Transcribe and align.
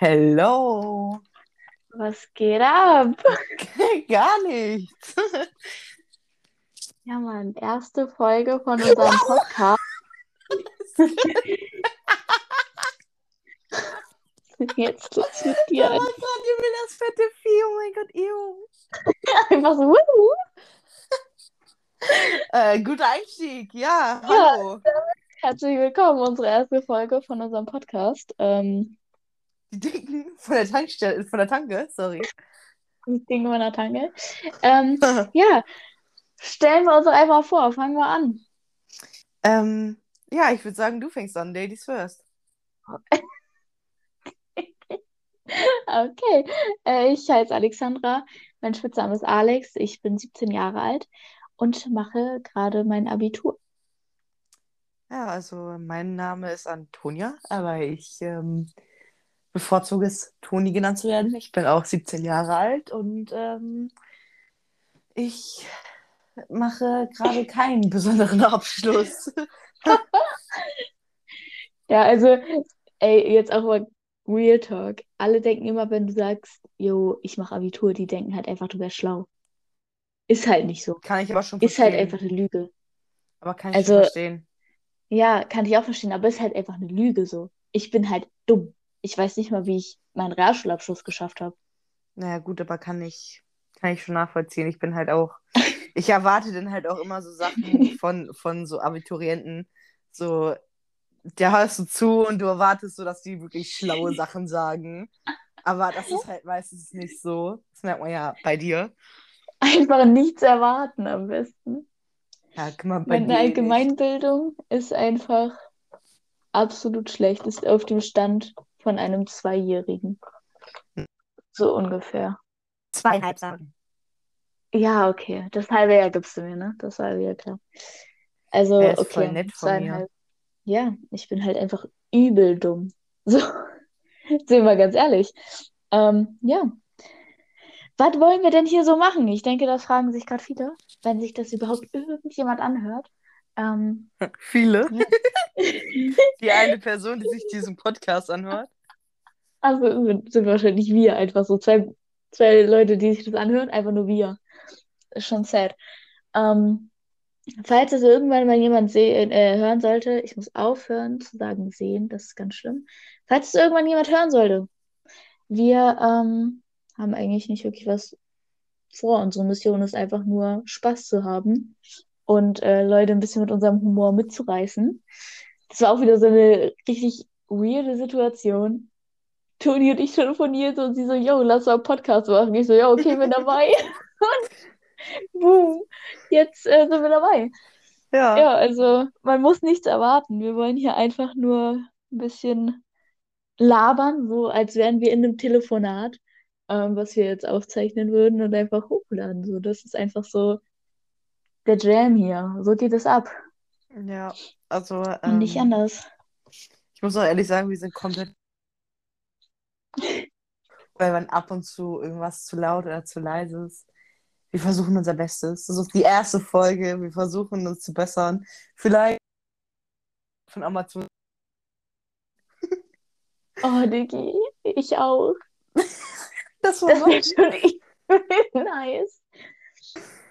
Hello. 0.00 1.20
Was 1.90 2.26
geht 2.32 2.62
ab? 2.62 3.08
Gar 4.08 4.42
nichts. 4.44 5.14
Ja, 7.04 7.18
Mann, 7.18 7.52
erste 7.54 8.08
Folge 8.08 8.58
von 8.64 8.80
unserem 8.80 9.18
Podcast. 9.18 9.78
Jetzt 14.76 15.16
los 15.16 15.44
mit 15.44 15.56
Oh 15.58 15.64
dir. 15.70 15.88
mein 15.90 15.98
Gott, 15.98 16.44
ihr 16.46 16.56
will 16.56 16.72
das 16.82 16.94
fette 16.94 17.22
Vieh. 17.42 17.62
Oh 17.66 17.74
mein 17.76 17.92
Gott, 17.92 18.08
ew. 18.14 18.66
Einfach 19.54 19.74
so. 19.74 19.82
wuhu. 19.82 20.32
Äh, 22.52 22.80
guter 22.82 23.06
Einstieg. 23.10 23.74
Ja, 23.74 24.22
hallo. 24.24 24.80
Herzlich 25.42 25.76
willkommen, 25.78 26.20
unsere 26.20 26.48
erste 26.48 26.80
Folge 26.80 27.20
von 27.20 27.42
unserem 27.42 27.66
Podcast. 27.66 28.34
Ähm, 28.38 28.96
Die 29.72 29.80
Dicken 29.80 30.26
von 30.36 30.54
der 30.54 30.68
Tankstelle, 30.68 31.24
von 31.26 31.38
der 31.38 31.48
Tanke, 31.48 31.88
sorry. 31.90 32.22
das 33.06 33.24
Ding 33.26 33.44
meiner 33.44 33.72
Tange. 33.72 34.12
Ähm, 34.62 34.98
ja, 35.32 35.62
stellen 36.38 36.84
wir 36.84 36.96
uns 36.96 37.06
doch 37.06 37.12
einfach 37.12 37.44
vor. 37.44 37.72
Fangen 37.72 37.94
wir 37.96 38.06
an. 38.06 38.40
ähm, 39.42 40.00
ja, 40.32 40.52
ich 40.52 40.64
würde 40.64 40.76
sagen, 40.76 41.00
du 41.00 41.08
fängst 41.10 41.36
an. 41.36 41.54
Ladies 41.54 41.84
first. 41.84 42.24
Okay. 45.86 46.44
Äh, 46.84 47.12
ich 47.12 47.28
heiße 47.28 47.52
Alexandra. 47.52 48.24
Mein 48.60 48.74
Spitzname 48.74 49.14
ist 49.14 49.24
Alex. 49.24 49.72
Ich 49.74 50.00
bin 50.00 50.16
17 50.16 50.50
Jahre 50.50 50.80
alt 50.80 51.08
und 51.56 51.90
mache 51.92 52.40
gerade 52.42 52.84
mein 52.84 53.08
Abitur. 53.08 53.58
Ja, 55.10 55.26
also 55.26 55.76
mein 55.78 56.14
Name 56.14 56.52
ist 56.52 56.68
Antonia, 56.68 57.34
aber 57.48 57.80
ich 57.80 58.18
ähm, 58.20 58.70
bevorzuge 59.52 60.06
es, 60.06 60.34
Toni 60.40 60.72
genannt 60.72 60.98
zu 60.98 61.08
werden. 61.08 61.34
Ich 61.34 61.52
bin 61.52 61.66
auch 61.66 61.84
17 61.84 62.24
Jahre 62.24 62.56
alt 62.56 62.90
und 62.90 63.30
ähm, 63.34 63.90
ich 65.14 65.66
mache 66.48 67.08
gerade 67.16 67.44
keinen 67.46 67.90
besonderen 67.90 68.42
Abschluss. 68.44 69.32
Ja, 71.88 72.02
also, 72.02 72.38
ey, 73.00 73.32
jetzt 73.32 73.52
auch 73.52 73.64
mal 73.64 73.86
Real 74.28 74.60
Talk. 74.60 75.02
Alle 75.18 75.40
denken 75.40 75.66
immer, 75.66 75.90
wenn 75.90 76.06
du 76.06 76.12
sagst, 76.12 76.60
yo, 76.78 77.18
ich 77.22 77.36
mache 77.36 77.54
Abitur, 77.54 77.92
die 77.94 78.06
denken 78.06 78.34
halt 78.36 78.46
einfach, 78.46 78.68
du 78.68 78.78
wärst 78.78 78.96
schlau. 78.96 79.26
Ist 80.28 80.46
halt 80.46 80.66
nicht 80.66 80.84
so. 80.84 80.94
Kann 80.94 81.24
ich 81.24 81.32
aber 81.32 81.42
schon 81.42 81.60
Ist 81.60 81.78
halt 81.78 81.94
verstehen. 81.94 82.00
einfach 82.00 82.20
eine 82.20 82.28
Lüge. 82.42 82.70
Aber 83.40 83.54
kann 83.54 83.72
ich 83.72 83.76
Also- 83.78 83.94
verstehen. 83.94 84.46
Ja, 85.08 85.42
kann 85.42 85.66
ich 85.66 85.76
auch 85.76 85.82
verstehen, 85.82 86.12
aber 86.12 86.28
ist 86.28 86.40
halt 86.40 86.54
einfach 86.54 86.74
eine 86.74 86.86
Lüge 86.86 87.26
so. 87.26 87.50
Ich 87.72 87.90
bin 87.90 88.08
halt 88.08 88.28
dumm. 88.46 88.72
Ich 89.02 89.16
weiß 89.16 89.36
nicht 89.36 89.50
mal, 89.50 89.66
wie 89.66 89.76
ich 89.76 89.98
meinen 90.14 90.32
Realschulabschluss 90.32 91.04
geschafft 91.04 91.40
habe. 91.40 91.56
Naja, 92.14 92.38
gut, 92.38 92.60
aber 92.60 92.78
kann 92.78 93.00
ich, 93.02 93.42
kann 93.80 93.92
ich 93.92 94.02
schon 94.02 94.14
nachvollziehen. 94.14 94.66
Ich 94.66 94.78
bin 94.78 94.94
halt 94.94 95.10
auch, 95.10 95.34
ich 95.94 96.08
erwarte 96.08 96.52
dann 96.52 96.70
halt 96.70 96.86
auch 96.86 96.98
immer 96.98 97.22
so 97.22 97.32
Sachen 97.32 97.96
von, 97.98 98.32
von 98.34 98.66
so 98.66 98.80
Abiturienten. 98.80 99.68
So, 100.10 100.54
der 101.22 101.52
hörst 101.52 101.78
du 101.78 101.84
zu 101.84 102.26
und 102.26 102.38
du 102.40 102.46
erwartest 102.46 102.96
so, 102.96 103.04
dass 103.04 103.22
die 103.22 103.40
wirklich 103.40 103.74
schlaue 103.74 104.14
Sachen 104.14 104.48
sagen. 104.48 105.10
Aber 105.62 105.92
das 105.92 106.10
ist 106.10 106.26
halt 106.26 106.44
meistens 106.44 106.92
nicht 106.92 107.20
so. 107.20 107.62
Das 107.72 107.82
merkt 107.82 108.00
man 108.00 108.10
ja 108.10 108.34
bei 108.42 108.56
dir. 108.56 108.92
Einfach 109.60 110.04
nichts 110.06 110.42
erwarten 110.42 111.06
am 111.06 111.28
besten. 111.28 111.86
Ja, 112.56 112.70
guck 112.70 112.84
mal, 112.86 113.00
bei 113.00 113.20
Meine 113.20 113.24
eh 113.24 113.26
nicht. 113.26 113.38
Allgemeinbildung 113.38 114.56
ist 114.68 114.92
einfach 114.92 115.56
absolut 116.52 117.10
schlecht. 117.10 117.46
Ist 117.46 117.66
auf 117.66 117.84
dem 117.84 118.00
Stand 118.00 118.54
von 118.82 118.98
einem 118.98 119.26
Zweijährigen. 119.26 120.18
So 121.52 121.74
ungefähr. 121.76 122.38
Zweieinhalb 122.92 123.38
sagen. 123.38 123.74
Ja, 124.72 125.08
okay. 125.08 125.48
Das 125.50 125.70
halbe 125.70 125.94
Jahr 125.94 126.10
gibst 126.10 126.36
du 126.36 126.42
mir, 126.42 126.56
ne? 126.56 126.74
Das 126.78 126.98
halbe 126.98 127.22
Jahr, 127.22 127.34
klar. 127.34 127.58
Also, 128.50 128.80
Ja, 128.80 128.90
ist 128.92 128.98
okay, 129.00 129.12
voll 129.12 129.32
nett 129.32 129.52
von 129.52 129.68
mir. 129.70 129.78
zweieinhalb. 129.80 130.10
Ja, 130.64 130.94
ich 131.10 131.28
bin 131.28 131.44
halt 131.44 131.56
einfach 131.56 131.84
übel 132.12 132.58
dumm. 132.58 132.92
So, 133.24 133.38
sind 134.46 134.64
wir 134.64 134.76
ganz 134.76 134.94
ehrlich. 134.94 135.32
Ähm, 135.90 136.38
ja. 136.42 136.70
Was 137.98 138.18
wollen 138.18 138.42
wir 138.42 138.50
denn 138.50 138.66
hier 138.66 138.84
so 138.84 138.96
machen? 138.96 139.28
Ich 139.28 139.42
denke, 139.42 139.66
das 139.66 139.84
fragen 139.84 140.12
sich 140.12 140.24
gerade 140.24 140.42
viele, 140.42 140.72
wenn 141.02 141.20
sich 141.20 141.34
das 141.34 141.52
überhaupt 141.52 141.86
irgendjemand 141.92 142.60
anhört. 142.60 143.10
Ähm, 143.60 144.10
Viele. 144.38 144.88
Ja. 144.90 145.04
Die 146.40 146.50
eine 146.50 146.78
Person, 146.78 147.20
die 147.20 147.28
sich 147.28 147.46
diesen 147.52 147.76
Podcast 147.76 148.30
anhört. 148.30 148.68
also 149.60 150.04
sind, 150.04 150.32
sind 150.32 150.46
wahrscheinlich 150.46 150.90
wir 150.92 151.16
einfach 151.16 151.44
so 151.44 151.58
zwei, 151.58 151.94
zwei 152.30 152.62
Leute, 152.62 152.96
die 152.96 153.14
sich 153.14 153.24
das 153.24 153.34
anhören, 153.34 153.68
einfach 153.68 153.92
nur 153.92 154.06
wir. 154.06 154.38
Ist 155.10 155.26
schon 155.26 155.44
sad. 155.44 155.74
Ähm, 156.34 156.90
falls 157.64 157.92
es 157.92 158.02
irgendwann 158.02 158.46
mal 158.46 158.56
jemand 158.56 158.90
sehen, 158.90 159.30
äh, 159.30 159.58
hören 159.58 159.80
sollte, 159.80 160.20
ich 160.20 160.36
muss 160.36 160.54
aufhören 160.54 161.20
zu 161.20 161.36
sagen 161.36 161.70
sehen, 161.70 162.08
das 162.08 162.24
ist 162.24 162.36
ganz 162.36 162.54
schlimm. 162.54 162.86
Falls 163.26 163.48
es 163.48 163.54
irgendwann 163.54 163.88
jemand 163.88 164.10
hören 164.10 164.30
sollte, 164.30 164.68
wir 165.48 165.98
ähm, 166.00 166.62
haben 166.96 167.14
eigentlich 167.14 167.48
nicht 167.48 167.64
wirklich 167.64 167.86
was 167.86 168.16
vor. 168.94 169.20
Unsere 169.20 169.44
Mission 169.44 169.82
ist 169.82 169.94
einfach 169.94 170.24
nur 170.24 170.62
Spaß 170.64 171.06
zu 171.06 171.24
haben 171.24 171.76
und 172.30 172.62
äh, 172.62 172.84
Leute 172.84 173.12
ein 173.12 173.18
bisschen 173.18 173.42
mit 173.42 173.50
unserem 173.50 173.80
Humor 173.80 174.12
mitzureißen. 174.12 175.02
Das 175.68 175.80
war 175.80 175.90
auch 175.90 176.00
wieder 176.00 176.16
so 176.16 176.28
eine 176.28 176.72
richtig 176.86 177.26
weirde 177.48 177.96
Situation. 177.96 178.88
Toni 179.58 179.90
und 179.90 179.98
ich 179.98 180.14
telefoniert 180.14 180.78
und 180.78 180.94
sie 180.94 181.06
so, 181.06 181.14
yo, 181.14 181.42
lass 181.42 181.66
mal 181.66 181.74
einen 181.74 181.82
Podcast 181.82 182.28
machen. 182.28 182.54
Ich 182.54 182.68
so, 182.68 182.72
ja, 182.72 182.88
okay, 182.88 183.16
bin 183.16 183.30
dabei. 183.30 183.72
und 184.20 185.42
boom, 185.42 185.82
jetzt 186.30 186.68
äh, 186.68 186.86
sind 186.88 187.02
wir 187.02 187.08
dabei. 187.08 187.50
Ja. 188.12 188.38
Ja, 188.38 188.54
also 188.54 189.08
man 189.22 189.42
muss 189.42 189.62
nichts 189.62 189.88
erwarten. 189.88 190.38
Wir 190.38 190.54
wollen 190.54 190.76
hier 190.76 190.94
einfach 190.94 191.34
nur 191.34 191.84
ein 192.12 192.16
bisschen 192.16 192.84
labern, 193.58 194.28
so 194.28 194.46
als 194.46 194.76
wären 194.76 195.00
wir 195.00 195.10
in 195.10 195.24
einem 195.24 195.36
Telefonat, 195.36 196.16
ähm, 196.68 196.94
was 196.94 197.16
wir 197.16 197.24
jetzt 197.24 197.48
aufzeichnen 197.48 198.12
würden 198.12 198.40
und 198.40 198.54
einfach 198.54 198.88
hochladen. 198.88 199.42
So, 199.44 199.58
das 199.58 199.84
ist 199.84 199.96
einfach 199.96 200.22
so 200.22 200.60
der 201.66 201.76
Jam 201.78 202.16
hier. 202.16 202.56
So 202.62 202.74
geht 202.74 202.92
es 202.92 203.06
ab. 203.06 203.28
Ja, 203.90 204.34
also 204.68 205.02
Und 205.22 205.38
nicht 205.38 205.56
ähm, 205.56 205.62
anders. 205.62 206.06
ich 206.94 207.02
muss 207.02 207.16
auch 207.16 207.24
ehrlich 207.24 207.46
sagen, 207.46 207.68
wir 207.68 207.76
sind 207.76 207.92
komplett. 207.92 208.34
Weil 210.94 211.12
wenn 211.14 211.30
ab 211.30 211.50
und 211.50 211.64
zu 211.64 212.00
irgendwas 212.00 212.44
zu 212.44 212.56
laut 212.56 212.84
oder 212.84 213.04
zu 213.04 213.20
leise 213.20 213.64
ist. 213.64 213.86
Wir 214.50 214.60
versuchen 214.60 214.96
unser 214.96 215.14
Bestes. 215.14 215.66
Das 215.66 215.78
ist 215.78 215.94
die 215.94 216.02
erste 216.02 216.40
Folge. 216.40 217.00
Wir 217.00 217.12
versuchen 217.12 217.66
uns 217.66 217.80
zu 217.80 217.94
bessern. 217.94 218.44
Vielleicht 218.74 219.20
von 220.48 220.62
Amazon. 220.62 221.06
Oh, 223.62 223.86
Diggi, 223.86 224.32
ich 224.62 224.96
auch. 224.96 225.34
Das 226.62 226.82
war 226.82 226.90
Das 226.90 227.00
wäre 227.06 227.22
schon 227.22 228.64
nice. 228.64 229.19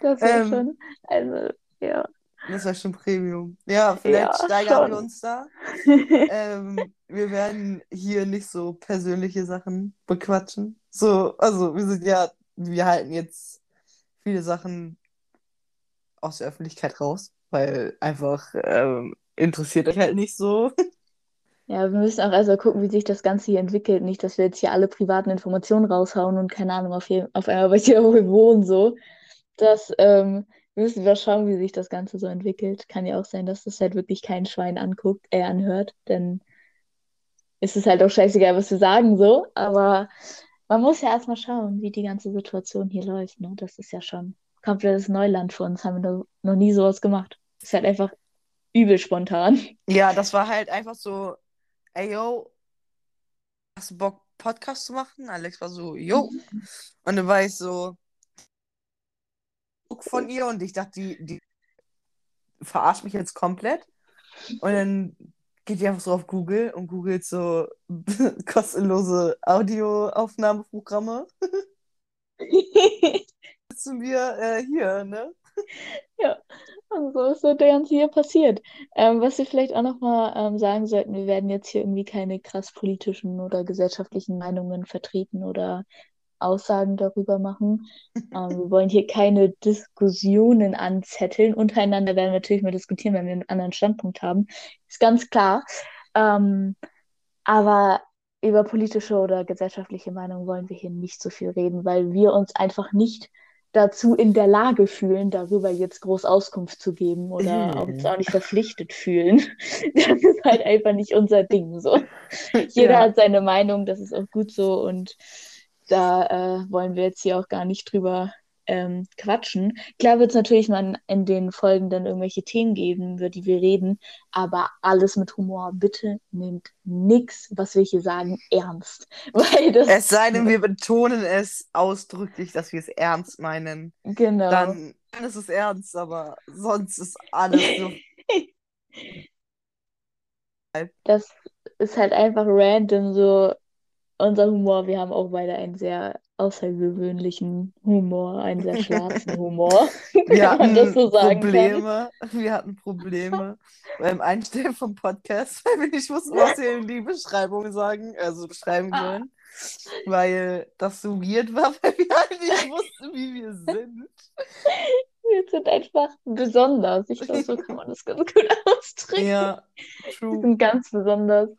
Das 0.02 0.22
wäre 0.22 0.42
Ähm. 0.42 0.48
schon, 0.50 0.78
also, 1.04 1.54
ja. 1.82 2.06
das 2.48 2.66
war 2.66 2.74
schon 2.74 2.92
Premium. 2.94 3.58
Ja, 3.66 3.96
vielleicht 3.96 4.40
Ja, 4.40 4.46
steigern 4.46 4.78
schon. 4.84 4.92
wir 4.92 4.98
uns 4.98 5.20
da. 5.22 5.46
ähm, 5.86 6.94
wir 7.08 7.32
werden 7.32 7.82
hier 7.92 8.26
nicht 8.26 8.48
so 8.48 8.74
persönliche 8.74 9.46
Sachen 9.46 9.96
bequatschen. 10.08 10.80
So, 10.90 11.38
also 11.38 11.76
wir 11.76 11.86
sind 11.86 12.04
ja, 12.04 12.32
wir 12.56 12.86
halten 12.86 13.12
jetzt 13.14 13.62
viele 14.24 14.42
Sachen 14.42 14.98
aus 16.22 16.40
der 16.40 16.48
Öffentlichkeit 16.48 17.00
raus, 17.02 17.34
weil 17.50 17.98
einfach 18.00 18.54
ähm, 18.56 19.16
interessiert 19.36 19.88
euch 19.88 19.98
halt 19.98 20.16
nicht 20.16 20.36
so. 20.36 20.72
Ja, 21.68 21.92
wir 21.92 22.00
müssen 22.00 22.22
auch 22.22 22.32
erstmal 22.32 22.58
gucken, 22.58 22.82
wie 22.82 22.90
sich 22.90 23.04
das 23.04 23.22
Ganze 23.24 23.46
hier 23.52 23.60
entwickelt. 23.60 24.02
Nicht, 24.04 24.24
dass 24.24 24.38
wir 24.38 24.46
jetzt 24.46 24.58
hier 24.60 24.72
alle 24.72 24.88
privaten 24.88 25.30
Informationen 25.30 25.86
raushauen 25.86 26.38
und 26.38 26.52
keine 26.52 26.74
Ahnung, 26.74 26.94
auf, 26.94 27.10
je, 27.10 27.26
auf 27.34 27.48
einmal 27.48 27.70
weiß 27.72 27.86
jeder, 27.88 28.04
wo 28.04 28.14
wir 28.14 28.28
wohnen, 28.28 28.64
so. 28.66 28.96
Das 29.62 29.92
ähm, 29.98 30.46
müssen 30.76 31.06
wir 31.06 31.16
schauen, 31.16 31.48
wie 31.48 31.58
sich 31.58 31.72
das 31.72 31.90
Ganze 31.90 32.18
so 32.20 32.28
entwickelt. 32.28 32.88
Kann 32.90 33.06
ja 33.06 33.20
auch 33.20 33.26
sein, 33.26 33.46
dass 33.46 33.64
das 33.64 33.80
halt 33.82 33.96
wirklich 33.96 34.22
kein 34.22 34.46
Schwein 34.46 34.78
anguckt, 34.78 35.26
äh, 35.32 35.44
anhört, 35.44 35.94
denn 36.08 36.42
ist 37.60 37.76
es 37.76 37.86
halt 37.86 38.02
auch 38.02 38.10
scheißegal, 38.10 38.56
was 38.56 38.72
wir 38.72 38.78
sagen, 38.78 39.18
so. 39.18 39.48
Aber 39.54 40.08
man 40.68 40.82
muss 40.82 41.02
ja 41.02 41.10
erstmal 41.10 41.38
schauen, 41.38 41.82
wie 41.82 41.92
die 41.92 42.04
ganze 42.04 42.32
Situation 42.32 42.90
hier 42.90 43.04
läuft, 43.04 43.40
ne? 43.42 43.52
Das 43.58 43.78
ist 43.78 43.92
ja 43.92 44.02
schon 44.02 44.36
komplettes 44.64 45.10
Neuland 45.10 45.52
für 45.54 45.64
uns. 45.64 45.84
Haben 45.84 46.02
wir 46.02 46.12
noch, 46.12 46.26
noch 46.42 46.56
nie 46.56 46.74
sowas 46.74 47.02
gemacht. 47.02 47.38
Ist 47.62 47.74
halt 47.74 47.86
einfach 47.86 48.14
übel 48.74 48.98
spontan. 48.98 49.60
Ja, 49.88 50.14
das 50.14 50.34
war 50.34 50.48
halt 50.48 50.70
einfach 50.70 50.96
so, 50.96 51.36
ey 51.94 52.14
yo, 52.14 52.52
hast 53.76 53.92
du 53.92 53.98
Bock, 53.98 54.22
Podcast 54.38 54.86
zu 54.86 54.94
machen? 54.94 55.30
Alex 55.30 55.60
war 55.60 55.70
so, 55.70 55.96
yo. 55.96 56.30
Und 57.04 57.16
dann 57.16 57.28
war 57.28 57.44
ich 57.44 57.58
so, 57.58 57.98
Druck 60.00 60.10
von 60.10 60.30
ihr 60.30 60.48
und 60.48 60.62
ich 60.62 60.74
dachte, 60.74 60.92
die, 61.00 61.26
die 61.26 61.42
verarscht 62.62 63.04
mich 63.04 63.14
jetzt 63.14 63.34
komplett. 63.34 63.86
Und 64.62 64.72
dann 64.72 65.16
geht 65.66 65.82
ihr 65.82 65.90
einfach 65.90 66.02
so 66.02 66.14
auf 66.14 66.28
Google 66.28 66.72
und 66.72 66.88
googelt 66.88 67.26
so 67.26 67.68
kostenlose 68.46 69.38
Audioaufnahmeprogramme. 69.42 71.28
Sitzen 73.72 74.02
wir 74.02 74.38
äh, 74.40 74.64
hier, 74.66 75.04
ne? 75.04 75.34
Ja, 76.18 76.38
und 76.90 77.14
so 77.14 77.26
ist 77.26 77.44
das 77.44 77.58
Ganze 77.58 77.94
hier 77.94 78.08
passiert. 78.08 78.62
Ähm, 78.96 79.20
was 79.22 79.38
wir 79.38 79.46
vielleicht 79.46 79.74
auch 79.74 79.82
nochmal 79.82 80.34
ähm, 80.36 80.58
sagen 80.58 80.88
sollten, 80.88 81.14
wir 81.14 81.28
werden 81.28 81.50
jetzt 81.50 81.68
hier 81.70 81.82
irgendwie 81.82 82.06
keine 82.06 82.40
krass 82.40 82.72
politischen 82.72 83.40
oder 83.40 83.64
gesellschaftlichen 83.64 84.38
Meinungen 84.38 84.86
vertreten 84.86 85.44
oder 85.44 85.84
Aussagen 86.40 86.98
darüber 86.98 87.40
machen. 87.40 87.86
Ähm, 88.34 88.50
wir 88.58 88.72
wollen 88.72 88.90
hier 88.90 89.08
keine 89.08 89.50
Diskussionen 89.64 90.76
anzetteln. 90.76 91.54
Untereinander 91.54 92.16
werden 92.16 92.32
wir 92.32 92.40
natürlich 92.40 92.64
mal 92.64 92.72
diskutieren, 92.72 93.14
wenn 93.16 93.26
wir 93.26 93.34
einen 93.34 93.50
anderen 93.50 93.74
Standpunkt 93.74 94.22
haben. 94.22 94.48
Ist 94.88 95.00
ganz 95.00 95.30
klar. 95.30 95.64
Ähm, 96.16 96.76
aber 97.44 98.02
über 98.42 98.64
politische 98.64 99.18
oder 99.18 99.44
gesellschaftliche 99.44 100.12
Meinungen 100.12 100.48
wollen 100.48 100.70
wir 100.70 100.78
hier 100.78 100.90
nicht 100.92 101.22
so 101.22 101.30
viel 101.30 101.50
reden, 101.50 101.84
weil 101.86 102.14
wir 102.14 102.34
uns 102.34 102.56
einfach 102.56 102.94
nicht 102.94 103.30
dazu 103.72 104.16
in 104.16 104.34
der 104.34 104.48
Lage 104.48 104.88
fühlen, 104.88 105.30
darüber 105.30 105.70
jetzt 105.70 106.02
groß 106.02 106.26
Auskunft 106.26 106.82
zu 106.82 106.94
geben 106.94 107.32
oder 107.32 107.78
auch 107.78 107.88
uns 107.88 108.06
auch 108.06 108.18
nicht 108.18 108.32
verpflichtet 108.32 108.94
fühlen. 108.94 109.40
Das 109.94 110.24
ist 110.24 110.44
halt 110.44 110.64
einfach 110.66 110.94
nicht 110.94 111.14
unser 111.14 111.44
Ding. 111.44 111.80
So. 111.80 112.00
Jeder 112.74 112.94
Ja. 112.94 113.00
hat 113.00 113.16
seine 113.16 113.42
Meinung, 113.42 113.86
das 113.86 114.00
ist 114.00 114.14
auch 114.14 114.30
gut 114.32 114.52
so 114.52 114.82
und 114.86 115.16
da 115.90 116.26
äh, 116.26 116.72
wollen 116.72 116.96
wir 116.96 117.04
jetzt 117.04 117.22
hier 117.22 117.38
auch 117.38 117.48
gar 117.48 117.66
nicht 117.66 117.92
drüber 117.92 118.32
ähm, 118.70 119.08
quatschen. 119.18 119.78
Klar 119.98 120.20
wird 120.20 120.30
es 120.30 120.36
natürlich 120.36 120.70
mal 120.70 120.96
in 121.08 121.26
den 121.26 121.52
Folgen 121.52 121.90
dann 121.90 122.06
irgendwelche 122.06 122.44
Themen 122.44 122.76
geben, 122.76 123.18
über 123.18 123.30
die 123.30 123.46
wir 123.46 123.58
reden, 123.60 124.00
aber 124.32 124.70
alles 124.82 125.16
mit 125.16 125.36
Humor. 125.38 125.72
Bitte 125.74 126.20
nehmt 126.32 126.70
nichts, 126.84 127.50
was 127.56 127.76
wir 127.76 127.82
hier 127.82 128.02
sagen, 128.02 128.38
ernst. 128.52 129.08
Weil 129.34 129.72
das, 129.72 129.88
Es 129.88 130.08
sei 130.08 130.30
denn, 130.32 130.48
wir 130.48 130.60
betonen 130.62 131.24
es 131.24 131.68
ausdrücklich, 131.74 132.52
dass 132.52 132.72
wir 132.72 132.80
es 132.80 132.90
ernst 132.90 133.40
meinen. 133.40 133.92
genau. 134.04 134.52
Dann 134.52 134.94
ist 135.26 135.36
es 135.36 135.50
ernst, 135.50 135.96
aber 135.96 136.38
sonst 136.46 137.00
ist 137.00 137.18
alles 137.32 137.62
so. 137.78 137.92
das 141.04 141.28
ist 141.80 141.98
halt 141.98 142.14
einfach 142.14 142.46
random 142.46 143.14
so 143.14 143.54
unser 144.20 144.46
Humor. 144.48 144.88
Wir 144.88 145.00
haben 145.00 145.12
auch 145.12 145.30
beide 145.30 145.56
einen 145.56 145.76
sehr 145.78 146.20
außergewöhnlichen 146.38 147.74
Humor, 147.84 148.42
einen 148.42 148.62
sehr 148.62 148.82
schwarzen 148.82 149.38
Humor, 149.38 149.90
Wir 150.28 150.52
hatten 150.52 150.74
so 150.94 151.10
sagen 151.10 151.30
kann. 151.30 151.40
Probleme. 151.42 152.10
Wir 152.32 152.54
hatten 152.54 152.76
Probleme 152.78 153.58
beim 154.00 154.22
Einstellen 154.22 154.74
vom 154.74 154.96
Podcast, 154.96 155.66
weil 155.66 155.82
wir 155.82 155.88
nicht 155.90 156.10
wussten, 156.10 156.38
was 156.38 156.58
wir 156.58 156.78
in 156.78 156.88
die 156.88 157.02
Beschreibung 157.02 157.72
sagen, 157.72 158.16
also 158.18 158.48
beschreiben 158.48 158.94
Ah. 158.94 159.12
sollen. 159.18 159.32
Weil 160.06 160.68
das 160.78 161.02
so 161.02 161.20
weird 161.22 161.54
war, 161.54 161.74
weil 161.82 161.98
wir 161.98 162.08
halt 162.16 162.40
nicht 162.40 162.70
wussten, 162.70 163.14
wie 163.14 163.34
wir 163.34 163.52
sind. 163.54 164.08
Wir 165.28 165.44
sind 165.50 165.68
einfach 165.68 166.10
besonders. 166.24 167.10
Ich 167.10 167.20
glaube, 167.20 167.44
so 167.44 167.58
kann 167.58 167.76
man 167.76 167.90
das 167.90 168.06
ganz 168.06 168.20
gut 168.34 168.48
ausdrücken. 168.66 169.28
Ja, 169.28 169.64
Wir 170.06 170.14
true. 170.14 170.40
sind 170.40 170.58
ganz 170.58 170.90
besonders. 170.92 171.50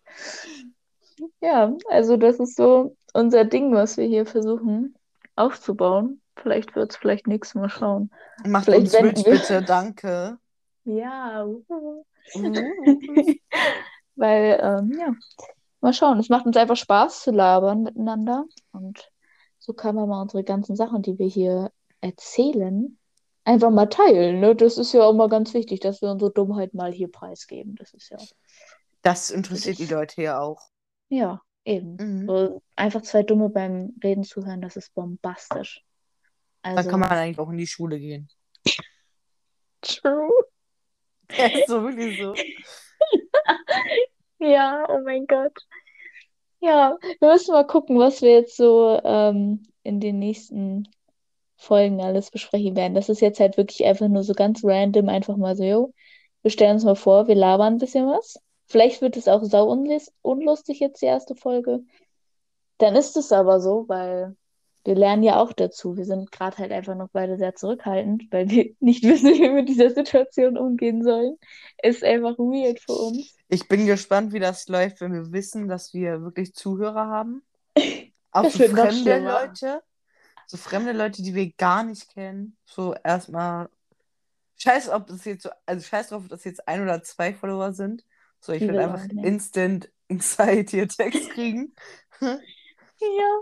Ja, 1.41 1.77
also 1.89 2.17
das 2.17 2.39
ist 2.39 2.57
so 2.57 2.97
unser 3.13 3.45
Ding, 3.45 3.75
was 3.75 3.97
wir 3.97 4.07
hier 4.07 4.27
versuchen 4.27 4.95
aufzubauen. 5.37 6.21
Vielleicht 6.37 6.75
wird 6.75 6.91
es 6.93 6.97
vielleicht 6.97 7.27
nichts 7.27 7.55
mal 7.55 7.69
schauen. 7.69 8.11
Macht 8.45 8.65
Vielleicht 8.67 8.95
uns 8.95 8.95
rich, 8.95 9.27
wir- 9.27 9.33
bitte, 9.33 9.63
danke. 9.63 10.39
Ja. 10.85 11.45
Uh. 11.45 12.05
Weil, 14.17 14.59
ähm, 14.63 14.93
ja, 14.99 15.15
mal 15.81 15.93
schauen. 15.93 16.19
Es 16.19 16.29
macht 16.29 16.47
uns 16.47 16.57
einfach 16.57 16.77
Spaß 16.77 17.23
zu 17.23 17.31
labern 17.31 17.83
miteinander. 17.83 18.45
Und 18.73 19.11
so 19.59 19.73
kann 19.73 19.95
man 19.95 20.09
mal 20.09 20.23
unsere 20.23 20.45
ganzen 20.45 20.77
Sachen, 20.77 21.03
die 21.03 21.19
wir 21.19 21.27
hier 21.27 21.71
erzählen, 22.01 22.99
einfach 23.45 23.71
mal 23.71 23.87
teilen. 23.87 24.41
Ne? 24.41 24.55
Das 24.55 24.79
ist 24.79 24.93
ja 24.93 25.03
auch 25.03 25.15
mal 25.15 25.29
ganz 25.29 25.55
wichtig, 25.55 25.81
dass 25.81 26.03
wir 26.03 26.11
unsere 26.11 26.31
Dummheit 26.31 26.75
mal 26.75 26.93
hier 26.93 27.11
preisgeben. 27.11 27.75
Das 27.77 27.93
ist 27.95 28.11
ja, 28.11 28.19
Das 29.03 29.31
interessiert 29.31 29.79
die 29.79 29.87
Leute 29.87 30.23
ja 30.23 30.41
auch. 30.41 30.70
Ja, 31.11 31.43
eben. 31.65 31.97
Mhm. 31.97 32.27
So 32.27 32.63
einfach 32.77 33.03
zwei 33.03 33.23
Dumme 33.23 33.51
beim 33.51 33.95
Reden 34.03 34.25
zuhören, 34.25 34.63
das 34.63 34.77
ist 34.77 34.95
bombastisch. 34.95 35.85
Dann 36.63 36.79
Also, 36.79 36.91
kann 36.91 37.01
man 37.01 37.11
eigentlich 37.11 37.39
auch 37.39 37.51
in 37.51 37.59
die 37.59 37.67
Schule 37.67 37.99
gehen. 37.99 38.29
true. 39.83 40.31
Ja, 41.31 41.47
ist 41.47 41.69
so 41.69 41.83
wirklich 41.83 42.19
so. 42.19 42.35
Ja, 44.43 44.87
oh 44.89 45.01
mein 45.05 45.27
Gott. 45.27 45.53
Ja, 46.61 46.97
wir 47.21 47.29
müssen 47.33 47.53
mal 47.53 47.67
gucken, 47.67 47.99
was 47.99 48.23
wir 48.23 48.33
jetzt 48.33 48.57
so 48.57 48.99
ähm, 49.05 49.63
in 49.83 50.01
den 50.01 50.19
nächsten 50.19 50.89
Folgen 51.57 52.01
alles 52.01 52.31
besprechen 52.31 52.75
werden. 52.77 52.95
Das 52.95 53.11
ist 53.11 53.21
jetzt 53.21 53.39
halt 53.41 53.59
wirklich 53.59 53.85
einfach 53.85 54.09
nur 54.09 54.23
so 54.23 54.33
ganz 54.33 54.65
random, 54.65 55.09
einfach 55.11 55.37
mal 55.37 55.57
so, 55.57 55.65
jo, 55.65 55.95
wir 56.43 56.51
stellen 56.51 56.75
uns 56.75 56.85
mal 56.85 56.97
vor, 56.97 57.29
wir 57.29 57.35
labern 57.35 57.75
ein 57.75 57.79
bisschen 57.79 58.07
was. 58.07 58.41
Vielleicht 58.71 59.03
wird 59.03 59.17
es 59.17 59.27
auch 59.27 59.43
sau 59.43 59.69
unlus- 59.69 60.13
unlustig 60.23 60.79
jetzt 60.79 61.03
die 61.03 61.07
erste 61.07 61.35
Folge. 61.35 61.81
Dann 62.79 62.95
ist 62.95 63.17
es 63.17 63.33
aber 63.33 63.61
so, 63.61 63.89
weil 63.89 64.37
wir 64.85 64.95
lernen 64.95 65.25
ja 65.25 65.43
auch 65.43 65.53
dazu. 65.53 65.97
Wir 65.97 66.05
sind 66.05 66.31
gerade 66.31 66.57
halt 66.59 66.71
einfach 66.71 66.95
noch 66.95 67.09
beide 67.13 67.37
sehr 67.37 67.57
zurückhaltend, 67.57 68.29
weil 68.31 68.49
wir 68.49 68.73
nicht 68.81 69.03
wissen, 69.03 69.35
wie 69.35 69.41
wir 69.41 69.51
mit 69.51 69.69
dieser 69.69 69.91
Situation 69.91 70.57
umgehen 70.57 71.03
sollen. 71.03 71.37
Ist 71.83 72.05
einfach 72.05 72.39
weird 72.39 72.79
für 72.79 72.93
uns. 72.93 73.37
Ich 73.49 73.67
bin 73.67 73.87
gespannt, 73.87 74.33
wie 74.33 74.39
das 74.39 74.69
läuft, 74.69 75.01
wenn 75.01 75.15
wir 75.15 75.33
wissen, 75.33 75.67
dass 75.67 75.93
wir 75.93 76.23
wirklich 76.23 76.55
Zuhörer 76.55 77.09
haben. 77.09 77.43
Auch 78.31 78.49
so 78.49 78.63
fremde. 78.69 79.19
Leute. 79.19 79.83
So 80.47 80.57
fremde 80.57 80.93
Leute, 80.93 81.23
die 81.23 81.35
wir 81.35 81.51
gar 81.55 81.83
nicht 81.83 82.09
kennen. 82.09 82.57
So 82.65 82.95
erstmal. 83.03 83.69
Scheiß, 84.59 84.91
ob 84.91 85.09
das 85.09 85.25
jetzt 85.25 85.43
so, 85.43 85.51
also 85.67 85.85
scheiß 85.85 86.11
drauf, 86.11 86.23
ob 86.23 86.29
das 86.29 86.45
jetzt 86.45 86.69
ein 86.69 86.83
oder 86.83 87.03
zwei 87.03 87.35
Follower 87.35 87.73
sind. 87.73 88.05
So, 88.41 88.53
ich 88.53 88.63
will 88.63 88.71
will 88.71 88.79
einfach 88.79 89.07
ne? 89.13 89.27
instant 89.27 89.91
Anxiety-Attacks 90.11 91.29
kriegen. 91.31 91.75
Ja. 92.21 93.41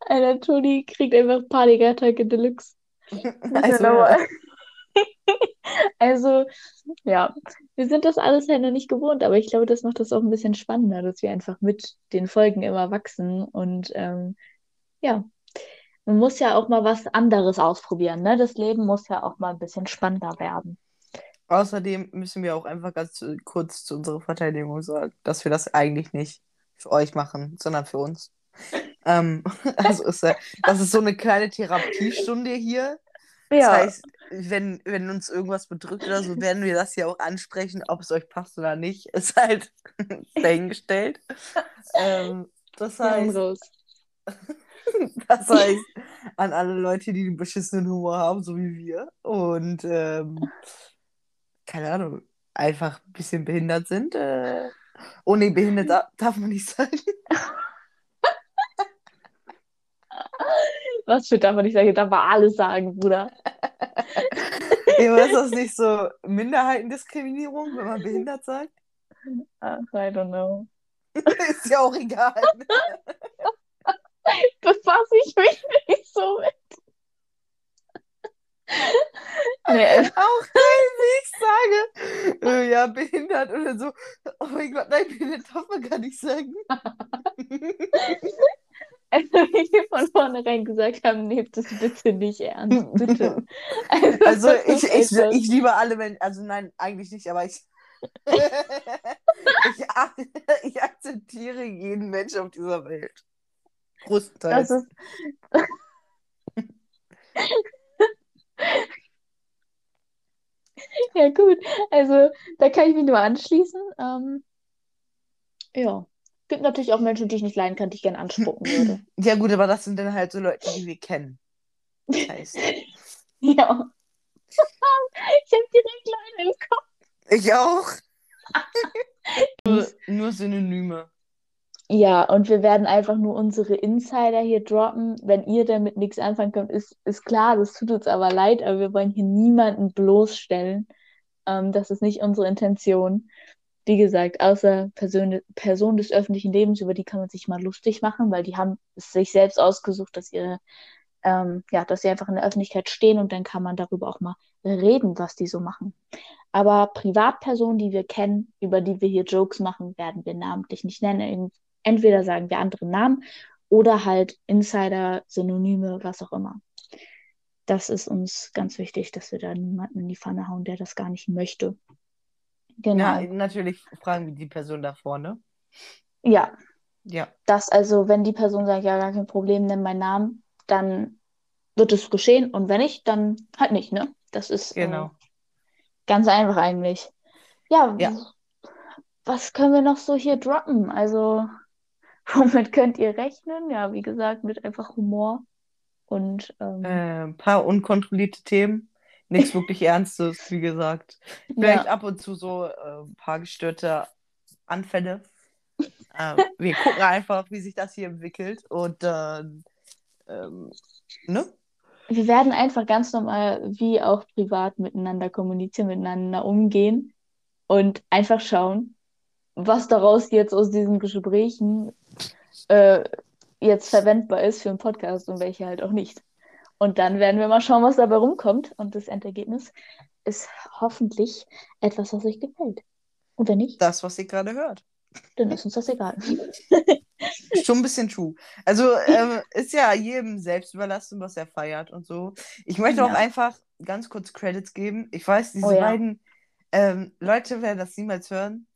Alter, 0.00 0.40
Toni 0.40 0.84
kriegt 0.84 1.14
einfach 1.14 1.40
Panikattacke 1.48 2.26
Deluxe. 2.26 2.74
Also, 3.62 3.84
ja. 3.84 4.18
Also, 5.98 6.46
ja, 7.04 7.34
wir 7.76 7.88
sind 7.88 8.04
das 8.04 8.18
alles 8.18 8.48
halt 8.48 8.62
noch 8.62 8.72
nicht 8.72 8.88
gewohnt, 8.88 9.22
aber 9.22 9.38
ich 9.38 9.48
glaube, 9.48 9.66
das 9.66 9.82
macht 9.82 10.00
das 10.00 10.12
auch 10.12 10.22
ein 10.22 10.30
bisschen 10.30 10.54
spannender, 10.54 11.02
dass 11.02 11.22
wir 11.22 11.30
einfach 11.30 11.60
mit 11.60 11.94
den 12.12 12.26
Folgen 12.26 12.62
immer 12.62 12.90
wachsen 12.90 13.44
und 13.44 13.92
ähm, 13.94 14.36
ja, 15.00 15.24
man 16.04 16.18
muss 16.18 16.38
ja 16.40 16.56
auch 16.56 16.68
mal 16.68 16.82
was 16.82 17.06
anderes 17.06 17.58
ausprobieren, 17.58 18.22
ne? 18.22 18.36
Das 18.36 18.54
Leben 18.54 18.84
muss 18.84 19.08
ja 19.08 19.22
auch 19.22 19.38
mal 19.38 19.50
ein 19.50 19.58
bisschen 19.58 19.86
spannender 19.86 20.34
werden. 20.38 20.76
Außerdem 21.50 22.10
müssen 22.12 22.44
wir 22.44 22.56
auch 22.56 22.66
einfach 22.66 22.94
ganz 22.94 23.14
zu- 23.14 23.36
kurz 23.44 23.84
zu 23.84 23.96
unserer 23.96 24.22
Verteidigung 24.22 24.82
sagen, 24.82 25.14
dass 25.24 25.44
wir 25.44 25.50
das 25.52 25.74
eigentlich 25.74 26.14
nicht 26.14 26.42
für 26.78 26.92
euch 26.92 27.14
machen, 27.16 27.58
sondern 27.62 27.86
für 27.86 27.98
uns. 27.98 28.32
Ähm, 29.06 29.44
also 29.78 30.04
ist, 30.06 30.22
ja- 30.24 30.36
das 30.64 30.80
ist 30.80 30.92
so 30.92 31.00
eine 31.00 31.16
kleine 31.16 31.50
Therapiestunde 31.50 32.52
hier. 32.54 33.00
Das 33.54 33.68
heißt, 33.70 34.06
wenn, 34.30 34.82
wenn 34.84 35.10
uns 35.10 35.28
irgendwas 35.30 35.68
bedrückt 35.68 36.06
oder 36.06 36.22
so, 36.24 36.40
werden 36.40 36.64
wir 36.64 36.74
das 36.74 36.96
ja 36.96 37.06
auch 37.08 37.18
ansprechen, 37.20 37.84
ob 37.88 38.02
es 38.02 38.12
euch 38.12 38.28
passt 38.28 38.58
oder 38.58 38.76
nicht. 38.76 39.06
Ist 39.14 39.36
halt 39.36 39.72
dahingestellt. 40.42 41.20
Ähm, 41.94 42.50
das 42.76 43.00
heißt, 43.00 43.42
das 45.28 45.52
heißt, 45.52 45.86
an 46.36 46.52
alle 46.52 46.74
Leute, 46.74 47.12
die 47.12 47.24
den 47.24 47.36
beschissenen 47.36 47.88
Humor 47.88 48.16
haben, 48.18 48.42
so 48.42 48.56
wie 48.56 48.76
wir, 48.76 49.08
und 49.22 49.84
ähm, 49.84 50.52
keine 51.70 51.92
Ahnung, 51.92 52.22
einfach 52.52 53.00
ein 53.06 53.12
bisschen 53.12 53.44
behindert 53.44 53.86
sind. 53.86 54.16
Äh, 54.16 54.68
oh 55.24 55.36
nee, 55.36 55.50
behindert 55.50 55.88
da- 55.88 56.10
darf 56.16 56.36
man 56.36 56.48
nicht 56.50 56.68
sagen. 56.68 56.98
Was 61.06 61.28
für 61.28 61.38
darf 61.38 61.54
man 61.54 61.64
nicht 61.64 61.74
sagen? 61.74 61.94
Darf 61.94 62.10
man 62.10 62.28
alles 62.28 62.56
sagen, 62.56 62.98
Bruder. 62.98 63.30
Ja, 64.98 65.12
aber 65.12 65.24
ist 65.24 65.34
das 65.34 65.50
nicht 65.52 65.76
so 65.76 66.08
Minderheitendiskriminierung, 66.26 67.76
wenn 67.76 67.86
man 67.86 68.02
behindert 68.02 68.44
sagt? 68.44 68.72
Ach, 69.60 69.78
I 69.92 70.10
don't 70.10 70.28
know. 70.28 70.66
Ist 71.14 71.70
ja 71.70 71.78
auch 71.80 71.94
egal. 71.94 72.34
Befasse 74.60 75.16
ich 75.24 75.34
mich 75.36 75.64
nicht 75.88 76.12
so 76.12 76.40
mit. 76.40 76.59
Nee, 79.68 79.86
also, 79.86 80.10
Auch 80.16 80.40
geil, 80.52 80.86
wie 80.98 81.14
ich 81.22 81.30
sage. 81.38 82.40
Äh, 82.42 82.70
ja, 82.70 82.86
behindert 82.86 83.50
oder 83.50 83.78
so. 83.78 83.92
Oh 84.40 84.46
mein 84.46 84.72
Gott, 84.72 84.88
nein, 84.90 85.06
behindert 85.08 85.42
darf 85.52 85.68
man 85.68 85.82
gar 85.82 85.98
nicht 85.98 86.18
sagen. 86.18 86.54
also 89.10 89.32
wie 89.32 89.72
wir 89.72 89.86
von 89.88 90.10
vornherein 90.10 90.64
gesagt 90.64 91.04
haben, 91.04 91.28
nehmt 91.28 91.56
es 91.56 91.66
bitte 91.78 92.12
nicht 92.12 92.40
ernst, 92.40 92.86
bitte. 92.94 93.44
Also, 93.88 94.24
Also 94.24 94.50
ich, 94.66 94.84
ich, 94.84 95.12
ich 95.12 95.48
liebe 95.48 95.72
alle 95.72 95.96
Menschen, 95.96 96.20
also 96.20 96.42
nein, 96.42 96.72
eigentlich 96.76 97.10
nicht, 97.12 97.28
aber 97.28 97.44
ich. 97.44 97.62
Ich, 99.76 99.84
ich 100.62 100.82
akzeptiere 100.82 101.64
jeden 101.64 102.10
Mensch 102.10 102.36
auf 102.36 102.50
dieser 102.50 102.84
Welt. 102.84 103.24
Größtenteils. 104.04 104.68
Das 104.68 104.82
ist. 104.82 104.88
Ja, 111.14 111.28
gut. 111.28 111.58
Also, 111.90 112.30
da 112.58 112.70
kann 112.70 112.88
ich 112.88 112.94
mich 112.94 113.04
nur 113.04 113.18
anschließen. 113.18 113.80
Ähm, 113.98 114.44
ja. 115.74 116.06
Gibt 116.48 116.62
natürlich 116.62 116.92
auch 116.92 117.00
Menschen, 117.00 117.28
die 117.28 117.36
ich 117.36 117.42
nicht 117.42 117.56
leiden 117.56 117.76
kann, 117.76 117.90
die 117.90 117.96
ich 117.96 118.02
gerne 118.02 118.18
anspucken 118.18 118.66
würde. 118.70 119.00
Ja, 119.16 119.34
gut, 119.36 119.52
aber 119.52 119.66
das 119.66 119.84
sind 119.84 119.98
dann 119.98 120.12
halt 120.12 120.32
so 120.32 120.40
Leute, 120.40 120.68
die 120.76 120.86
wir 120.86 120.98
kennen. 120.98 121.38
Das 122.06 122.28
heißt, 122.28 122.56
Ja. 123.40 123.90
Ich 124.48 125.52
habe 125.52 125.64
direkt 125.72 126.06
Leute 126.06 126.48
im 126.48 126.52
Kopf. 126.68 126.88
ich 127.30 127.54
auch. 127.54 127.88
nur, 129.64 129.86
nur 130.06 130.32
Synonyme. 130.32 131.10
Ja, 131.92 132.22
und 132.22 132.48
wir 132.48 132.62
werden 132.62 132.86
einfach 132.86 133.16
nur 133.16 133.34
unsere 133.34 133.74
Insider 133.74 134.38
hier 134.40 134.62
droppen. 134.62 135.16
Wenn 135.24 135.42
ihr 135.42 135.64
damit 135.64 135.96
nichts 135.96 136.20
anfangen 136.20 136.52
könnt, 136.52 136.70
ist, 136.70 136.96
ist 137.04 137.24
klar, 137.24 137.56
das 137.56 137.72
tut 137.72 137.90
uns 137.90 138.06
aber 138.06 138.30
leid, 138.30 138.62
aber 138.62 138.78
wir 138.78 138.92
wollen 138.94 139.10
hier 139.10 139.24
niemanden 139.24 139.92
bloßstellen. 139.92 140.86
Ähm, 141.46 141.72
das 141.72 141.90
ist 141.90 142.00
nicht 142.00 142.22
unsere 142.22 142.46
Intention. 142.46 143.28
Wie 143.86 143.96
gesagt, 143.96 144.40
außer 144.40 144.90
Person, 144.94 145.40
Person 145.56 145.96
des 145.96 146.12
öffentlichen 146.12 146.52
Lebens, 146.52 146.80
über 146.80 146.94
die 146.94 147.02
kann 147.02 147.18
man 147.20 147.28
sich 147.28 147.48
mal 147.48 147.60
lustig 147.60 148.02
machen, 148.02 148.30
weil 148.30 148.44
die 148.44 148.56
haben 148.56 148.78
es 148.94 149.10
sich 149.12 149.32
selbst 149.32 149.58
ausgesucht, 149.58 150.16
dass 150.16 150.32
ihre, 150.32 150.60
ähm, 151.24 151.64
ja, 151.72 151.84
dass 151.84 152.02
sie 152.02 152.08
einfach 152.08 152.28
in 152.28 152.36
der 152.36 152.44
Öffentlichkeit 152.44 152.88
stehen 152.88 153.18
und 153.18 153.32
dann 153.32 153.42
kann 153.42 153.64
man 153.64 153.74
darüber 153.76 154.08
auch 154.08 154.20
mal 154.20 154.36
reden, 154.64 155.18
was 155.18 155.34
die 155.34 155.48
so 155.48 155.58
machen. 155.58 155.94
Aber 156.52 156.88
Privatpersonen, 156.94 157.78
die 157.78 157.90
wir 157.92 158.04
kennen, 158.04 158.52
über 158.60 158.80
die 158.80 159.00
wir 159.00 159.08
hier 159.08 159.24
Jokes 159.24 159.58
machen, 159.60 159.96
werden 159.98 160.24
wir 160.24 160.34
namentlich 160.34 160.84
nicht 160.84 161.02
nennen. 161.02 161.50
Entweder 161.82 162.24
sagen 162.24 162.50
wir 162.50 162.58
andere 162.58 162.86
Namen 162.86 163.24
oder 163.68 164.04
halt 164.04 164.38
Insider, 164.46 165.22
Synonyme, 165.28 166.00
was 166.02 166.22
auch 166.22 166.32
immer. 166.32 166.60
Das 167.66 167.88
ist 167.88 168.08
uns 168.08 168.50
ganz 168.52 168.78
wichtig, 168.78 169.12
dass 169.12 169.32
wir 169.32 169.38
da 169.38 169.54
niemanden 169.54 170.00
in 170.00 170.08
die 170.08 170.16
Pfanne 170.16 170.48
hauen, 170.48 170.64
der 170.64 170.76
das 170.76 170.94
gar 170.96 171.08
nicht 171.08 171.28
möchte. 171.28 171.76
Genau. 172.78 173.20
Ja, 173.20 173.20
natürlich 173.22 173.82
fragen 174.02 174.26
wir 174.26 174.34
die 174.34 174.46
Person 174.46 174.82
davor, 174.82 175.18
ne? 175.18 175.38
Ja, 176.22 176.52
Ja. 177.04 177.32
das 177.46 177.68
also, 177.70 178.08
wenn 178.08 178.24
die 178.24 178.32
Person 178.32 178.66
sagt, 178.66 178.84
ja, 178.84 178.98
gar 178.98 179.12
kein 179.12 179.26
Problem, 179.26 179.66
nenn 179.66 179.82
meinen 179.82 180.00
Namen, 180.00 180.44
dann 180.66 181.20
wird 181.76 181.92
es 181.92 182.10
geschehen 182.10 182.50
und 182.52 182.68
wenn 182.68 182.80
nicht, 182.80 183.08
dann 183.08 183.36
halt 183.58 183.72
nicht, 183.72 183.92
ne? 183.92 184.14
Das 184.32 184.50
ist 184.50 184.72
äh, 184.72 184.80
Genau. 184.80 185.10
ganz 186.06 186.28
einfach 186.28 186.56
eigentlich. 186.56 187.10
Ja, 187.70 187.96
Ja. 187.98 188.10
was 189.24 189.52
können 189.54 189.72
wir 189.72 189.82
noch 189.82 189.96
so 189.96 190.14
hier 190.14 190.36
droppen? 190.36 190.90
Also, 190.90 191.48
womit 192.34 192.72
könnt 192.72 192.98
ihr 192.98 193.16
rechnen? 193.16 193.70
Ja, 193.70 193.92
wie 193.92 194.02
gesagt, 194.02 194.44
mit 194.44 194.64
einfach 194.64 194.96
Humor 194.96 195.42
und 196.06 196.54
ähm, 196.60 196.84
Äh, 196.84 197.24
ein 197.24 197.36
paar 197.36 197.64
unkontrollierte 197.64 198.42
Themen. 198.42 198.88
Nichts 199.28 199.54
wirklich 199.54 199.82
Ernstes, 199.82 200.50
wie 200.50 200.60
gesagt. 200.60 201.18
Vielleicht 201.46 201.86
ja, 201.86 201.92
ab 201.92 202.02
und 202.02 202.20
zu 202.20 202.34
so 202.34 202.66
äh, 202.66 203.02
ein 203.02 203.14
paar 203.16 203.40
gestörte 203.40 204.06
Anfälle. 204.66 205.22
Äh, 206.14 206.36
wir 206.58 206.74
gucken 206.74 207.02
einfach, 207.02 207.50
wie 207.50 207.60
sich 207.60 207.74
das 207.74 207.94
hier 207.94 208.08
entwickelt. 208.08 208.64
Und 208.68 209.02
dann, 209.02 209.64
ähm, 210.28 210.70
ne? 211.26 211.46
wir 212.08 212.26
werden 212.26 212.52
einfach 212.52 212.86
ganz 212.86 213.12
normal, 213.12 213.62
wie 213.78 214.00
auch 214.00 214.26
privat, 214.34 214.78
miteinander 214.78 215.30
kommunizieren, 215.30 215.88
miteinander 215.88 216.44
umgehen 216.44 217.12
und 217.68 218.02
einfach 218.10 218.40
schauen, 218.40 218.96
was 219.66 219.88
daraus 219.88 220.30
jetzt 220.30 220.52
aus 220.54 220.70
diesen 220.70 220.98
Gesprächen 220.98 221.92
äh, 222.68 223.04
jetzt 223.60 223.90
verwendbar 223.90 224.42
ist 224.42 224.62
für 224.62 224.70
einen 224.70 224.78
Podcast 224.78 225.28
und 225.28 225.40
welche 225.40 225.66
halt 225.66 225.82
auch 225.82 225.92
nicht. 225.92 226.22
Und 226.78 226.98
dann 226.98 227.18
werden 227.18 227.38
wir 227.40 227.48
mal 227.48 227.60
schauen, 227.60 227.82
was 227.82 227.96
dabei 227.96 228.16
rumkommt. 228.16 228.72
Und 228.78 228.94
das 228.94 229.08
Endergebnis 229.08 229.72
ist 230.24 230.48
hoffentlich 230.80 231.46
etwas, 231.80 232.12
was 232.12 232.24
euch 232.24 232.40
gefällt. 232.40 232.80
Und 233.36 233.48
wenn 233.48 233.58
nicht, 233.58 233.80
Das, 233.82 234.02
was 234.02 234.18
ihr 234.18 234.26
gerade 234.26 234.52
hört. 234.54 234.84
dann 235.36 235.50
ist 235.50 235.64
uns 235.64 235.74
das 235.74 235.88
egal. 235.88 236.16
Schon 237.64 237.78
ein 237.78 237.82
bisschen 237.82 238.08
true. 238.08 238.34
Also 238.64 238.96
ähm, 238.96 239.40
ist 239.52 239.72
ja 239.72 239.92
jedem 239.92 240.38
selbst 240.38 240.72
überlassen, 240.74 241.20
was 241.20 241.36
er 241.36 241.46
feiert 241.46 241.90
und 241.90 242.06
so. 242.06 242.34
Ich 242.64 242.78
möchte 242.78 243.04
auch 243.04 243.08
Ja. 243.10 243.14
einfach 243.14 243.56
ganz 243.84 244.08
kurz 244.08 244.32
Credits 244.32 244.72
geben. 244.72 245.08
Ich 245.12 245.26
weiß, 245.26 245.52
diese 245.52 245.66
Oh 245.66 245.70
ja. 245.72 245.80
beiden 245.80 246.20
ähm, 246.72 247.14
Leute 247.20 247.60
werden 247.62 247.78
das 247.78 247.96
niemals 247.96 248.30
hören, 248.30 248.66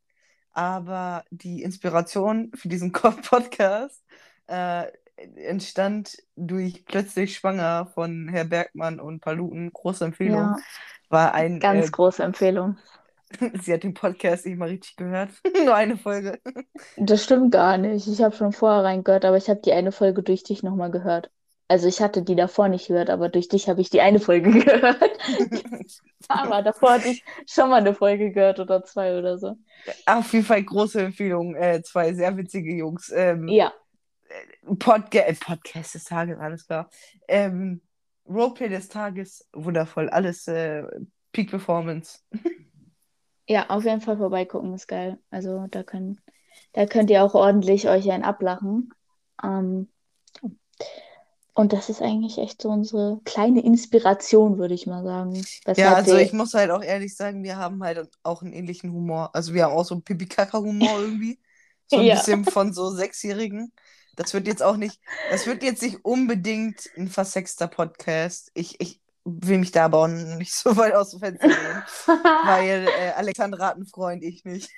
aber 0.55 1.25
die 1.31 1.63
Inspiration 1.63 2.51
für 2.55 2.69
diesen 2.69 2.93
Podcast 2.93 4.03
äh, 4.47 4.87
entstand 5.17 6.17
durch 6.37 6.85
plötzlich 6.87 7.37
schwanger 7.37 7.87
von 7.95 8.29
Herr 8.29 8.45
Bergmann 8.45 9.01
und 9.01 9.21
Paluten. 9.21 9.73
Große 9.73 10.05
Empfehlung. 10.05 10.39
Ja, 10.39 10.57
War 11.09 11.35
ein, 11.35 11.61
ganz 11.61 11.89
äh, 11.89 11.91
große 11.91 12.23
Empfehlung. 12.23 12.77
sie 13.63 13.73
hat 13.73 13.83
den 13.83 13.95
Podcast 13.95 14.47
nicht 14.47 14.59
mal 14.59 14.69
richtig 14.69 14.97
gehört. 14.97 15.31
Nur 15.65 15.75
eine 15.75 15.97
Folge. 15.97 16.41
Das 16.97 17.25
stimmt 17.25 17.53
gar 17.53 17.79
nicht. 17.79 18.07
Ich 18.07 18.23
habe 18.23 18.35
schon 18.35 18.53
vorher 18.53 18.85
reingehört, 18.85 19.25
aber 19.25 19.37
ich 19.37 19.49
habe 19.49 19.61
die 19.61 19.73
eine 19.73 19.93
Folge 19.93 20.23
durch 20.23 20.45
dich 20.45 20.63
nochmal 20.63 20.91
gehört. 20.91 21.31
Also 21.69 21.89
ich 21.89 22.01
hatte 22.01 22.23
die 22.23 22.37
davor 22.37 22.69
nicht 22.69 22.89
gehört, 22.89 23.11
aber 23.11 23.29
durch 23.29 23.49
dich 23.49 23.69
habe 23.69 23.81
ich 23.81 23.91
die 23.91 24.01
eine 24.01 24.21
Folge 24.21 24.51
gehört. 24.65 25.19
Aber 26.29 26.63
davor 26.63 26.93
hatte 26.95 27.09
ich 27.09 27.23
schon 27.47 27.69
mal 27.69 27.77
eine 27.77 27.95
Folge 27.95 28.33
gehört 28.33 28.59
oder 28.59 28.83
zwei 28.85 29.19
oder 29.19 29.37
so. 29.39 29.57
Auf 30.07 30.33
jeden 30.33 30.45
Fall 30.45 30.63
große 30.63 31.03
Empfehlung. 31.03 31.55
Äh, 31.55 31.83
zwei 31.83 32.15
sehr 32.15 32.37
witzige 32.37 32.75
Jungs. 32.75 33.11
Ähm, 33.15 33.49
Ja, 33.49 33.73
Podca 34.79 35.21
äh, 35.21 35.35
Podcast 35.35 35.95
des 35.95 36.05
Tages, 36.05 36.39
alles 36.39 36.67
klar. 36.67 36.91
Ähm, 37.29 37.83
Roleplay 38.29 38.69
des 38.69 38.89
Tages, 38.89 39.47
wundervoll. 39.53 40.09
Alles 40.09 40.49
äh, 40.49 40.85
Peak 41.33 41.51
Performance. 41.51 42.21
ja, 43.49 43.69
auf 43.69 43.85
jeden 43.85 44.01
Fall 44.01 44.17
vorbeigucken 44.17 44.75
ist 44.75 44.89
geil. 44.89 45.19
Also 45.31 45.67
da 45.71 45.83
können, 45.83 46.21
da 46.73 46.87
könnt 46.87 47.11
ihr 47.11 47.23
auch 47.23 47.35
ordentlich 47.35 47.89
euch 47.89 48.11
einen 48.11 48.25
ablachen. 48.25 48.91
Ähm, 49.43 49.89
und 51.55 51.73
das 51.73 51.89
ist 51.89 52.03
eigentlich 52.03 52.39
echt 52.39 52.61
so 52.63 52.69
unsere 52.71 53.21
kleine 53.25 53.63
Inspiration, 53.65 54.59
würde 54.59 54.75
ich 54.75 54.87
mal 54.87 55.05
sagen. 55.05 55.45
Ja, 55.77 55.95
also 55.95 56.17
ich 56.17 56.33
muss 56.33 56.55
halt 56.55 56.71
auch 56.71 56.83
ehrlich 56.83 57.15
sagen, 57.17 57.43
wir 57.45 57.57
haben 57.57 57.83
halt 57.83 58.09
auch 58.23 58.43
einen 58.43 58.53
ähnlichen 58.53 58.93
Humor. 58.93 59.31
Also 59.35 59.55
wir 59.55 59.65
haben 59.65 59.73
auch 59.73 59.85
so 59.85 59.95
einen 59.95 60.03
Pipi-Kaka-Humor 60.03 60.99
irgendwie. 61.01 61.39
So 61.89 61.99
ein 61.99 62.07
Ja. 62.07 62.15
bisschen 62.17 62.45
von 62.45 62.73
so 62.73 62.91
Sechsjährigen. 62.91 63.73
Das 64.17 64.33
wird 64.35 64.47
jetzt 64.47 64.63
auch 64.63 64.77
nicht, 64.77 65.01
das 65.31 65.47
wird 65.47 65.63
jetzt 65.63 65.83
nicht 65.83 66.05
unbedingt 66.05 66.89
ein 66.97 67.09
versexter 67.09 67.67
Podcast. 67.67 68.51
Ich, 68.55 68.81
ich 68.81 69.01
will 69.25 69.59
mich 69.59 69.73
da 69.73 69.87
aber 69.87 69.99
auch 69.99 70.09
nicht 70.09 70.53
so 70.55 70.77
weit 70.77 70.95
aus 70.95 71.11
dem 71.11 71.21
Fenster 71.21 71.49
lehnen. 71.49 71.83
Weil 72.07 72.89
äh, 72.89 73.11
Alexandra 73.17 73.69
hat 73.69 73.77
einen 73.77 73.87
Freund, 73.87 74.23
ich 74.23 74.45
nicht. 74.45 74.71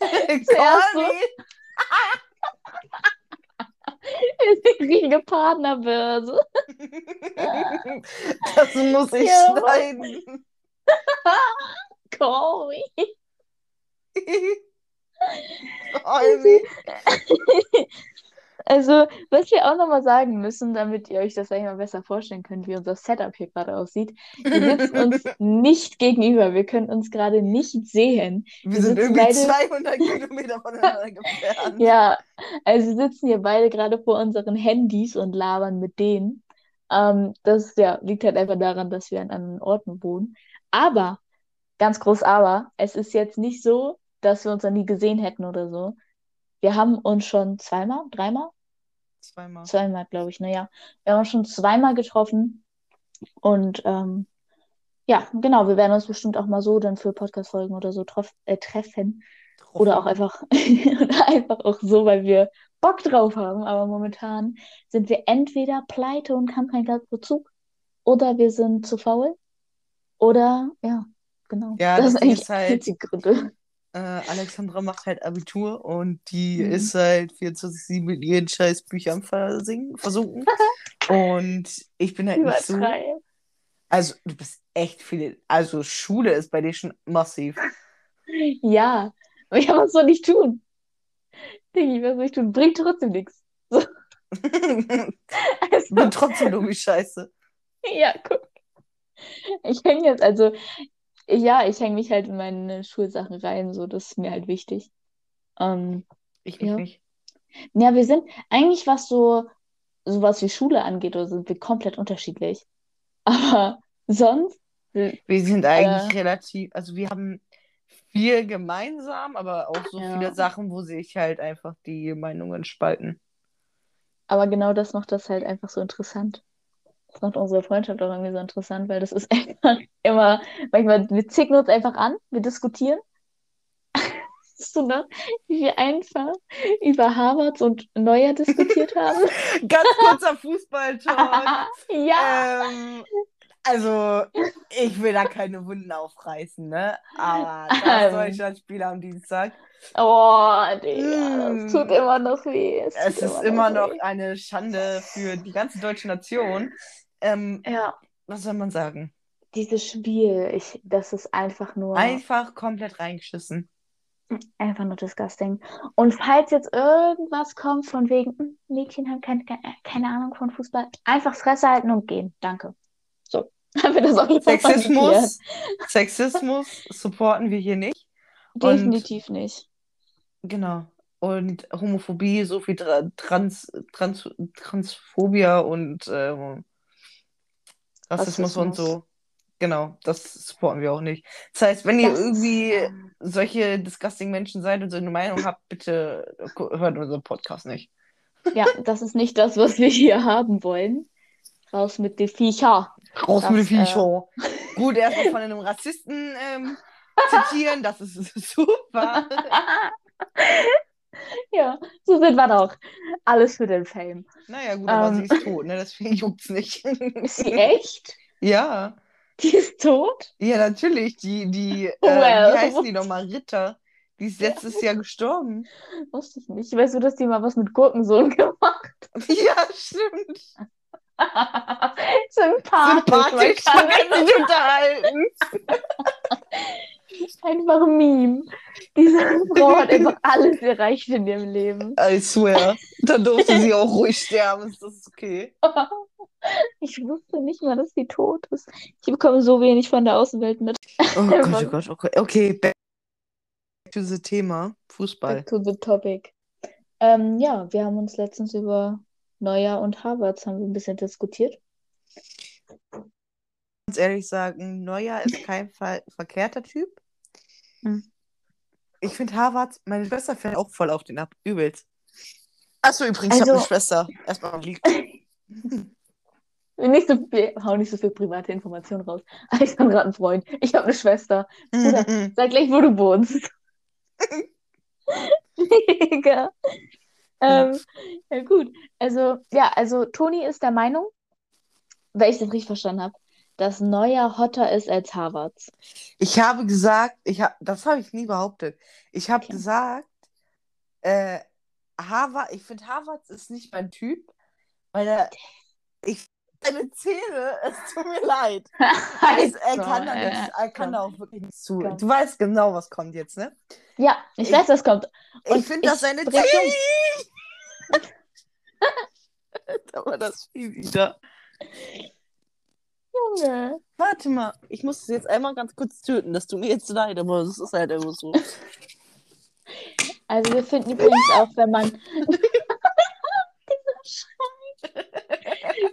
Zuerst 0.00 0.46
so. 0.46 0.54
Call 0.54 0.94
me. 0.94 1.44
richtige 4.80 5.20
Partnerbörse. 5.20 6.40
Das 8.54 8.74
muss 8.74 9.12
ich 9.12 9.26
Ja, 9.28 9.56
schneiden. 9.58 10.44
Call 12.10 12.68
me. 16.38 16.62
Also, 18.68 19.06
was 19.30 19.50
wir 19.50 19.64
auch 19.64 19.76
nochmal 19.78 20.02
sagen 20.02 20.40
müssen, 20.40 20.74
damit 20.74 21.08
ihr 21.08 21.20
euch 21.20 21.32
das 21.34 21.50
eigentlich 21.50 21.64
mal 21.64 21.76
besser 21.76 22.02
vorstellen 22.02 22.42
könnt, 22.42 22.66
wie 22.66 22.76
unser 22.76 22.96
Setup 22.96 23.34
hier 23.34 23.48
gerade 23.48 23.76
aussieht. 23.76 24.12
Wir 24.36 24.60
sitzen 24.78 24.98
uns 24.98 25.24
nicht 25.38 25.98
gegenüber. 25.98 26.52
Wir 26.52 26.66
können 26.66 26.90
uns 26.90 27.10
gerade 27.10 27.40
nicht 27.42 27.86
sehen. 27.86 28.44
Wir 28.62 28.72
wir 28.72 28.82
sind 28.82 28.98
irgendwie 28.98 29.22
beide- 29.22 29.34
200 29.34 29.96
Kilometer 29.96 30.60
voneinander 30.60 31.02
entfernt. 31.06 31.78
Ja, 31.78 32.18
also 32.64 32.88
wir 32.96 33.08
sitzen 33.08 33.26
hier 33.28 33.38
beide 33.38 33.70
gerade 33.70 33.98
vor 34.02 34.20
unseren 34.20 34.54
Handys 34.56 35.16
und 35.16 35.34
labern 35.34 35.78
mit 35.80 35.98
denen. 35.98 36.42
Ähm, 36.90 37.34
das 37.42 37.74
ja, 37.76 37.98
liegt 38.02 38.24
halt 38.24 38.36
einfach 38.36 38.58
daran, 38.58 38.90
dass 38.90 39.10
wir 39.10 39.20
an 39.20 39.30
anderen 39.30 39.62
Orten 39.62 40.02
wohnen. 40.02 40.34
Aber, 40.70 41.20
ganz 41.78 42.00
groß 42.00 42.22
Aber, 42.22 42.70
es 42.76 42.96
ist 42.96 43.14
jetzt 43.14 43.38
nicht 43.38 43.62
so, 43.62 43.98
dass 44.20 44.44
wir 44.44 44.52
uns 44.52 44.62
noch 44.62 44.70
nie 44.70 44.86
gesehen 44.86 45.18
hätten 45.18 45.44
oder 45.44 45.70
so. 45.70 45.94
Wir 46.60 46.74
haben 46.74 46.96
uns 46.98 47.24
schon 47.26 47.58
zweimal, 47.58 48.04
dreimal, 48.10 48.50
Zweimal. 49.20 49.64
zweimal, 49.64 50.06
glaube 50.10 50.30
ich, 50.30 50.40
naja. 50.40 50.68
Wir 51.04 51.12
haben 51.12 51.20
uns 51.20 51.28
schon 51.30 51.44
zweimal 51.44 51.94
getroffen. 51.94 52.64
Und 53.40 53.82
ähm, 53.84 54.26
ja, 55.06 55.26
genau, 55.32 55.66
wir 55.68 55.76
werden 55.76 55.92
uns 55.92 56.06
bestimmt 56.06 56.36
auch 56.36 56.46
mal 56.46 56.62
so 56.62 56.78
dann 56.78 56.96
für 56.96 57.12
Podcast-Folgen 57.12 57.74
oder 57.74 57.92
so 57.92 58.04
äh, 58.44 58.56
treffen. 58.58 59.22
Oder 59.72 59.98
auch 59.98 60.06
einfach, 60.06 60.42
oder 60.52 61.28
einfach 61.28 61.60
auch 61.60 61.78
so, 61.80 62.04
weil 62.04 62.24
wir 62.24 62.50
Bock 62.80 63.02
drauf 63.02 63.36
haben. 63.36 63.62
Aber 63.62 63.86
momentan 63.86 64.54
sind 64.88 65.08
wir 65.08 65.24
entweder 65.26 65.84
pleite 65.88 66.34
und 66.34 66.56
haben 66.56 66.68
keinen 66.68 66.84
Geldbezug 66.84 67.50
oder 68.04 68.38
wir 68.38 68.50
sind 68.50 68.86
zu 68.86 68.96
faul. 68.96 69.34
Oder 70.18 70.70
ja, 70.82 71.04
genau. 71.48 71.76
Ja, 71.78 71.96
das 71.96 72.12
das 72.12 72.20
Ding 72.20 72.30
eigentlich 72.30 72.40
ist 72.42 72.48
halt- 72.48 72.86
die 72.86 72.98
Gründe. 72.98 73.52
Äh, 73.92 73.98
Alexandra 74.00 74.82
macht 74.82 75.06
halt 75.06 75.22
Abitur 75.24 75.84
und 75.84 76.20
die 76.30 76.58
Mhm. 76.58 76.72
ist 76.72 76.94
halt 76.94 77.32
24-7 77.32 78.04
mit 78.06 78.22
ihren 78.22 78.46
scheiß 78.48 78.82
Büchern 78.82 79.22
versingen, 79.22 79.96
versunken. 79.96 80.44
und 81.08 81.86
ich 81.96 82.14
bin 82.14 82.28
halt 82.28 82.42
nicht 82.44 82.60
so. 82.60 82.74
Also, 83.90 84.14
du 84.24 84.36
bist 84.36 84.60
echt 84.74 85.02
viel. 85.02 85.40
Also, 85.48 85.82
Schule 85.82 86.32
ist 86.32 86.50
bei 86.50 86.60
dir 86.60 86.72
schon 86.72 86.92
massiv. 87.06 87.56
Ja, 88.62 89.12
aber 89.50 89.60
ja, 89.60 89.76
was 89.76 89.92
soll 89.92 90.08
ich 90.10 90.22
tun? 90.22 90.62
Diggi, 91.74 92.02
was 92.02 92.16
soll 92.16 92.24
ich 92.24 92.32
tun? 92.32 92.52
Bringt 92.52 92.76
trotzdem 92.76 93.10
nichts. 93.10 93.42
Also, 95.72 95.94
bin 95.94 96.10
trotzdem 96.10 96.52
irgendwie 96.52 96.74
scheiße. 96.74 97.30
ja, 97.84 98.14
guck. 98.24 98.48
Ich 99.64 99.82
hänge 99.84 100.06
jetzt, 100.08 100.22
also, 100.22 100.52
ja, 101.28 101.66
ich 101.66 101.80
hänge 101.80 101.94
mich 101.94 102.10
halt 102.10 102.28
in 102.28 102.36
meine 102.36 102.84
Schulsachen 102.84 103.36
rein, 103.36 103.72
so, 103.74 103.86
das 103.86 104.12
ist 104.12 104.18
mir 104.18 104.30
halt 104.30 104.48
wichtig. 104.48 104.90
Ähm, 105.60 106.06
Ich 106.44 106.60
mich 106.60 106.70
Ja. 106.70 106.76
nicht. 106.76 107.02
ja, 107.74 107.94
wir 107.94 108.04
sind, 108.04 108.28
eigentlich 108.50 108.86
was 108.86 109.08
so, 109.08 109.48
sowas 110.04 110.42
wie 110.42 110.48
Schule 110.48 110.82
angeht, 110.84 111.16
oder 111.16 111.28
sind 111.28 111.48
wir 111.48 111.58
komplett 111.58 111.98
unterschiedlich. 111.98 112.66
Aber 113.24 113.80
sonst, 114.06 114.60
wir- 114.92 115.18
Wir 115.26 115.44
sind 115.44 115.64
eigentlich 115.66 116.12
Äh. 116.12 116.18
relativ. 116.18 116.70
Also, 116.74 116.96
wir 116.96 117.10
haben 117.10 117.40
viel 118.12 118.46
gemeinsam, 118.46 119.36
aber 119.36 119.68
auch 119.70 119.86
so 119.86 119.98
Ja. 120.00 120.12
viele 120.12 120.34
Sachen, 120.34 120.70
wo 120.70 120.82
sich 120.82 121.16
halt 121.16 121.40
einfach 121.40 121.74
die 121.86 122.14
Meinungen 122.14 122.64
spalten. 122.64 123.20
aber 124.26 124.46
genau 124.46 124.72
das 124.72 124.94
macht 124.94 125.12
das 125.12 125.28
halt 125.28 125.44
einfach 125.44 125.68
so 125.68 125.80
interessant. 125.82 126.42
Das 127.18 127.22
macht 127.22 127.36
unsere 127.36 127.64
Freundschaft 127.64 128.00
auch 128.00 128.10
irgendwie 128.12 128.30
so 128.30 128.38
interessant, 128.38 128.88
weil 128.88 129.00
das 129.00 129.10
ist 129.10 129.28
einfach 129.32 129.78
immer, 130.04 130.40
manchmal, 130.70 131.08
wir 131.10 131.26
zicken 131.28 131.56
uns 131.56 131.68
einfach 131.68 131.94
an, 131.94 132.16
wir 132.30 132.40
diskutieren. 132.40 133.00
Weißt 134.58 134.76
du 134.76 134.82
noch, 134.86 135.04
wie 135.48 135.60
wir 135.62 135.78
einfach 135.78 136.32
über 136.80 137.16
Harvards 137.16 137.60
und 137.60 137.88
Neuer 137.96 138.34
diskutiert 138.34 138.94
haben? 138.94 139.18
Ganz 139.68 139.88
kurzer 139.98 140.36
Fußballtalk. 140.36 141.66
Ja, 141.90 142.62
ähm, 142.70 143.04
also, 143.64 144.24
ich 144.70 145.00
will 145.02 145.12
da 145.12 145.24
keine 145.24 145.66
Wunden 145.66 145.90
aufreißen, 145.92 146.68
ne? 146.68 146.96
Aber 147.16 147.68
das 147.84 148.12
Ähm. 148.12 148.12
Deutschlandspiel 148.12 148.82
am 148.82 149.00
Dienstag. 149.00 149.52
oh, 149.96 150.64
Digga, 150.82 151.50
Mm. 151.50 151.64
das 151.64 151.72
tut 151.72 151.90
immer 151.90 152.18
noch 152.18 152.44
weh. 152.46 152.80
Es 152.80 152.94
Es 152.96 153.22
ist 153.22 153.42
immer 153.42 153.70
noch 153.70 153.90
eine 154.00 154.36
Schande 154.36 155.02
für 155.02 155.36
die 155.36 155.52
ganze 155.52 155.78
deutsche 155.80 156.08
Nation. 156.08 156.72
Ähm, 157.20 157.62
Ja, 157.66 157.94
was 158.26 158.42
soll 158.42 158.54
man 158.54 158.70
sagen? 158.70 159.12
dieses 159.54 159.86
Spiel, 159.86 160.50
ich, 160.54 160.80
das 160.84 161.12
ist 161.12 161.32
einfach 161.32 161.76
nur. 161.76 161.96
Einfach 161.96 162.54
komplett 162.54 163.00
reingeschissen. 163.00 163.68
Einfach 164.58 164.84
nur 164.84 164.96
disgusting. 164.96 165.60
Und 165.94 166.12
falls 166.12 166.50
jetzt 166.50 166.72
irgendwas 166.74 167.54
kommt 167.54 167.86
von 167.86 168.10
wegen, 168.10 168.36
"Hm, 168.38 168.58
Mädchen 168.68 169.08
haben 169.10 169.22
keine, 169.22 169.44
keine, 169.82 170.06
Ahnung 170.06 170.34
von 170.34 170.50
Fußball, 170.50 170.86
einfach 171.04 171.34
Fresse 171.34 171.68
halten 171.68 171.90
und 171.90 172.06
gehen. 172.06 172.34
Danke. 172.40 172.74
So, 173.22 173.50
haben 173.82 173.94
wir 173.94 174.02
das 174.02 174.18
auch. 174.18 174.28
Sexismus, 174.42 175.38
Sexismus 175.88 176.84
supporten 176.90 177.50
wir 177.50 177.58
hier 177.58 177.76
nicht. 177.76 178.06
Definitiv 178.54 179.30
nicht. 179.30 179.66
Genau. 180.42 180.84
Und 181.20 181.66
Homophobie, 181.72 182.44
so 182.44 182.60
viel 182.60 182.76
Tra 182.76 183.10
Trans, 183.16 183.72
Trans, 183.92 184.28
Transphobia 184.54 185.60
und 185.60 186.06
ähm, 186.12 186.64
Rassismus 188.10 188.56
und 188.56 188.70
Rassismus. 188.70 188.76
so. 188.76 189.04
Genau, 189.60 189.98
das 190.04 190.34
supporten 190.34 190.80
wir 190.80 190.92
auch 190.92 191.00
nicht. 191.00 191.26
Das 191.52 191.62
heißt, 191.62 191.84
wenn 191.86 191.98
ihr 191.98 192.10
Das, 192.10 192.20
irgendwie 192.20 192.72
ähm, 192.72 193.10
solche 193.18 193.78
disgusting 193.80 194.30
Menschen 194.30 194.62
seid 194.62 194.82
und 194.82 194.90
so 194.90 194.96
eine 194.96 195.10
Meinung 195.10 195.44
habt, 195.44 195.68
bitte 195.68 196.36
hört 196.56 196.96
unseren 196.96 197.22
Podcast 197.22 197.66
nicht. 197.66 197.90
Ja, 198.54 198.66
das 198.84 199.02
ist 199.02 199.16
nicht 199.16 199.36
das, 199.36 199.56
was 199.56 199.78
wir 199.78 199.88
hier 199.88 200.24
haben 200.24 200.62
wollen. 200.62 201.08
Raus 201.72 201.98
mit 201.98 202.18
den 202.20 202.28
Viecher. 202.28 202.94
Raus 203.26 203.42
Das, 203.42 203.50
mit 203.50 203.62
äh, 203.62 203.64
Viecher. 203.64 204.28
Gut, 204.76 204.96
erstmal 204.96 205.30
von 205.30 205.40
einem 205.40 205.58
Rassisten 205.58 206.34
ähm, 206.54 206.76
zitieren, 207.30 207.82
das 207.82 208.00
ist 208.00 208.32
super. 208.54 209.28
Ja, 211.52 211.78
so 212.04 212.18
sind 212.18 212.36
wir 212.36 212.48
doch. 212.48 212.76
Alles 213.24 213.56
für 213.56 213.66
den 213.66 213.84
Fame. 213.84 214.24
Naja, 214.46 214.76
gut, 214.76 214.88
aber 214.88 215.08
Ähm. 215.08 215.14
sie 215.16 215.34
ist 215.34 215.44
tot, 215.44 215.66
ne? 215.66 215.76
Deswegen 215.76 216.14
juckt's 216.14 216.48
nicht. 216.50 216.84
Ist 216.84 217.36
sie 217.36 217.52
echt? 217.52 218.14
Ja. 218.40 218.96
Die 219.40 219.56
ist 219.56 219.80
tot? 219.80 220.34
Ja, 220.38 220.58
natürlich. 220.58 221.16
Die, 221.16 221.50
die, 221.50 221.86
äh, 221.88 221.96
Well. 222.00 222.54
wie 222.54 222.58
heißt 222.58 222.84
die 222.84 222.92
nochmal? 222.92 223.24
Ritter. 223.26 223.78
Die 224.18 224.26
ist 224.26 224.40
letztes 224.40 224.80
Jahr 224.82 224.96
gestorben. 224.96 225.66
Wusste 226.10 226.40
ich 226.40 226.48
nicht. 226.48 226.74
Weißt 226.76 226.94
du, 226.94 226.98
dass 226.98 227.14
die 227.14 227.26
mal 227.26 227.40
was 227.42 227.54
mit 227.56 227.72
Gurkensohn 227.72 228.30
gemacht 228.30 229.08
Ja, 229.28 229.54
stimmt. 229.72 230.56
Sympathisch. 232.30 233.62
Sympathisch, 233.64 233.64
man 233.66 233.88
kann 233.88 234.26
sich 234.26 234.36
unterhalten. 234.36 235.26
Einfach 237.42 237.82
ein 237.82 237.96
Meme. 237.96 238.42
Diese 238.96 239.18
Frau 239.56 239.76
hat 239.76 239.90
einfach 239.90 240.16
alles 240.22 240.60
erreicht 240.60 241.08
in 241.08 241.26
ihrem 241.26 241.50
Leben. 241.50 241.96
I 241.98 242.20
swear. 242.20 242.76
Dann 243.02 243.24
durfte 243.24 243.60
sie 243.60 243.72
auch 243.72 243.90
ruhig 243.90 244.18
sterben. 244.18 244.68
Ist 244.68 244.82
das 244.82 245.06
okay? 245.06 245.54
Ich 246.78 247.02
wusste 247.02 247.42
nicht 247.42 247.62
mal, 247.62 247.76
dass 247.76 247.90
sie 247.94 248.06
tot 248.06 248.46
ist. 248.50 248.70
Ich 249.04 249.12
bekomme 249.12 249.42
so 249.42 249.60
wenig 249.60 249.88
von 249.88 250.04
der 250.04 250.18
Außenwelt 250.18 250.60
mit. 250.60 250.76
Oh 251.16 251.26
Gott, 251.26 251.64
oh 251.64 251.68
Gott, 251.68 251.88
okay. 251.88 252.10
Okay, 252.16 252.52
back 252.52 252.72
to 253.90 254.02
the 254.02 254.20
Thema. 254.20 254.74
Fußball. 254.88 255.34
Back 255.34 255.46
to 255.46 255.62
the 255.62 255.76
topic. 255.76 256.32
Ähm, 257.00 257.38
ja, 257.38 257.70
wir 257.72 257.84
haben 257.84 257.98
uns 257.98 258.16
letztens 258.16 258.54
über 258.54 259.00
Neuer 259.40 259.80
und 259.80 260.04
Harvards 260.04 260.46
haben 260.46 260.58
wir 260.58 260.66
ein 260.66 260.72
bisschen 260.72 260.96
diskutiert. 260.96 261.58
Ganz 263.88 263.96
ehrlich 263.96 264.28
sagen, 264.28 264.84
Neuer 264.84 265.22
ist 265.22 265.44
kein 265.44 265.70
ver 265.70 266.02
verkehrter 266.14 266.62
Typ. 266.62 266.90
Hm. 267.80 268.04
Ich 269.00 269.14
finde 269.14 269.32
Harvard, 269.32 269.80
meine 269.86 270.04
Schwester 270.04 270.36
fällt 270.36 270.56
auch 270.56 270.68
voll 270.68 270.90
auf 270.90 271.04
den 271.04 271.18
ab. 271.18 271.34
Übelst. 271.42 271.86
Achso, 272.82 273.06
übrigens, 273.06 273.36
ich 273.36 273.40
habe 273.40 273.52
Also- 273.52 273.60
eine 273.62 273.66
Schwester. 273.66 274.06
Erstmal 274.26 274.62
liegt. 274.62 274.86
Nicht 276.76 277.08
so 277.08 277.16
viel, 277.30 277.54
hau 277.64 277.76
nicht 277.76 277.90
so 277.90 277.96
viel 277.96 278.10
private 278.10 278.52
Informationen 278.52 279.00
raus. 279.08 279.22
Alexandra 279.48 280.00
hat 280.00 280.04
einen 280.04 280.12
Freund. 280.12 280.44
Ich 280.60 280.74
habe 280.74 280.84
eine 280.84 280.92
Schwester. 280.94 281.48
Bruder, 281.70 282.04
Sag 282.36 282.50
gleich, 282.50 282.70
wo 282.70 282.82
du 282.82 282.96
wohnst. 282.98 283.50
Mega. 285.56 286.50
Ähm, 287.40 287.78
ja, 288.30 288.42
gut. 288.44 288.70
Also, 288.98 289.38
ja, 289.50 289.72
also 289.74 290.04
Toni 290.04 290.44
ist 290.44 290.62
der 290.62 290.72
Meinung, 290.72 291.08
wenn 292.12 292.30
ich 292.30 292.38
das 292.38 292.48
richtig 292.48 292.66
verstanden 292.66 293.02
habe, 293.02 293.14
dass 293.58 293.80
Neuer 293.80 294.38
hotter 294.38 294.72
ist 294.72 294.88
als 294.88 295.14
Harvards. 295.14 295.70
Ich 296.18 296.38
habe 296.40 296.64
gesagt, 296.64 297.16
ich 297.24 297.40
hab, 297.42 297.56
das 297.60 297.84
habe 297.84 298.00
ich 298.00 298.12
nie 298.12 298.24
behauptet. 298.26 298.78
Ich 299.12 299.30
habe 299.30 299.44
Okay. 299.44 299.52
gesagt, 299.52 300.06
äh, 301.02 301.40
Harvard, 302.00 302.52
ich 302.52 302.62
finde 302.64 302.86
Harvard 302.86 303.28
ist 303.28 303.50
nicht 303.50 303.72
mein 303.72 303.90
Typ, 303.90 304.32
weil 304.92 305.06
er, 305.08 305.30
ich, 306.04 306.26
seine 306.62 306.88
Zähne, 306.92 307.56
es 307.64 307.74
tut 307.92 308.06
mir 308.06 308.24
leid. 308.24 308.70
Es, 309.38 309.54
er 309.54 309.76
kann 309.84 310.06
da 310.06 310.14
nichts, 310.14 310.48
er 310.56 310.70
kann 310.70 310.92
da 310.92 311.00
auch 311.00 311.18
wirklich 311.18 311.42
nichts 311.42 311.62
zu. 311.62 311.80
Du 311.80 312.08
weißt 312.08 312.38
genau, 312.38 312.72
was 312.74 312.88
kommt 312.88 313.14
jetzt, 313.14 313.36
ne? 313.36 313.56
Ja, 313.96 314.16
ich 314.36 314.48
Ich- 314.48 314.54
weiß, 314.54 314.68
was 314.68 314.84
kommt. 314.84 315.10
Und 315.48 315.58
ich 315.58 315.66
finde, 315.66 315.88
dass 315.88 316.00
seine 316.00 316.24
Zähne. 316.24 316.72
da 319.92 320.06
war 320.06 320.16
das 320.18 320.48
Vieh 320.52 320.72
wieder. 320.76 321.18
Junge. 323.18 323.80
Warte 323.96 324.28
mal, 324.28 324.52
ich 324.68 324.82
muss 324.84 325.02
es 325.02 325.08
jetzt 325.08 325.28
einmal 325.28 325.54
ganz 325.54 325.74
kurz 325.74 326.02
töten. 326.02 326.32
Das 326.32 326.46
tut 326.46 326.60
mir 326.60 326.68
jetzt 326.68 326.88
leid, 326.88 327.18
aber 327.18 327.42
es 327.42 327.58
ist 327.58 327.72
halt 327.72 327.90
immer 327.90 328.12
so. 328.12 328.32
Also 330.26 330.52
wir 330.52 330.62
finden 330.64 330.92
übrigens 330.92 331.30
auch, 331.34 331.48
wenn 331.56 331.70
man. 331.70 332.00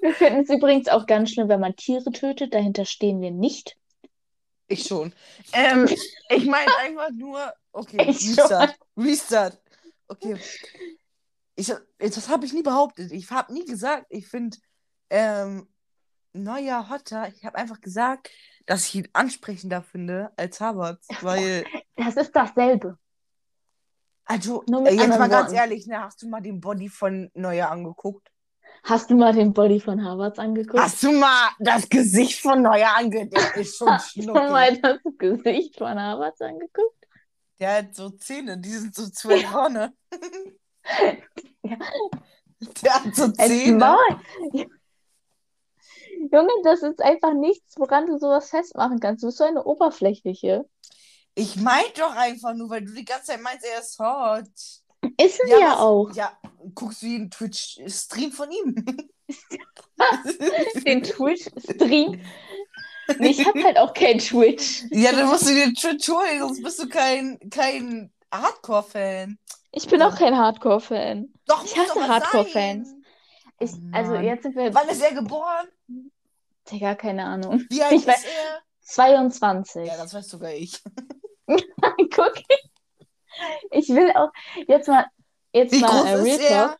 Wir 0.01 0.13
finden 0.13 0.41
es 0.41 0.49
übrigens 0.49 0.88
auch 0.88 1.05
ganz 1.05 1.31
schlimm, 1.31 1.49
wenn 1.49 1.59
man 1.59 1.75
Tiere 1.75 2.11
tötet. 2.11 2.53
Dahinter 2.53 2.85
stehen 2.85 3.21
wir 3.21 3.31
nicht. 3.31 3.77
Ich 4.67 4.83
schon. 4.83 5.13
Ähm, 5.53 5.88
ich 6.29 6.45
meine 6.45 6.71
einfach 6.77 7.11
nur, 7.11 7.53
okay, 7.71 8.09
Ich 8.09 8.38
Restart. 8.38 8.75
Restart. 8.97 9.61
Okay. 10.07 10.38
Ich, 11.55 11.73
das 11.97 12.29
habe 12.29 12.45
ich 12.45 12.53
nie 12.53 12.63
behauptet. 12.63 13.11
Ich 13.11 13.29
habe 13.29 13.53
nie 13.53 13.65
gesagt, 13.65 14.07
ich 14.09 14.27
finde 14.27 14.57
ähm, 15.09 15.67
neuer 16.43 16.89
Hotter. 16.89 17.28
Ich 17.36 17.45
habe 17.45 17.58
einfach 17.58 17.82
gesagt, 17.82 18.30
dass 18.65 18.86
ich 18.88 18.95
ihn 18.95 19.08
ansprechender 19.13 19.82
finde 19.84 20.32
als 20.38 20.60
Harvard. 20.62 21.00
Weil, 21.21 21.65
Das 21.95 22.15
ist 22.17 22.36
dasselbe. 22.36 22.98
also, 24.26 24.63
äh, 24.63 24.93
jetzt 24.95 25.08
mal 25.10 25.30
ganz 25.30 25.48
Worten. 25.50 25.56
ehrlich, 25.56 25.88
ne, 25.88 26.02
hast 26.02 26.21
du 26.21 26.28
mal 26.30 26.41
den 26.41 26.60
Body 26.62 26.89
von 26.89 27.30
Neuer 27.34 27.69
angeguckt? 27.69 28.30
Hast 28.84 29.10
du 29.10 29.15
mal 29.15 29.34
den 29.34 29.54
Body 29.54 29.80
von 29.80 30.04
Harvards 30.04 30.38
angeguckt? 30.38 30.80
Hast 30.80 31.02
du 31.02 31.12
mal 31.12 31.50
das 31.60 31.89
Gesicht 31.89 32.39
von 32.41 32.62
Neuer 32.62 32.95
angeguckt? 32.95 33.34
Der 33.34 33.56
ist 33.56 33.78
schon 33.78 33.89
Hast 33.89 34.15
du 34.15 34.32
mal 34.32 34.78
das 34.78 35.00
Gesicht 35.17 35.78
von 35.78 36.00
Harvards 36.00 36.41
angeguckt? 36.41 37.08
Der 37.60 37.78
hat 37.78 37.95
so 37.95 38.10
Zähne, 38.10 38.58
die 38.60 38.69
sind 38.69 38.93
so 38.93 39.08
zwei 39.10 39.39
vorne. 39.45 39.93
Ja. 41.63 41.78
Der 42.84 42.93
hat 42.93 43.15
so 43.15 43.28
Zähne. 43.32 43.78
Maul. 43.78 44.67
Junge, 46.36 46.50
das 46.63 46.82
ist 46.84 47.02
einfach 47.02 47.34
nichts, 47.34 47.76
woran 47.78 48.06
du 48.08 48.17
sowas 48.17 48.50
festmachen 48.50 49.00
kannst. 49.00 49.24
Du 49.24 49.28
bist 49.28 49.38
so 49.38 49.43
eine 49.45 49.63
oberflächliche. 49.63 50.65
Ich 51.36 51.56
mein 51.58 51.84
doch 51.98 52.15
einfach 52.15 52.54
nur, 52.54 52.69
weil 52.69 52.84
du 52.86 52.93
die 52.93 53.06
ganze 53.06 53.26
Zeit 53.28 53.41
meinst, 53.41 53.65
er 53.65 53.80
ist 53.82 54.00
hot. 54.00 54.48
Ist 55.17 55.39
es 55.43 55.50
ja, 55.50 55.71
was- 55.71 55.78
auch. 55.80 56.12
Ja, 56.13 56.32
guckst 56.74 57.02
du 57.02 57.08
jeden 57.08 57.30
Twitch-Stream 57.30 58.32
von 58.32 58.50
ihm? 58.52 58.76
Den 60.86 61.04
Twitch-Stream. 61.04 62.21
Nee, 63.19 63.28
ich 63.30 63.45
hab 63.45 63.56
halt 63.63 63.78
auch 63.78 63.93
kein 63.93 64.17
Twitch. 64.19 64.84
ja, 64.91 65.12
dann 65.12 65.28
musst 65.28 65.48
du 65.48 65.54
dir 65.54 65.71
Twitch 65.74 66.10
holen, 66.10 66.39
sonst 66.39 66.63
bist 66.63 66.80
du 66.80 66.89
kein, 66.89 67.38
kein 67.52 68.12
Hardcore-Fan. 68.34 69.38
Ich 69.71 69.88
bin 69.88 70.02
auch 70.02 70.15
kein 70.17 70.36
Hardcore-Fan. 70.38 71.32
Doch, 71.45 71.63
Ich 71.63 71.78
hasse 71.78 72.08
Hardcore-Fans. 72.08 72.89
Ich, 73.60 73.71
Oh 73.74 73.78
also 73.93 74.15
jetzt 74.15 74.43
sind 74.43 74.56
wir. 74.56 74.74
Wann 74.74 74.89
ist 74.89 75.02
er 75.04 75.13
geboren? 75.13 75.67
Digga, 76.71 76.95
keine 76.95 77.25
Ahnung. 77.25 77.63
Wie 77.69 77.82
alt 77.84 77.91
Ich 77.93 77.99
ist 77.99 78.10
weiß- 78.10 78.25
er? 78.25 78.62
22. 78.82 79.86
Ja, 79.88 79.97
das 79.97 80.13
weiß 80.13 80.28
sogar 80.30 80.54
ich. 80.54 80.82
Guck. 81.47 82.34
Ich 83.71 83.89
will 83.89 84.12
auch 84.15 84.30
jetzt 84.67 84.88
mal. 84.88 85.06
Jetzt 85.51 85.71
Wie 85.73 85.80
mal 85.80 85.88
groß 85.89 86.06
äh, 86.06 86.13
Real 86.15 86.28
ist 86.28 86.39
er? 86.41 86.67
Talk. 86.67 86.80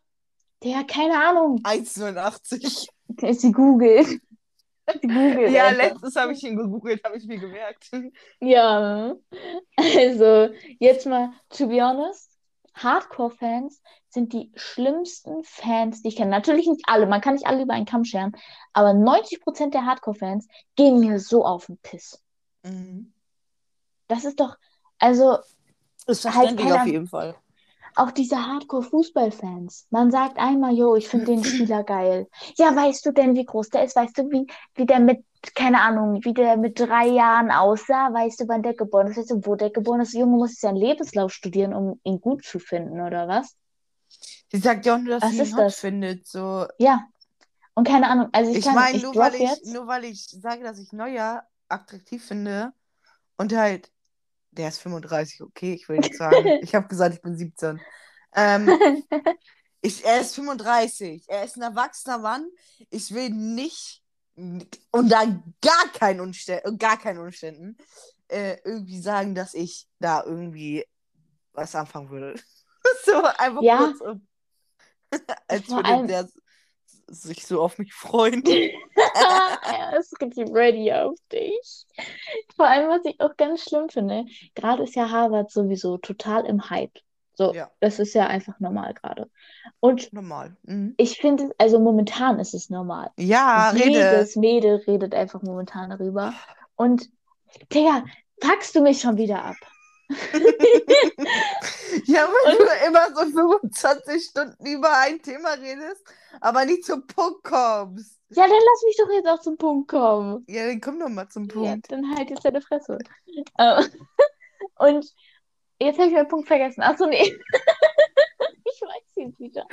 Digga, 0.64 0.84
keine 0.84 1.24
Ahnung. 1.24 1.60
1,89. 1.64 2.88
Sie 3.34 3.52
googelt. 3.52 4.08
Sie 4.08 5.08
googelt. 5.08 5.52
Ja, 5.52 5.68
einfach. 5.68 5.78
letztes 5.84 6.16
habe 6.16 6.34
ich 6.34 6.44
ihn 6.44 6.56
gegoogelt, 6.58 7.04
habe 7.04 7.18
ich 7.18 7.26
mir 7.26 7.38
gemerkt. 7.40 7.90
Ja, 8.40 9.16
also 9.78 10.50
jetzt 10.80 11.06
mal, 11.06 11.32
to 11.50 11.68
be 11.68 11.82
honest, 11.82 12.32
Hardcore-Fans 12.76 13.82
sind 14.16 14.34
die 14.34 14.52
schlimmsten 14.56 15.44
Fans, 15.44 16.02
die 16.02 16.08
ich 16.08 16.16
kenne. 16.16 16.32
Natürlich 16.32 16.66
nicht 16.68 16.82
alle, 16.88 17.06
man 17.06 17.22
kann 17.22 17.36
nicht 17.36 17.46
alle 17.46 17.62
über 17.62 17.74
einen 17.76 17.86
Kamm 17.86 18.04
scheren, 18.04 18.36
aber 18.74 18.90
90% 18.94 19.74
der 19.76 19.86
Hardcore-Fans 19.86 20.48
gehen 20.76 21.00
mir 21.00 21.20
so 21.20 21.46
auf 21.46 21.68
den 21.68 21.78
Piss. 21.78 22.20
Mhm. 22.64 23.14
Das 24.08 24.26
ist 24.26 24.40
doch, 24.40 24.56
also 24.98 25.38
Ist 26.08 26.26
Halt 26.26 26.34
verständlich 26.36 26.68
keiner- 26.70 26.82
auf 26.82 26.88
jeden 26.88 27.08
Fall. 27.08 27.36
auch 27.96 28.12
diese 28.12 28.38
Hardcore-Fußball-Fans. 28.48 29.88
Man 29.90 30.12
sagt 30.12 30.38
einmal, 30.38 30.74
yo, 30.74 30.96
ich 30.96 31.08
finde 31.08 31.26
den 31.28 31.44
Spieler 31.44 31.84
geil. 31.84 32.28
Ja, 32.58 32.76
weißt 32.76 33.06
du 33.06 33.12
denn, 33.12 33.36
wie 33.36 33.46
groß 33.46 33.70
der 33.70 33.84
ist? 33.86 33.96
Weißt 33.96 34.18
du, 34.18 34.30
wie, 34.32 34.46
wie 34.76 34.86
der 34.86 35.00
mit, 35.00 35.24
keine 35.56 35.82
Ahnung, 35.82 36.20
wie 36.24 36.34
der 36.34 36.58
mit 36.58 36.80
drei 36.80 37.08
Jahren 37.08 37.52
aussah? 37.52 38.12
Weißt 38.14 38.40
du, 38.42 38.48
wann 38.48 38.64
der 38.64 38.74
geboren 38.74 39.08
ist? 39.08 39.18
Weißt 39.18 39.32
du, 39.32 39.46
wo 39.46 39.56
der 39.56 39.70
geboren 39.70 40.02
ist? 40.02 40.14
Junge 40.14 40.36
muss 40.38 40.56
seinen 40.60 40.76
Lebenslauf 40.78 41.32
studieren, 41.32 41.74
um 41.74 42.00
ihn 42.04 42.20
gut 42.20 42.44
zu 42.44 42.60
finden, 42.60 43.00
oder 43.02 43.28
was? 43.28 43.56
Sie 44.52 44.60
sagt 44.60 44.86
ja 44.86 44.96
auch 44.96 45.00
nur, 45.00 45.20
dass 45.20 45.24
Was 45.24 45.32
sie 45.32 45.44
ihn 45.44 45.56
das? 45.58 45.80
findet. 45.80 46.28
So. 46.28 46.68
Ja. 46.78 47.08
Und 47.74 47.88
keine 47.88 48.08
Ahnung, 48.10 48.30
also 48.32 48.52
ich 48.52 48.60
Ich 48.60 48.66
meine, 48.66 49.00
nur, 49.00 49.16
weil 49.16 49.36
ich, 49.36 49.50
nur 49.66 49.88
weil 49.88 50.06
ich 50.06 50.28
sage, 50.28 50.64
dass 50.64 50.80
ich 50.80 50.94
Neuer 50.94 51.44
attraktiv 51.68 52.26
finde 52.26 52.72
und 53.38 53.54
halt, 53.54 53.92
der 54.52 54.70
ist 54.70 54.80
35, 54.82 55.42
okay, 55.42 55.74
ich 55.74 55.90
will 55.90 56.00
nicht 56.00 56.16
sagen. 56.16 56.48
ich 56.62 56.74
habe 56.74 56.88
gesagt, 56.88 57.16
ich 57.16 57.22
bin 57.22 57.36
17. 57.36 57.82
Ähm, 58.34 58.70
ich, 59.82 60.06
er 60.06 60.22
ist 60.22 60.36
35, 60.36 61.26
er 61.28 61.44
ist 61.44 61.58
ein 61.58 61.64
erwachsener 61.64 62.18
Mann. 62.18 62.48
Ich 62.90 63.14
will 63.14 63.30
nicht, 63.30 64.02
unter 64.92 65.42
gar 65.62 65.88
keinen, 65.94 66.22
Umstä 66.22 66.62
gar 66.78 66.98
keinen 66.98 67.20
Umständen, 67.20 67.78
äh, 68.30 68.58
irgendwie 68.64 69.02
sagen, 69.02 69.36
dass 69.36 69.54
ich 69.54 69.88
da 70.00 70.24
irgendwie 70.24 70.86
was 71.54 71.76
anfangen 71.76 72.10
würde. 72.10 72.40
so 73.06 73.24
einfach 73.24 73.62
Ja. 73.62 73.78
kurz 73.78 74.02
um. 74.02 74.28
Als 75.48 75.66
Vor 75.66 75.78
würde 75.78 75.90
allem- 75.90 76.08
der 76.08 76.28
sich 77.08 77.46
so 77.46 77.62
auf 77.62 77.78
mich 77.78 77.94
freuen. 77.94 78.44
er 78.46 80.00
ist 80.00 80.20
richtig 80.22 80.50
ready 80.52 80.92
auf 80.92 81.16
dich. 81.32 81.86
Vor 82.56 82.68
allem, 82.68 82.90
was 82.90 83.02
ich 83.06 83.20
auch 83.22 83.38
ganz 83.38 83.62
schlimm 83.64 83.90
finde, 83.90 84.26
gerade 84.56 84.84
ist 84.84 84.96
ja 84.96 85.10
Harvard 85.12 85.52
sowieso 85.52 85.98
total 85.98 86.46
im 86.46 86.70
Hype. 86.70 86.98
So, 87.36 87.54
Ja. 87.54 87.70
das 87.80 88.00
ist 88.00 88.14
ja 88.16 88.28
einfach 88.28 88.60
normal 88.60 88.94
gerade. 88.96 89.30
Und 89.80 90.12
Normal. 90.14 90.56
Mhm. 90.64 90.96
ich 90.98 91.18
finde, 91.18 91.52
also 91.58 91.80
momentan 91.80 92.40
ist 92.40 92.54
es 92.54 92.70
normal. 92.70 93.12
Ja, 93.18 93.70
rede. 93.72 93.90
Jedes 93.90 94.36
Mädel 94.36 94.76
redet 94.88 95.14
einfach 95.14 95.42
momentan 95.44 95.90
darüber. 95.92 96.34
Und, 96.76 97.10
Digga, 97.74 98.04
packst 98.40 98.74
du 98.76 98.82
mich 98.82 99.02
schon 99.02 99.18
wieder 99.18 99.44
ab? 99.44 99.58
Ja, 102.06 102.28
weil 102.28 102.58
du 102.58 102.88
immer 102.88 103.08
so 103.16 103.32
25 103.32 104.24
Stunden 104.24 104.66
über 104.66 104.92
ein 105.00 105.22
Thema 105.22 105.54
redest, 105.54 106.04
aber 106.42 106.66
nicht 106.66 106.86
zum 106.86 107.06
Punkt 107.08 107.44
kommst. 107.44 108.20
Ja, 108.30 108.44
dann 108.44 108.52
lass 108.52 108.84
mich 108.86 108.98
doch 108.98 109.10
jetzt 109.12 109.28
auch 109.28 109.40
zum 109.42 109.58
Punkt 109.58 109.88
kommen. 109.90 110.44
Ja, 110.48 110.68
dann 110.68 110.82
komm 110.82 111.00
doch 111.00 111.10
mal 111.10 111.28
zum 111.30 111.48
Ja, 111.48 111.54
Punkt. 111.54 111.92
dann 111.92 112.16
halt 112.16 112.30
jetzt 112.30 112.44
deine 112.46 112.62
Fresse. 112.62 112.98
Äh, 113.58 113.84
Und 114.78 115.06
jetzt 115.80 115.98
habe 116.00 116.08
ich 116.10 116.14
meinen 116.14 116.28
Punkt 116.28 116.48
vergessen. 116.48 116.82
Achso, 116.82 117.06
nee. 117.08 117.36
Ich 118.68 118.82
weiß 118.82 119.04
jetzt 119.16 119.40
wieder. 119.40 119.66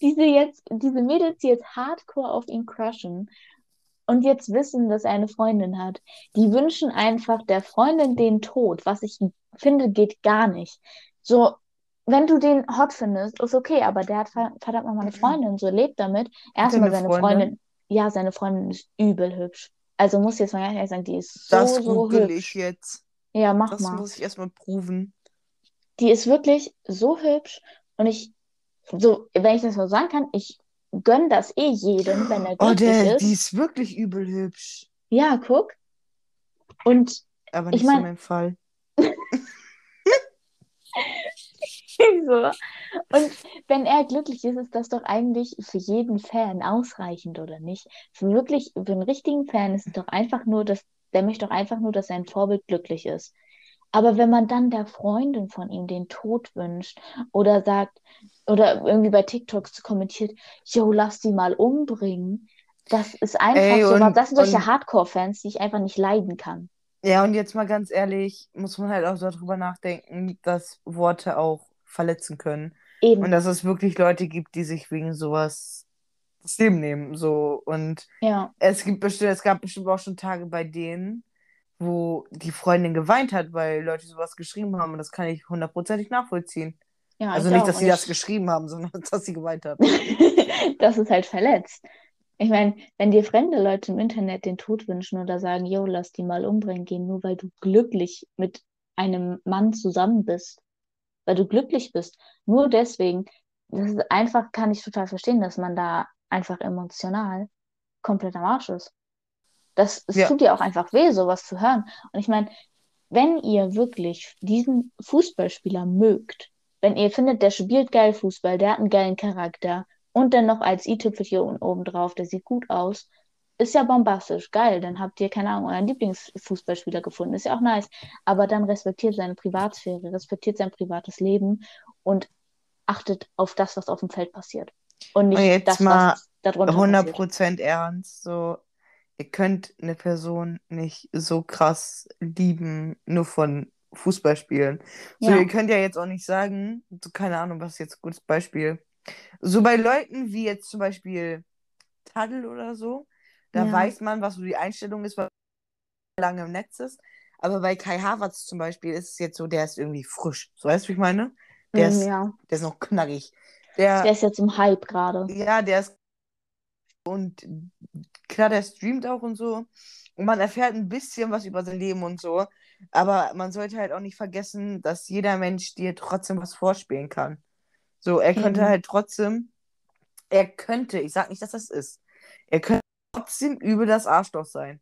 Diese 0.00 0.22
jetzt, 0.22 0.62
diese 0.70 1.02
Mädels, 1.02 1.38
die 1.38 1.48
jetzt 1.48 1.64
hardcore 1.74 2.30
auf 2.30 2.46
ihn 2.48 2.66
crushen 2.66 3.30
und 4.10 4.22
jetzt 4.22 4.52
wissen, 4.52 4.88
dass 4.88 5.04
er 5.04 5.12
eine 5.12 5.28
Freundin 5.28 5.78
hat, 5.78 6.00
die 6.36 6.52
wünschen 6.52 6.90
einfach 6.90 7.42
der 7.44 7.62
Freundin 7.62 8.16
den 8.16 8.40
Tod, 8.40 8.84
was 8.84 9.02
ich 9.02 9.18
finde, 9.56 9.90
geht 9.90 10.20
gar 10.22 10.48
nicht. 10.48 10.80
So, 11.22 11.54
wenn 12.06 12.26
du 12.26 12.38
den 12.38 12.66
hot 12.76 12.92
findest, 12.92 13.40
ist 13.40 13.54
okay, 13.54 13.82
aber 13.82 14.02
der 14.02 14.18
hat 14.18 14.30
ver- 14.30 14.52
verdammt 14.60 14.86
nochmal 14.86 15.02
eine 15.02 15.12
Freundin, 15.12 15.58
so 15.58 15.68
lebt 15.70 16.00
damit. 16.00 16.28
Erstmal 16.54 16.88
eine 16.88 16.96
seine 16.96 17.08
Freundin? 17.08 17.38
Freundin, 17.38 17.60
ja, 17.88 18.10
seine 18.10 18.32
Freundin 18.32 18.70
ist 18.70 18.88
übel 18.98 19.36
hübsch. 19.36 19.70
Also 19.96 20.18
muss 20.18 20.34
ich 20.34 20.40
jetzt 20.40 20.54
mal 20.54 20.74
ehrlich 20.74 20.90
sagen, 20.90 21.04
die 21.04 21.16
ist 21.18 21.48
so, 21.48 21.56
Das 21.56 21.76
so 21.76 21.82
google 21.84 22.22
hübsch. 22.22 22.38
ich 22.38 22.54
jetzt. 22.54 23.04
Ja, 23.32 23.54
mach 23.54 23.70
Das 23.70 23.80
mal. 23.80 23.96
muss 23.98 24.16
ich 24.16 24.22
erstmal 24.22 24.50
proven. 24.50 25.12
Die 26.00 26.10
ist 26.10 26.26
wirklich 26.26 26.74
so 26.88 27.18
hübsch 27.18 27.60
und 27.96 28.06
ich, 28.06 28.32
so, 28.90 29.28
wenn 29.34 29.54
ich 29.56 29.62
das 29.62 29.74
so 29.74 29.86
sagen 29.86 30.08
kann, 30.08 30.26
ich 30.32 30.58
gönn 31.04 31.28
das 31.28 31.52
eh 31.56 31.70
jedem, 31.70 32.28
wenn 32.28 32.44
er 32.46 32.52
Oh, 32.58 32.66
glücklich 32.74 32.78
der, 32.88 33.14
ist. 33.16 33.20
die 33.22 33.32
ist 33.32 33.56
wirklich 33.56 33.96
übel 33.96 34.26
hübsch. 34.26 34.86
Ja, 35.08 35.36
guck. 35.44 35.72
Und 36.84 37.22
Aber 37.52 37.68
Ich 37.68 37.82
nicht 37.82 37.86
so 37.86 37.92
mein- 37.92 38.02
mein 38.02 38.16
Fall. 38.16 38.56
so. 42.26 42.50
Und 43.16 43.30
wenn 43.68 43.86
er 43.86 44.04
glücklich 44.04 44.44
ist, 44.44 44.56
ist 44.58 44.74
das 44.74 44.88
doch 44.88 45.02
eigentlich 45.04 45.54
für 45.60 45.78
jeden 45.78 46.18
Fan 46.18 46.62
ausreichend, 46.62 47.38
oder 47.38 47.60
nicht? 47.60 47.86
Für 48.12 48.30
wirklich, 48.30 48.72
für 48.74 48.92
einen 48.92 49.02
richtigen 49.02 49.46
Fan 49.46 49.74
ist 49.74 49.86
es 49.86 49.92
doch 49.92 50.08
einfach 50.08 50.44
nur, 50.46 50.64
dass, 50.64 50.84
der 51.12 51.22
möchte 51.22 51.46
doch 51.46 51.52
einfach 51.52 51.78
nur, 51.78 51.92
dass 51.92 52.06
sein 52.08 52.24
Vorbild 52.26 52.66
glücklich 52.66 53.06
ist. 53.06 53.34
Aber 53.92 54.16
wenn 54.16 54.30
man 54.30 54.46
dann 54.48 54.70
der 54.70 54.86
Freundin 54.86 55.48
von 55.48 55.70
ihm 55.70 55.86
den 55.86 56.08
Tod 56.08 56.54
wünscht 56.54 57.00
oder 57.32 57.62
sagt, 57.62 58.00
oder 58.46 58.84
irgendwie 58.84 59.10
bei 59.10 59.22
TikToks 59.22 59.82
kommentiert, 59.82 60.32
yo, 60.64 60.92
lass 60.92 61.20
die 61.20 61.32
mal 61.32 61.54
umbringen, 61.54 62.48
das 62.88 63.14
ist 63.14 63.40
einfach 63.40 63.60
Ey, 63.60 63.82
so, 63.84 63.94
und- 63.94 64.16
das 64.16 64.28
sind 64.30 64.36
solche 64.36 64.66
Hardcore-Fans, 64.66 65.42
die 65.42 65.48
ich 65.48 65.60
einfach 65.60 65.80
nicht 65.80 65.96
leiden 65.96 66.36
kann. 66.36 66.68
Ja, 67.02 67.24
und 67.24 67.34
jetzt 67.34 67.54
mal 67.54 67.66
ganz 67.66 67.90
ehrlich, 67.90 68.48
muss 68.52 68.76
man 68.78 68.90
halt 68.90 69.06
auch 69.06 69.18
darüber 69.18 69.56
nachdenken, 69.56 70.38
dass 70.42 70.80
Worte 70.84 71.38
auch 71.38 71.66
verletzen 71.84 72.36
können. 72.36 72.74
Eben, 73.00 73.22
Und 73.22 73.30
dass 73.30 73.46
es 73.46 73.64
wirklich 73.64 73.96
Leute 73.96 74.28
gibt, 74.28 74.54
die 74.54 74.64
sich 74.64 74.90
wegen 74.90 75.14
sowas 75.14 75.86
das 76.42 76.58
Leben 76.58 76.80
nehmen. 76.80 77.16
So. 77.16 77.62
Und 77.64 78.06
ja. 78.20 78.52
es 78.58 78.84
gibt 78.84 79.00
bestimmt, 79.00 79.30
es 79.30 79.42
gab 79.42 79.60
bestimmt 79.62 79.88
auch 79.88 79.98
schon 79.98 80.16
Tage 80.16 80.46
bei 80.46 80.64
denen, 80.64 81.24
wo 81.80 82.26
die 82.30 82.52
Freundin 82.52 82.94
geweint 82.94 83.32
hat, 83.32 83.52
weil 83.52 83.82
Leute 83.82 84.06
sowas 84.06 84.36
geschrieben 84.36 84.76
haben. 84.78 84.92
Und 84.92 84.98
das 84.98 85.10
kann 85.10 85.26
ich 85.26 85.48
hundertprozentig 85.48 86.10
nachvollziehen. 86.10 86.78
Ja, 87.18 87.32
Also 87.32 87.48
ich 87.48 87.54
nicht, 87.54 87.66
dass 87.66 87.78
sie 87.78 87.86
Und 87.86 87.90
das 87.90 88.02
ich- 88.02 88.08
geschrieben 88.08 88.48
haben, 88.50 88.68
sondern 88.68 88.92
dass 89.10 89.24
sie 89.24 89.32
geweint 89.32 89.64
hat. 89.64 89.78
das 90.78 90.98
ist 90.98 91.10
halt 91.10 91.26
verletzt. 91.26 91.84
Ich 92.38 92.48
meine, 92.48 92.74
wenn 92.96 93.10
dir 93.10 93.24
fremde 93.24 93.62
Leute 93.62 93.92
im 93.92 93.98
Internet 93.98 94.44
den 94.44 94.56
Tod 94.56 94.88
wünschen 94.88 95.18
oder 95.20 95.40
sagen, 95.40 95.66
yo, 95.66 95.84
lass 95.84 96.12
die 96.12 96.22
mal 96.22 96.46
umbringen 96.46 96.84
gehen, 96.84 97.06
nur 97.06 97.22
weil 97.22 97.36
du 97.36 97.50
glücklich 97.60 98.26
mit 98.36 98.62
einem 98.96 99.40
Mann 99.44 99.72
zusammen 99.74 100.24
bist, 100.24 100.60
weil 101.26 101.34
du 101.34 101.46
glücklich 101.46 101.92
bist, 101.92 102.18
nur 102.46 102.68
deswegen, 102.70 103.24
das 103.68 103.90
ist 103.92 104.10
einfach, 104.10 104.52
kann 104.52 104.70
ich 104.70 104.82
total 104.82 105.06
verstehen, 105.06 105.40
dass 105.40 105.58
man 105.58 105.76
da 105.76 106.06
einfach 106.30 106.60
emotional 106.60 107.48
komplett 108.02 108.36
am 108.36 108.44
Arsch 108.44 108.70
ist. 108.70 108.92
Das, 109.74 110.04
es 110.06 110.16
Ja. 110.16 110.28
tut 110.28 110.40
dir 110.40 110.54
auch 110.54 110.60
einfach 110.60 110.92
weh, 110.92 111.10
sowas 111.12 111.44
zu 111.44 111.60
hören. 111.60 111.84
Und 112.12 112.20
ich 112.20 112.28
meine, 112.28 112.50
wenn 113.08 113.38
ihr 113.38 113.74
wirklich 113.74 114.36
diesen 114.40 114.92
Fußballspieler 115.02 115.86
mögt, 115.86 116.50
wenn 116.80 116.96
ihr 116.96 117.10
findet, 117.10 117.42
der 117.42 117.50
spielt 117.50 117.92
geil 117.92 118.14
Fußball, 118.14 118.58
der 118.58 118.72
hat 118.72 118.78
einen 118.78 118.90
geilen 118.90 119.16
Charakter, 119.16 119.86
und 120.12 120.34
dann 120.34 120.46
noch 120.46 120.60
als 120.60 120.86
i-Tüpfelchen 120.86 121.40
oben 121.58 121.84
drauf, 121.84 122.14
der 122.14 122.26
sieht 122.26 122.44
gut 122.44 122.68
aus, 122.68 123.08
ist 123.58 123.74
ja 123.74 123.84
bombastisch, 123.84 124.50
geil. 124.50 124.80
Dann 124.80 124.98
habt 124.98 125.20
ihr, 125.20 125.28
keine 125.28 125.50
Ahnung, 125.50 125.70
euren 125.70 125.86
Lieblingsfußballspieler 125.86 127.00
gefunden, 127.00 127.34
ist 127.34 127.44
ja 127.44 127.54
auch 127.56 127.60
nice. 127.60 127.88
Aber 128.24 128.46
dann 128.46 128.64
respektiert 128.64 129.14
seine 129.14 129.34
Privatsphäre, 129.34 130.12
respektiert 130.12 130.56
sein 130.58 130.70
privates 130.70 131.20
Leben 131.20 131.60
und 132.02 132.28
achtet 132.86 133.28
auf 133.36 133.54
das, 133.54 133.76
was 133.76 133.88
auf 133.88 134.00
dem 134.00 134.10
Feld 134.10 134.32
passiert. 134.32 134.72
Und 135.12 135.28
nicht 135.28 135.38
Und 135.38 135.44
jetzt 135.44 135.68
das, 135.68 135.80
mal 135.80 136.12
was 136.12 136.28
darunter 136.42 136.72
100% 136.72 137.04
passiert. 137.04 137.60
ernst, 137.60 138.22
so, 138.22 138.58
ihr 139.20 139.30
könnt 139.30 139.74
eine 139.82 139.94
Person 139.96 140.60
nicht 140.70 141.08
so 141.12 141.42
krass 141.42 142.08
lieben, 142.20 142.96
nur 143.06 143.26
von 143.26 143.70
Fußballspielen. 143.92 144.82
So, 145.20 145.32
Ja. 145.32 145.36
ihr 145.36 145.46
könnt 145.46 145.70
ja 145.70 145.76
jetzt 145.78 145.98
auch 145.98 146.06
nicht 146.06 146.24
sagen, 146.24 146.84
so, 147.04 147.10
keine 147.12 147.38
Ahnung, 147.38 147.60
was 147.60 147.74
ist 147.74 147.80
jetzt 147.80 147.94
ein 147.96 148.02
gutes 148.02 148.20
Beispiel. 148.22 148.82
So 149.40 149.62
bei 149.62 149.76
Leuten 149.76 150.32
wie 150.32 150.44
jetzt 150.46 150.70
zum 150.70 150.80
Beispiel 150.80 151.44
Tadl 152.06 152.46
oder 152.46 152.74
so, 152.76 153.08
da 153.52 153.70
Ja. 153.70 153.72
weiß 153.72 154.00
man, 154.02 154.20
was 154.22 154.36
so 154.36 154.42
die 154.42 154.56
Einstellung 154.56 155.04
ist, 155.04 155.16
weil 155.18 155.28
er 156.16 156.22
lange 156.22 156.44
im 156.44 156.52
Netz 156.52 156.80
ist. 156.80 157.00
Aber 157.38 157.60
bei 157.60 157.76
Kai 157.76 157.98
Havertz 158.00 158.46
zum 158.46 158.58
Beispiel 158.58 158.94
ist 158.94 159.10
es 159.12 159.18
jetzt 159.18 159.38
so, 159.38 159.46
der 159.48 159.64
ist 159.64 159.78
irgendwie 159.78 160.04
frisch. 160.04 160.50
So 160.56 160.68
weißt 160.68 160.86
du, 160.86 160.88
wie 160.90 160.92
ich 160.94 160.98
meine? 160.98 161.34
Der 161.76 161.88
Mm, 161.88 161.90
ist, 161.90 162.08
ja. 162.08 162.32
der 162.50 162.56
ist 162.56 162.62
noch 162.62 162.80
knackig. 162.80 163.32
Der, 163.78 164.04
Der 164.04 164.12
ist 164.12 164.20
jetzt 164.22 164.38
im 164.40 164.58
Hype 164.58 164.86
gerade. 164.86 165.28
ja, 165.28 165.62
der 165.62 165.80
ist. 165.80 165.96
Und 167.02 167.46
klar, 168.30 168.48
der 168.48 168.62
streamt 168.62 169.06
auch 169.06 169.22
und 169.22 169.36
so. 169.36 169.66
Und 170.14 170.24
man 170.24 170.40
erfährt 170.40 170.74
ein 170.74 170.88
bisschen 170.88 171.30
was 171.30 171.44
über 171.44 171.64
sein 171.64 171.78
Leben 171.78 172.02
und 172.02 172.20
so. 172.20 172.46
Aber 172.90 173.32
man 173.34 173.52
sollte 173.52 173.76
halt 173.76 173.92
auch 173.92 174.00
nicht 174.00 174.16
vergessen, 174.16 174.80
dass 174.82 175.08
jeder 175.08 175.36
Mensch 175.36 175.74
dir 175.74 175.94
trotzdem 175.94 176.40
was 176.40 176.54
vorspielen 176.54 177.08
kann. 177.08 177.42
So, 177.98 178.18
er 178.18 178.34
könnte 178.34 178.60
Eben. 178.60 178.68
halt 178.70 178.84
trotzdem. 178.84 179.50
Er 180.30 180.46
könnte, 180.46 181.00
ich 181.00 181.12
sag 181.12 181.28
nicht, 181.28 181.42
dass 181.42 181.50
das 181.50 181.68
ist. 181.68 182.00
Er 182.46 182.60
könnte 182.60 182.80
trotzdem 183.12 183.56
übel 183.58 183.86
das 183.86 184.06
Arschloch 184.06 184.46
sein. 184.46 184.80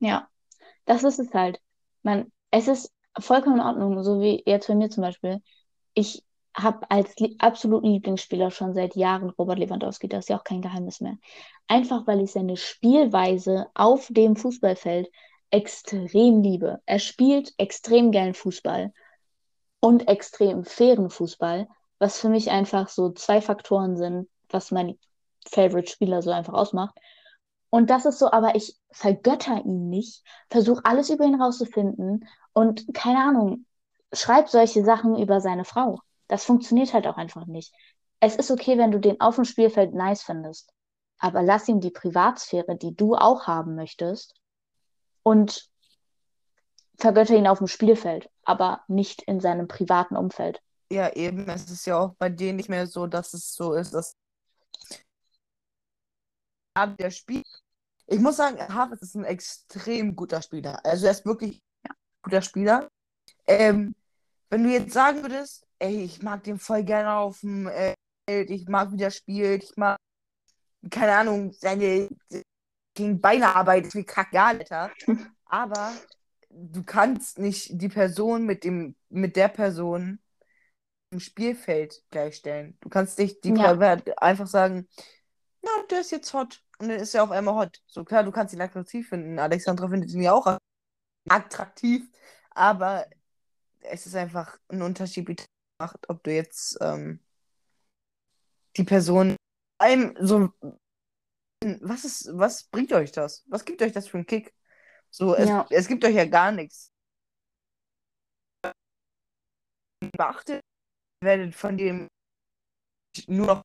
Ja, 0.00 0.28
das 0.86 1.04
ist 1.04 1.18
es 1.18 1.32
halt. 1.32 1.60
Man, 2.02 2.32
es 2.50 2.68
ist 2.68 2.92
vollkommen 3.20 3.56
in 3.56 3.62
Ordnung, 3.62 4.02
so 4.02 4.20
wie 4.20 4.42
jetzt 4.46 4.66
bei 4.66 4.74
mir 4.74 4.90
zum 4.90 5.02
Beispiel. 5.02 5.40
Ich 5.94 6.24
habe 6.54 6.88
als 6.90 7.16
lie 7.18 7.36
absoluten 7.38 7.88
Lieblingsspieler 7.88 8.50
schon 8.50 8.74
seit 8.74 8.94
Jahren 8.96 9.30
Robert 9.30 9.58
Lewandowski, 9.58 10.08
das 10.08 10.24
ist 10.24 10.28
ja 10.28 10.38
auch 10.38 10.44
kein 10.44 10.62
Geheimnis 10.62 11.00
mehr. 11.00 11.18
Einfach 11.66 12.06
weil 12.06 12.20
ich 12.20 12.32
seine 12.32 12.56
Spielweise 12.56 13.66
auf 13.74 14.08
dem 14.10 14.36
Fußballfeld 14.36 15.08
extrem 15.50 16.42
liebe. 16.42 16.80
Er 16.86 16.98
spielt 16.98 17.54
extrem 17.58 18.12
geilen 18.12 18.34
Fußball 18.34 18.92
und 19.80 20.08
extrem 20.08 20.64
fairen 20.64 21.10
Fußball, 21.10 21.68
was 21.98 22.20
für 22.20 22.28
mich 22.28 22.50
einfach 22.50 22.88
so 22.88 23.10
zwei 23.10 23.40
Faktoren 23.40 23.96
sind, 23.96 24.28
was 24.48 24.70
mein 24.70 24.98
Favorite-Spieler 25.46 26.22
so 26.22 26.30
einfach 26.30 26.54
ausmacht. 26.54 26.96
Und 27.70 27.90
das 27.90 28.04
ist 28.04 28.20
so, 28.20 28.30
aber 28.30 28.54
ich 28.54 28.76
vergötter 28.92 29.64
ihn 29.64 29.90
nicht, 29.90 30.22
versuche 30.48 30.84
alles 30.84 31.10
über 31.10 31.24
ihn 31.24 31.40
rauszufinden 31.40 32.28
und 32.52 32.86
keine 32.94 33.18
Ahnung, 33.18 33.66
schreib 34.12 34.48
solche 34.48 34.84
Sachen 34.84 35.16
über 35.16 35.40
seine 35.40 35.64
Frau. 35.64 35.98
Das 36.28 36.44
funktioniert 36.44 36.94
halt 36.94 37.06
auch 37.06 37.16
einfach 37.16 37.46
nicht. 37.46 37.74
Es 38.20 38.36
ist 38.36 38.50
okay, 38.50 38.78
wenn 38.78 38.90
du 38.90 38.98
den 38.98 39.20
auf 39.20 39.36
dem 39.36 39.44
Spielfeld 39.44 39.94
nice 39.94 40.22
findest, 40.22 40.72
aber 41.18 41.42
lass 41.42 41.68
ihm 41.68 41.80
die 41.80 41.90
Privatsphäre, 41.90 42.76
die 42.76 42.94
du 42.94 43.14
auch 43.14 43.46
haben 43.46 43.74
möchtest, 43.74 44.34
und 45.22 45.68
vergötter 46.96 47.34
ihn 47.34 47.46
auf 47.46 47.58
dem 47.58 47.66
Spielfeld, 47.66 48.30
aber 48.44 48.82
nicht 48.88 49.22
in 49.22 49.40
seinem 49.40 49.66
privaten 49.66 50.16
Umfeld. 50.16 50.62
Ja, 50.90 51.12
eben, 51.14 51.48
es 51.48 51.70
ist 51.70 51.86
ja 51.86 51.98
auch 51.98 52.14
bei 52.18 52.28
denen 52.28 52.56
nicht 52.56 52.68
mehr 52.68 52.86
so, 52.86 53.06
dass 53.06 53.34
es 53.34 53.54
so 53.54 53.72
ist, 53.74 53.92
dass 53.92 54.16
der 56.98 57.10
Spiel. 57.10 57.42
Ich 58.06 58.20
muss 58.20 58.36
sagen, 58.36 58.58
Havertz 58.58 59.02
ist 59.02 59.14
ein 59.14 59.24
extrem 59.24 60.14
guter 60.14 60.42
Spieler. 60.42 60.84
Also 60.84 61.06
er 61.06 61.12
ist 61.12 61.24
wirklich 61.24 61.62
ein 61.82 61.94
guter 62.22 62.42
Spieler. 62.42 62.88
Ähm, 63.46 63.94
wenn 64.50 64.62
du 64.62 64.70
jetzt 64.70 64.92
sagen 64.92 65.22
würdest, 65.22 65.63
ey, 65.78 66.04
ich 66.04 66.22
mag 66.22 66.44
den 66.44 66.58
voll 66.58 66.84
gerne 66.84 67.14
auf 67.14 67.40
dem 67.40 67.66
äh, 67.66 67.94
Feld, 68.28 68.50
ich 68.50 68.68
mag, 68.68 68.92
wie 68.92 68.96
der 68.96 69.10
spielt, 69.10 69.64
ich 69.64 69.76
mag, 69.76 69.98
keine 70.90 71.16
Ahnung, 71.16 71.52
seine 71.52 72.08
gegen 72.94 73.20
Beinearbeit 73.20 73.86
ist 73.86 73.94
wie 73.94 74.04
kackegal, 74.04 74.58
Alter. 74.58 74.90
Aber 75.46 75.92
du 76.48 76.82
kannst 76.84 77.38
nicht 77.38 77.70
die 77.72 77.88
Person 77.88 78.44
mit 78.44 78.64
dem, 78.64 78.94
mit 79.08 79.36
der 79.36 79.48
Person 79.48 80.20
im 81.10 81.20
Spielfeld 81.20 82.02
gleichstellen. 82.10 82.76
Du 82.80 82.88
kannst 82.88 83.18
nicht 83.18 83.44
die 83.44 83.50
Ja. 83.50 83.72
Einfach 84.16 84.46
sagen, 84.46 84.88
na, 85.62 85.70
der 85.90 86.00
ist 86.00 86.12
jetzt 86.12 86.32
hot. 86.32 86.62
Und 86.78 86.88
dann 86.88 86.98
ist 86.98 87.14
er 87.14 87.22
auf 87.22 87.30
einmal 87.30 87.54
hot. 87.54 87.80
So 87.86 88.04
klar, 88.04 88.24
du 88.24 88.32
kannst 88.32 88.54
ihn 88.54 88.60
attraktiv 88.60 89.08
finden. 89.08 89.38
Alexandra 89.38 89.88
findet 89.88 90.10
ihn 90.10 90.22
ja 90.22 90.32
auch 90.32 90.58
attraktiv. 91.28 92.08
Aber 92.50 93.06
es 93.80 94.06
ist 94.06 94.16
einfach 94.16 94.58
ein 94.68 94.82
Unterschied, 94.82 95.24
macht, 95.84 96.08
ob 96.08 96.22
du 96.24 96.32
jetzt 96.32 96.78
ähm, 96.80 97.20
die 98.76 98.84
Person 98.84 99.36
einem 99.78 100.16
so 100.20 100.50
was 101.80 102.04
ist, 102.04 102.30
was 102.32 102.64
bringt 102.64 102.92
euch 102.92 103.12
das? 103.12 103.44
Was 103.48 103.64
gibt 103.64 103.80
euch 103.82 103.92
das 103.92 104.08
für 104.08 104.18
einen 104.18 104.26
Kick? 104.26 104.54
So, 105.10 105.34
es, 105.34 105.48
Ja. 105.48 105.66
es 105.70 105.88
gibt 105.88 106.04
euch 106.04 106.14
ja 106.14 106.24
gar 106.24 106.52
nichts. 106.52 106.90
Beachtet, 110.16 110.60
ihr 111.22 111.26
werdet 111.26 111.54
von 111.54 111.76
dem 111.76 112.08
nur 113.26 113.46
noch 113.46 113.62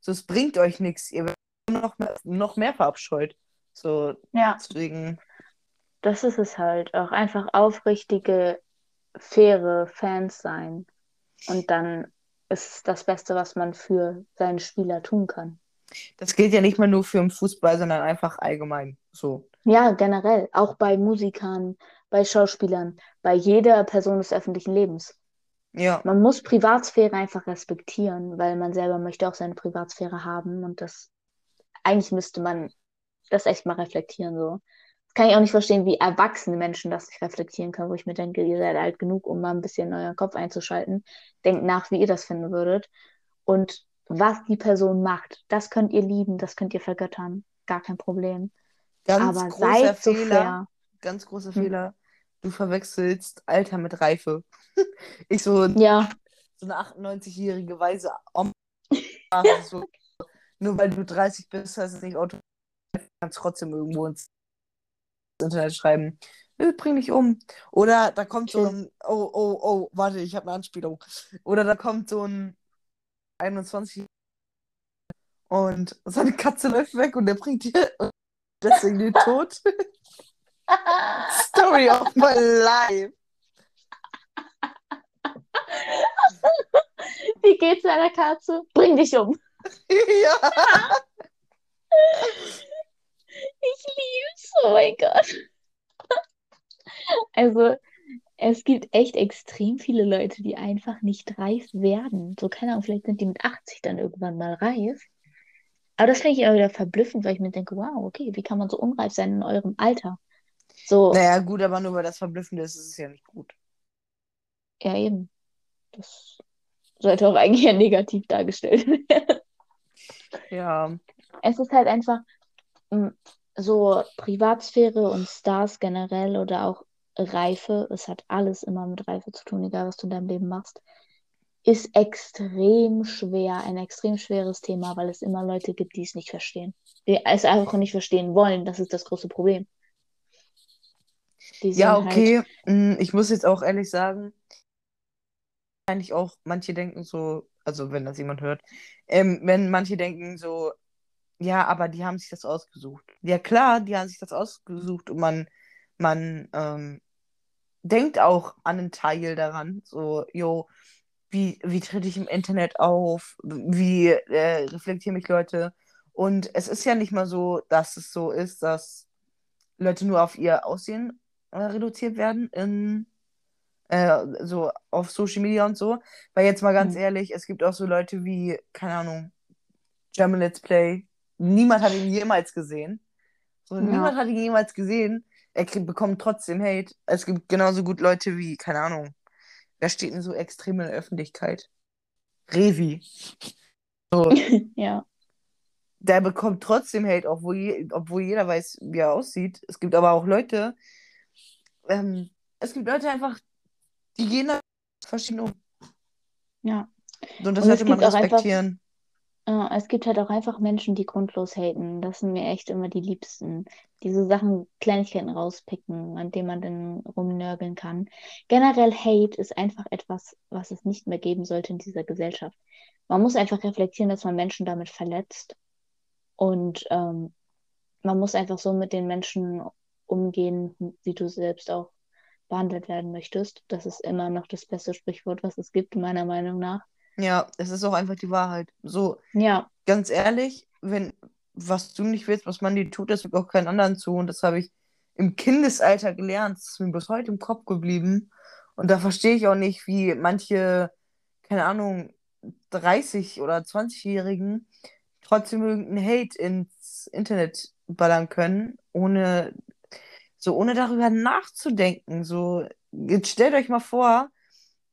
so 0.00 0.12
es 0.12 0.22
bringt 0.24 0.58
euch 0.58 0.80
nichts. 0.80 1.10
Ihr 1.12 1.24
werdet 1.24 1.38
nur 1.70 1.80
noch 1.80 1.98
mehr, 1.98 2.16
noch 2.24 2.56
mehr 2.56 2.74
verabscheut. 2.74 3.36
So, 3.72 4.14
Ja. 4.32 4.56
deswegen, 4.58 5.18
Das 6.02 6.24
ist 6.24 6.38
es 6.38 6.58
halt. 6.58 6.94
Auch 6.94 7.12
einfach 7.12 7.48
aufrichtige, 7.52 8.60
faire 9.16 9.86
Fans 9.86 10.38
sein. 10.38 10.86
Und 11.48 11.70
dann 11.70 12.06
ist 12.48 12.86
das 12.86 13.04
Beste, 13.04 13.34
was 13.34 13.56
man 13.56 13.74
für 13.74 14.24
seinen 14.36 14.58
Spieler 14.58 15.02
tun 15.02 15.26
kann. 15.26 15.58
das 16.18 16.36
gilt 16.36 16.52
ja 16.52 16.60
nicht 16.60 16.78
mal 16.78 16.88
nur 16.88 17.04
für 17.04 17.18
den 17.18 17.30
Fußball, 17.30 17.78
sondern 17.78 18.02
einfach 18.02 18.38
allgemein. 18.38 18.96
So. 19.12 19.48
Ja, 19.64 19.92
generell. 19.92 20.48
Auch 20.52 20.76
bei 20.76 20.96
Musikern, 20.96 21.76
bei 22.10 22.24
Schauspielern, 22.24 22.98
bei 23.22 23.34
jeder 23.34 23.84
Person 23.84 24.18
des 24.18 24.32
öffentlichen 24.32 24.74
Lebens. 24.74 25.18
Ja. 25.72 26.00
Man 26.04 26.20
muss 26.20 26.42
Privatsphäre 26.42 27.16
einfach 27.16 27.46
respektieren, 27.46 28.38
weil 28.38 28.56
man 28.56 28.74
selber 28.74 28.98
möchte 28.98 29.26
auch 29.28 29.34
seine 29.34 29.54
Privatsphäre 29.54 30.24
haben. 30.24 30.64
Und 30.64 30.80
das, 30.80 31.10
eigentlich 31.82 32.12
müsste 32.12 32.42
man 32.42 32.70
das 33.30 33.46
echt 33.46 33.64
mal 33.64 33.74
reflektieren, 33.74 34.36
so. 34.36 34.60
Kann 35.14 35.28
ich 35.28 35.36
auch 35.36 35.40
nicht 35.40 35.50
verstehen, 35.50 35.84
wie 35.84 35.98
erwachsene 35.98 36.56
Menschen 36.56 36.90
das 36.90 37.08
nicht 37.08 37.20
reflektieren 37.20 37.70
können, 37.72 37.90
wo 37.90 37.94
ich 37.94 38.06
mir 38.06 38.14
denke, 38.14 38.42
ihr 38.42 38.58
seid 38.58 38.76
alt 38.76 38.98
genug, 38.98 39.26
um 39.26 39.40
mal 39.40 39.50
ein 39.50 39.60
bisschen 39.60 39.92
euren 39.92 40.16
Kopf 40.16 40.34
einzuschalten. 40.34 41.04
Denkt 41.44 41.64
nach, 41.64 41.90
wie 41.90 42.00
ihr 42.00 42.06
das 42.06 42.24
finden 42.24 42.50
würdet. 42.50 42.88
Und 43.44 43.84
was 44.06 44.42
die 44.44 44.56
Person 44.56 45.02
macht, 45.02 45.44
das 45.48 45.70
könnt 45.70 45.92
ihr 45.92 46.02
lieben, 46.02 46.38
das 46.38 46.56
könnt 46.56 46.72
ihr 46.74 46.80
vergöttern. 46.80 47.44
Gar 47.66 47.82
kein 47.82 47.98
Problem. 47.98 48.50
Ganz 49.04 49.36
Aber 49.36 49.48
großer 49.48 49.72
seid 49.74 50.02
so 50.02 50.14
Fehler. 50.14 50.28
fair. 50.28 50.66
Ganz 51.00 51.26
großer 51.26 51.54
Hm. 51.54 51.62
Fehler. 51.64 51.94
Du 52.42 52.50
verwechselst 52.50 53.42
Alter 53.46 53.78
mit 53.78 54.00
Reife. 54.00 54.44
Ich 55.28 55.42
so, 55.42 55.66
Ja, 55.66 56.08
so 56.56 56.66
eine 56.66 56.78
98-jährige 56.78 57.78
weise 57.78 58.12
ist 59.32 59.68
so, 59.70 59.84
nur 60.58 60.78
weil 60.78 60.90
du 60.90 61.04
30 61.04 61.48
bist, 61.48 61.76
heißt 61.76 61.96
es 61.96 62.02
nicht 62.02 62.16
automatisch. 62.16 62.40
Du 62.94 63.00
kannst 63.20 63.38
trotzdem 63.38 63.72
irgendwo 63.72 64.06
ins 64.06 64.26
Internet 65.42 65.74
schreiben. 65.76 66.18
"Äh, 66.58 66.72
Bring 66.72 66.96
dich 66.96 67.10
um. 67.10 67.38
Oder 67.70 68.12
da 68.12 68.24
kommt 68.24 68.50
so 68.50 68.64
ein. 68.66 68.88
Oh, 69.04 69.30
oh, 69.32 69.58
oh, 69.62 69.88
warte, 69.92 70.20
ich 70.20 70.34
habe 70.36 70.46
eine 70.46 70.56
Anspielung. 70.56 71.02
Oder 71.44 71.64
da 71.64 71.74
kommt 71.76 72.08
so 72.08 72.26
ein 72.26 72.56
21 73.38 74.06
und 75.48 76.00
seine 76.06 76.32
Katze 76.32 76.68
läuft 76.68 76.94
weg 76.96 77.14
und 77.16 77.26
der 77.26 77.34
bringt 77.34 77.64
dir 77.64 77.72
deswegen 78.62 78.98
den 78.98 79.12
Tod. 79.12 79.54
Story 81.30 81.90
of 81.90 82.14
my 82.16 82.32
life. 82.34 83.12
wie 87.42 87.58
geht's 87.58 87.82
deiner 87.82 88.10
Katze? 88.10 88.62
Bring 88.72 88.96
dich 88.96 89.14
um. 89.16 89.36
ja. 89.90 90.50
Ich 93.62 93.84
lieb's. 93.96 94.52
Oh 94.64 94.72
mein 94.72 94.94
Gott. 94.98 95.26
Also, 97.34 97.76
es 98.38 98.64
gibt 98.64 98.88
echt 98.92 99.16
extrem 99.16 99.78
viele 99.78 100.04
Leute, 100.04 100.42
die 100.42 100.56
einfach 100.56 101.02
nicht 101.02 101.38
reif 101.38 101.66
werden. 101.74 102.36
So, 102.40 102.48
keine 102.48 102.72
Ahnung, 102.72 102.82
vielleicht 102.84 103.06
sind 103.06 103.20
die 103.20 103.26
mit 103.26 103.44
80 103.44 103.82
dann 103.82 103.98
irgendwann 103.98 104.38
mal 104.38 104.54
reif. 104.54 105.02
Aber 105.96 106.08
das 106.08 106.20
finde 106.22 106.34
ich 106.36 106.40
immer 106.44 106.54
wieder 106.54 106.70
verblüffend, 106.70 107.24
weil 107.24 107.34
ich 107.34 107.40
mir 107.40 107.50
denke, 107.50 107.76
wow, 107.76 108.04
okay, 108.04 108.32
wie 108.34 108.42
kann 108.42 108.58
man 108.58 108.68
so 108.68 108.78
unreif 108.78 109.12
sein 109.12 109.34
in 109.34 109.42
eurem 109.42 109.74
Alter? 109.78 110.18
So, 110.86 111.14
Naja, 111.14 111.38
gut, 111.38 111.62
aber 111.62 111.78
nur 111.80 111.92
weil 111.94 112.02
das 112.02 112.18
verblüffend 112.18 112.60
ist, 112.60 112.74
ist 112.74 112.88
es 112.88 112.96
ja 112.96 113.08
nicht 113.08 113.24
gut. 113.24 113.52
ja 114.82 114.96
eben. 114.96 115.30
Das 115.92 116.38
sollte 117.00 117.28
auch 117.28 117.36
eigentlich 117.36 117.64
eher 117.66 117.74
negativ 117.74 118.26
dargestellt 118.28 118.86
werden. 118.88 119.40
Ja. 120.50 120.98
Es 121.42 121.58
ist 121.58 121.72
halt 121.72 121.88
einfach 121.88 122.20
mm, 122.90 123.08
so 123.56 124.02
Privatsphäre 124.16 125.10
und 125.10 125.28
Stars 125.28 125.78
generell 125.80 126.36
oder 126.36 126.66
auch 126.66 126.84
Reife, 127.16 127.88
es 127.90 128.08
hat 128.08 128.24
alles 128.28 128.62
immer 128.62 128.86
mit 128.86 129.06
Reife 129.08 129.32
zu 129.32 129.44
tun, 129.44 129.64
egal 129.64 129.86
was 129.88 129.96
du 129.96 130.06
in 130.06 130.10
deinem 130.10 130.28
Leben 130.28 130.48
machst, 130.48 130.80
ist 131.64 131.94
extrem 131.96 133.04
schwer, 133.04 133.64
ein 133.64 133.76
extrem 133.76 134.18
schweres 134.18 134.60
Thema, 134.60 134.96
weil 134.96 135.08
es 135.10 135.22
immer 135.22 135.44
Leute 135.44 135.74
gibt, 135.74 135.96
die 135.96 136.02
es 136.02 136.14
nicht 136.14 136.30
verstehen. 136.30 136.74
Die 137.06 137.20
es 137.24 137.44
einfach 137.44 137.74
nicht 137.74 137.92
verstehen 137.92 138.34
wollen, 138.34 138.64
das 138.64 138.80
ist 138.80 138.92
das 138.92 139.04
große 139.04 139.28
Problem. 139.28 139.66
Ja, 141.74 141.96
sind 141.96 142.04
halt, 142.04 142.34
okay. 142.36 142.42
Mm, 142.66 142.96
Ich 143.00 143.12
muss 143.12 143.30
jetzt 143.30 143.46
auch 143.46 143.62
ehrlich 143.62 143.90
sagen, 143.90 144.32
eigentlich 145.86 146.12
auch, 146.12 146.34
manche 146.44 146.74
denken 146.74 147.04
so, 147.04 147.48
also 147.64 147.90
wenn 147.92 148.04
das 148.04 148.18
jemand 148.18 148.40
hört, 148.40 148.62
ähm, 149.08 149.40
wenn 149.44 149.70
manche 149.70 149.96
denken 149.96 150.38
so, 150.38 150.72
ja, 151.42 151.66
aber 151.66 151.88
die 151.88 152.04
haben 152.04 152.18
sich 152.18 152.30
das 152.30 152.44
ausgesucht. 152.44 153.04
Ja, 153.22 153.38
klar, 153.38 153.80
die 153.80 153.96
haben 153.96 154.08
sich 154.08 154.18
das 154.18 154.32
ausgesucht 154.32 155.10
und 155.10 155.18
man, 155.18 155.48
man 155.98 156.48
ähm, 156.52 157.00
denkt 157.82 158.18
auch 158.18 158.56
an 158.64 158.78
einen 158.78 158.90
Teil 158.90 159.36
daran. 159.36 159.82
So, 159.84 160.24
jo, 160.32 160.68
wie, 161.30 161.58
wie 161.64 161.80
trete 161.80 162.08
ich 162.08 162.16
im 162.16 162.28
Internet 162.28 162.78
auf? 162.78 163.36
Wie 163.42 164.08
äh, 164.08 164.64
reflektieren 164.66 165.14
mich 165.14 165.28
Leute? 165.28 165.72
Und 166.12 166.54
es 166.54 166.68
ist 166.68 166.84
ja 166.84 166.94
nicht 166.94 167.12
mal 167.12 167.26
so, 167.26 167.62
dass 167.68 167.96
es 167.96 168.12
so 168.12 168.30
ist, 168.30 168.62
dass 168.62 169.08
Leute 169.78 170.06
nur 170.06 170.22
auf 170.22 170.38
ihr 170.38 170.66
Aussehen 170.66 171.20
äh, 171.50 171.58
reduziert 171.58 172.16
werden 172.16 172.48
in 172.52 173.06
äh, 173.88 174.24
so 174.40 174.70
auf 174.90 175.10
Social 175.10 175.42
Media 175.42 175.66
und 175.66 175.76
so. 175.76 175.98
Weil 176.34 176.46
jetzt 176.46 176.62
mal 176.62 176.72
ganz 176.74 176.94
Mhm. 176.94 177.00
ehrlich, 177.00 177.32
es 177.34 177.46
gibt 177.46 177.62
auch 177.62 177.72
so 177.74 177.86
Leute 177.86 178.24
wie, 178.24 178.58
keine 178.72 178.94
Ahnung, 178.94 179.32
German 180.14 180.40
Let's 180.40 180.60
Play. 180.60 181.06
Niemand 181.42 181.82
hat 181.82 181.92
ihn 181.92 182.12
jemals 182.12 182.54
gesehen. 182.54 183.00
So, 183.64 183.80
niemand 183.80 184.14
ja, 184.14 184.20
hat 184.20 184.28
ihn 184.28 184.36
jemals 184.36 184.74
gesehen. 184.74 185.24
Er 185.54 185.64
krieg, 185.64 185.84
bekommt 185.84 186.20
trotzdem 186.20 186.62
Hate. 186.62 186.94
Es 187.04 187.26
gibt 187.26 187.48
genauso 187.48 187.82
gut 187.82 188.00
Leute 188.00 188.38
wie, 188.38 188.56
keine 188.56 188.80
Ahnung, 188.80 189.12
wer 189.80 189.88
steht 189.88 190.14
denn 190.14 190.22
so 190.22 190.32
extrem 190.34 190.78
in 190.78 190.86
der 190.86 190.96
Öffentlichkeit? 190.96 191.68
Revi. 192.50 193.02
ja, 194.76 195.04
Der 195.98 196.20
bekommt 196.20 196.62
trotzdem 196.62 197.06
Hate, 197.06 197.28
obwohl, 197.28 197.56
je, 197.56 197.88
obwohl 197.90 198.22
jeder 198.22 198.46
weiß, 198.46 198.78
wie 198.80 198.98
er 198.98 199.12
aussieht. 199.12 199.60
Es 199.66 199.80
gibt 199.80 199.96
aber 199.96 200.12
auch 200.12 200.26
Leute, 200.26 200.76
ähm, 201.88 202.30
es 202.60 202.72
gibt 202.72 202.86
Leute 202.86 203.10
einfach, 203.10 203.38
die 204.16 204.28
gehen 204.28 204.46
da 204.46 204.60
verschieden 205.04 205.40
um. 205.40 205.52
ja. 206.62 206.88
Und 207.44 207.56
das 207.56 207.64
Und 207.64 207.70
sollte 207.70 207.84
man 207.84 207.98
respektieren. 207.98 208.81
Äh, 209.46 209.76
es 209.76 209.88
gibt 209.88 210.06
halt 210.06 210.18
auch 210.18 210.30
einfach 210.30 210.58
Menschen, 210.58 210.94
die 210.94 211.06
grundlos 211.06 211.56
haten. 211.56 212.00
Das 212.00 212.20
sind 212.20 212.32
mir 212.32 212.46
echt 212.48 212.70
immer 212.70 212.88
die 212.88 213.00
Liebsten. 213.00 213.64
Diese 214.02 214.26
Sachen, 214.26 214.68
Kleinigkeiten 214.80 215.30
rauspicken, 215.30 216.18
an 216.18 216.30
denen 216.30 216.48
man 216.48 216.60
dann 216.60 216.98
rumnörgeln 217.00 217.74
kann. 217.74 218.08
Generell 218.48 218.92
Hate 218.92 219.40
ist 219.40 219.56
einfach 219.56 219.84
etwas, 219.90 220.36
was 220.50 220.70
es 220.70 220.84
nicht 220.84 221.06
mehr 221.06 221.18
geben 221.18 221.44
sollte 221.44 221.72
in 221.72 221.78
dieser 221.78 222.04
Gesellschaft. 222.04 222.56
Man 223.08 223.22
muss 223.22 223.36
einfach 223.36 223.62
reflektieren, 223.62 224.10
dass 224.10 224.24
man 224.24 224.36
Menschen 224.36 224.66
damit 224.66 224.88
verletzt. 224.88 225.56
Und 226.36 226.84
ähm, 226.90 227.32
man 228.02 228.18
muss 228.18 228.34
einfach 228.34 228.58
so 228.58 228.72
mit 228.72 228.92
den 228.92 229.06
Menschen 229.06 229.62
umgehen, 230.06 230.74
wie 231.02 231.14
du 231.14 231.28
selbst 231.28 231.70
auch 231.70 231.90
behandelt 232.48 232.88
werden 232.88 233.12
möchtest. 233.12 233.64
Das 233.68 233.86
ist 233.86 234.00
immer 234.00 234.28
noch 234.30 234.46
das 234.46 234.66
beste 234.66 234.94
Sprichwort, 234.94 235.42
was 235.42 235.58
es 235.58 235.72
gibt, 235.72 235.96
meiner 235.96 236.24
Meinung 236.24 236.58
nach. 236.58 236.82
Ja, 237.16 237.46
es 237.58 237.70
ist 237.70 237.84
auch 237.84 237.92
einfach 237.92 238.16
die 238.16 238.30
Wahrheit. 238.30 238.68
So, 238.82 239.18
Ja, 239.32 239.70
ganz 239.86 240.10
ehrlich, 240.10 240.66
wenn 240.80 241.12
was 241.54 241.92
du 241.94 242.04
nicht 242.04 242.28
willst, 242.28 242.46
was 242.46 242.60
man 242.60 242.74
dir 242.74 242.90
tut, 242.90 243.10
das 243.10 243.22
tut 243.22 243.34
auch 243.34 243.48
keinen 243.48 243.68
anderen 243.68 243.96
zu. 243.96 244.14
Und 244.14 244.26
das 244.26 244.42
habe 244.42 244.58
ich 244.58 244.70
im 245.16 245.36
Kindesalter 245.36 246.14
gelernt. 246.14 246.56
Das 246.56 246.68
ist 246.68 246.80
mir 246.80 246.92
bis 246.92 247.08
heute 247.08 247.30
im 247.30 247.38
Kopf 247.38 247.64
geblieben. 247.66 248.30
Und 248.74 248.90
da 248.90 248.98
verstehe 248.98 249.34
ich 249.34 249.46
auch 249.46 249.54
nicht, 249.54 249.86
wie 249.86 250.14
manche, 250.14 250.90
keine 251.42 251.64
Ahnung, 251.64 252.14
30- 252.70 253.40
oder 253.40 253.64
20-Jährigen 253.64 254.66
trotzdem 255.20 255.62
irgendeinen 255.62 256.04
Hate 256.04 256.38
ins 256.38 257.08
Internet 257.12 257.72
ballern 257.86 258.28
können, 258.28 258.78
ohne 258.92 259.52
so 260.38 260.56
ohne 260.56 260.74
darüber 260.74 261.08
nachzudenken. 261.08 262.24
So, 262.24 262.66
jetzt 262.90 263.28
stellt 263.28 263.54
euch 263.54 263.68
mal 263.68 263.78
vor, 263.78 264.28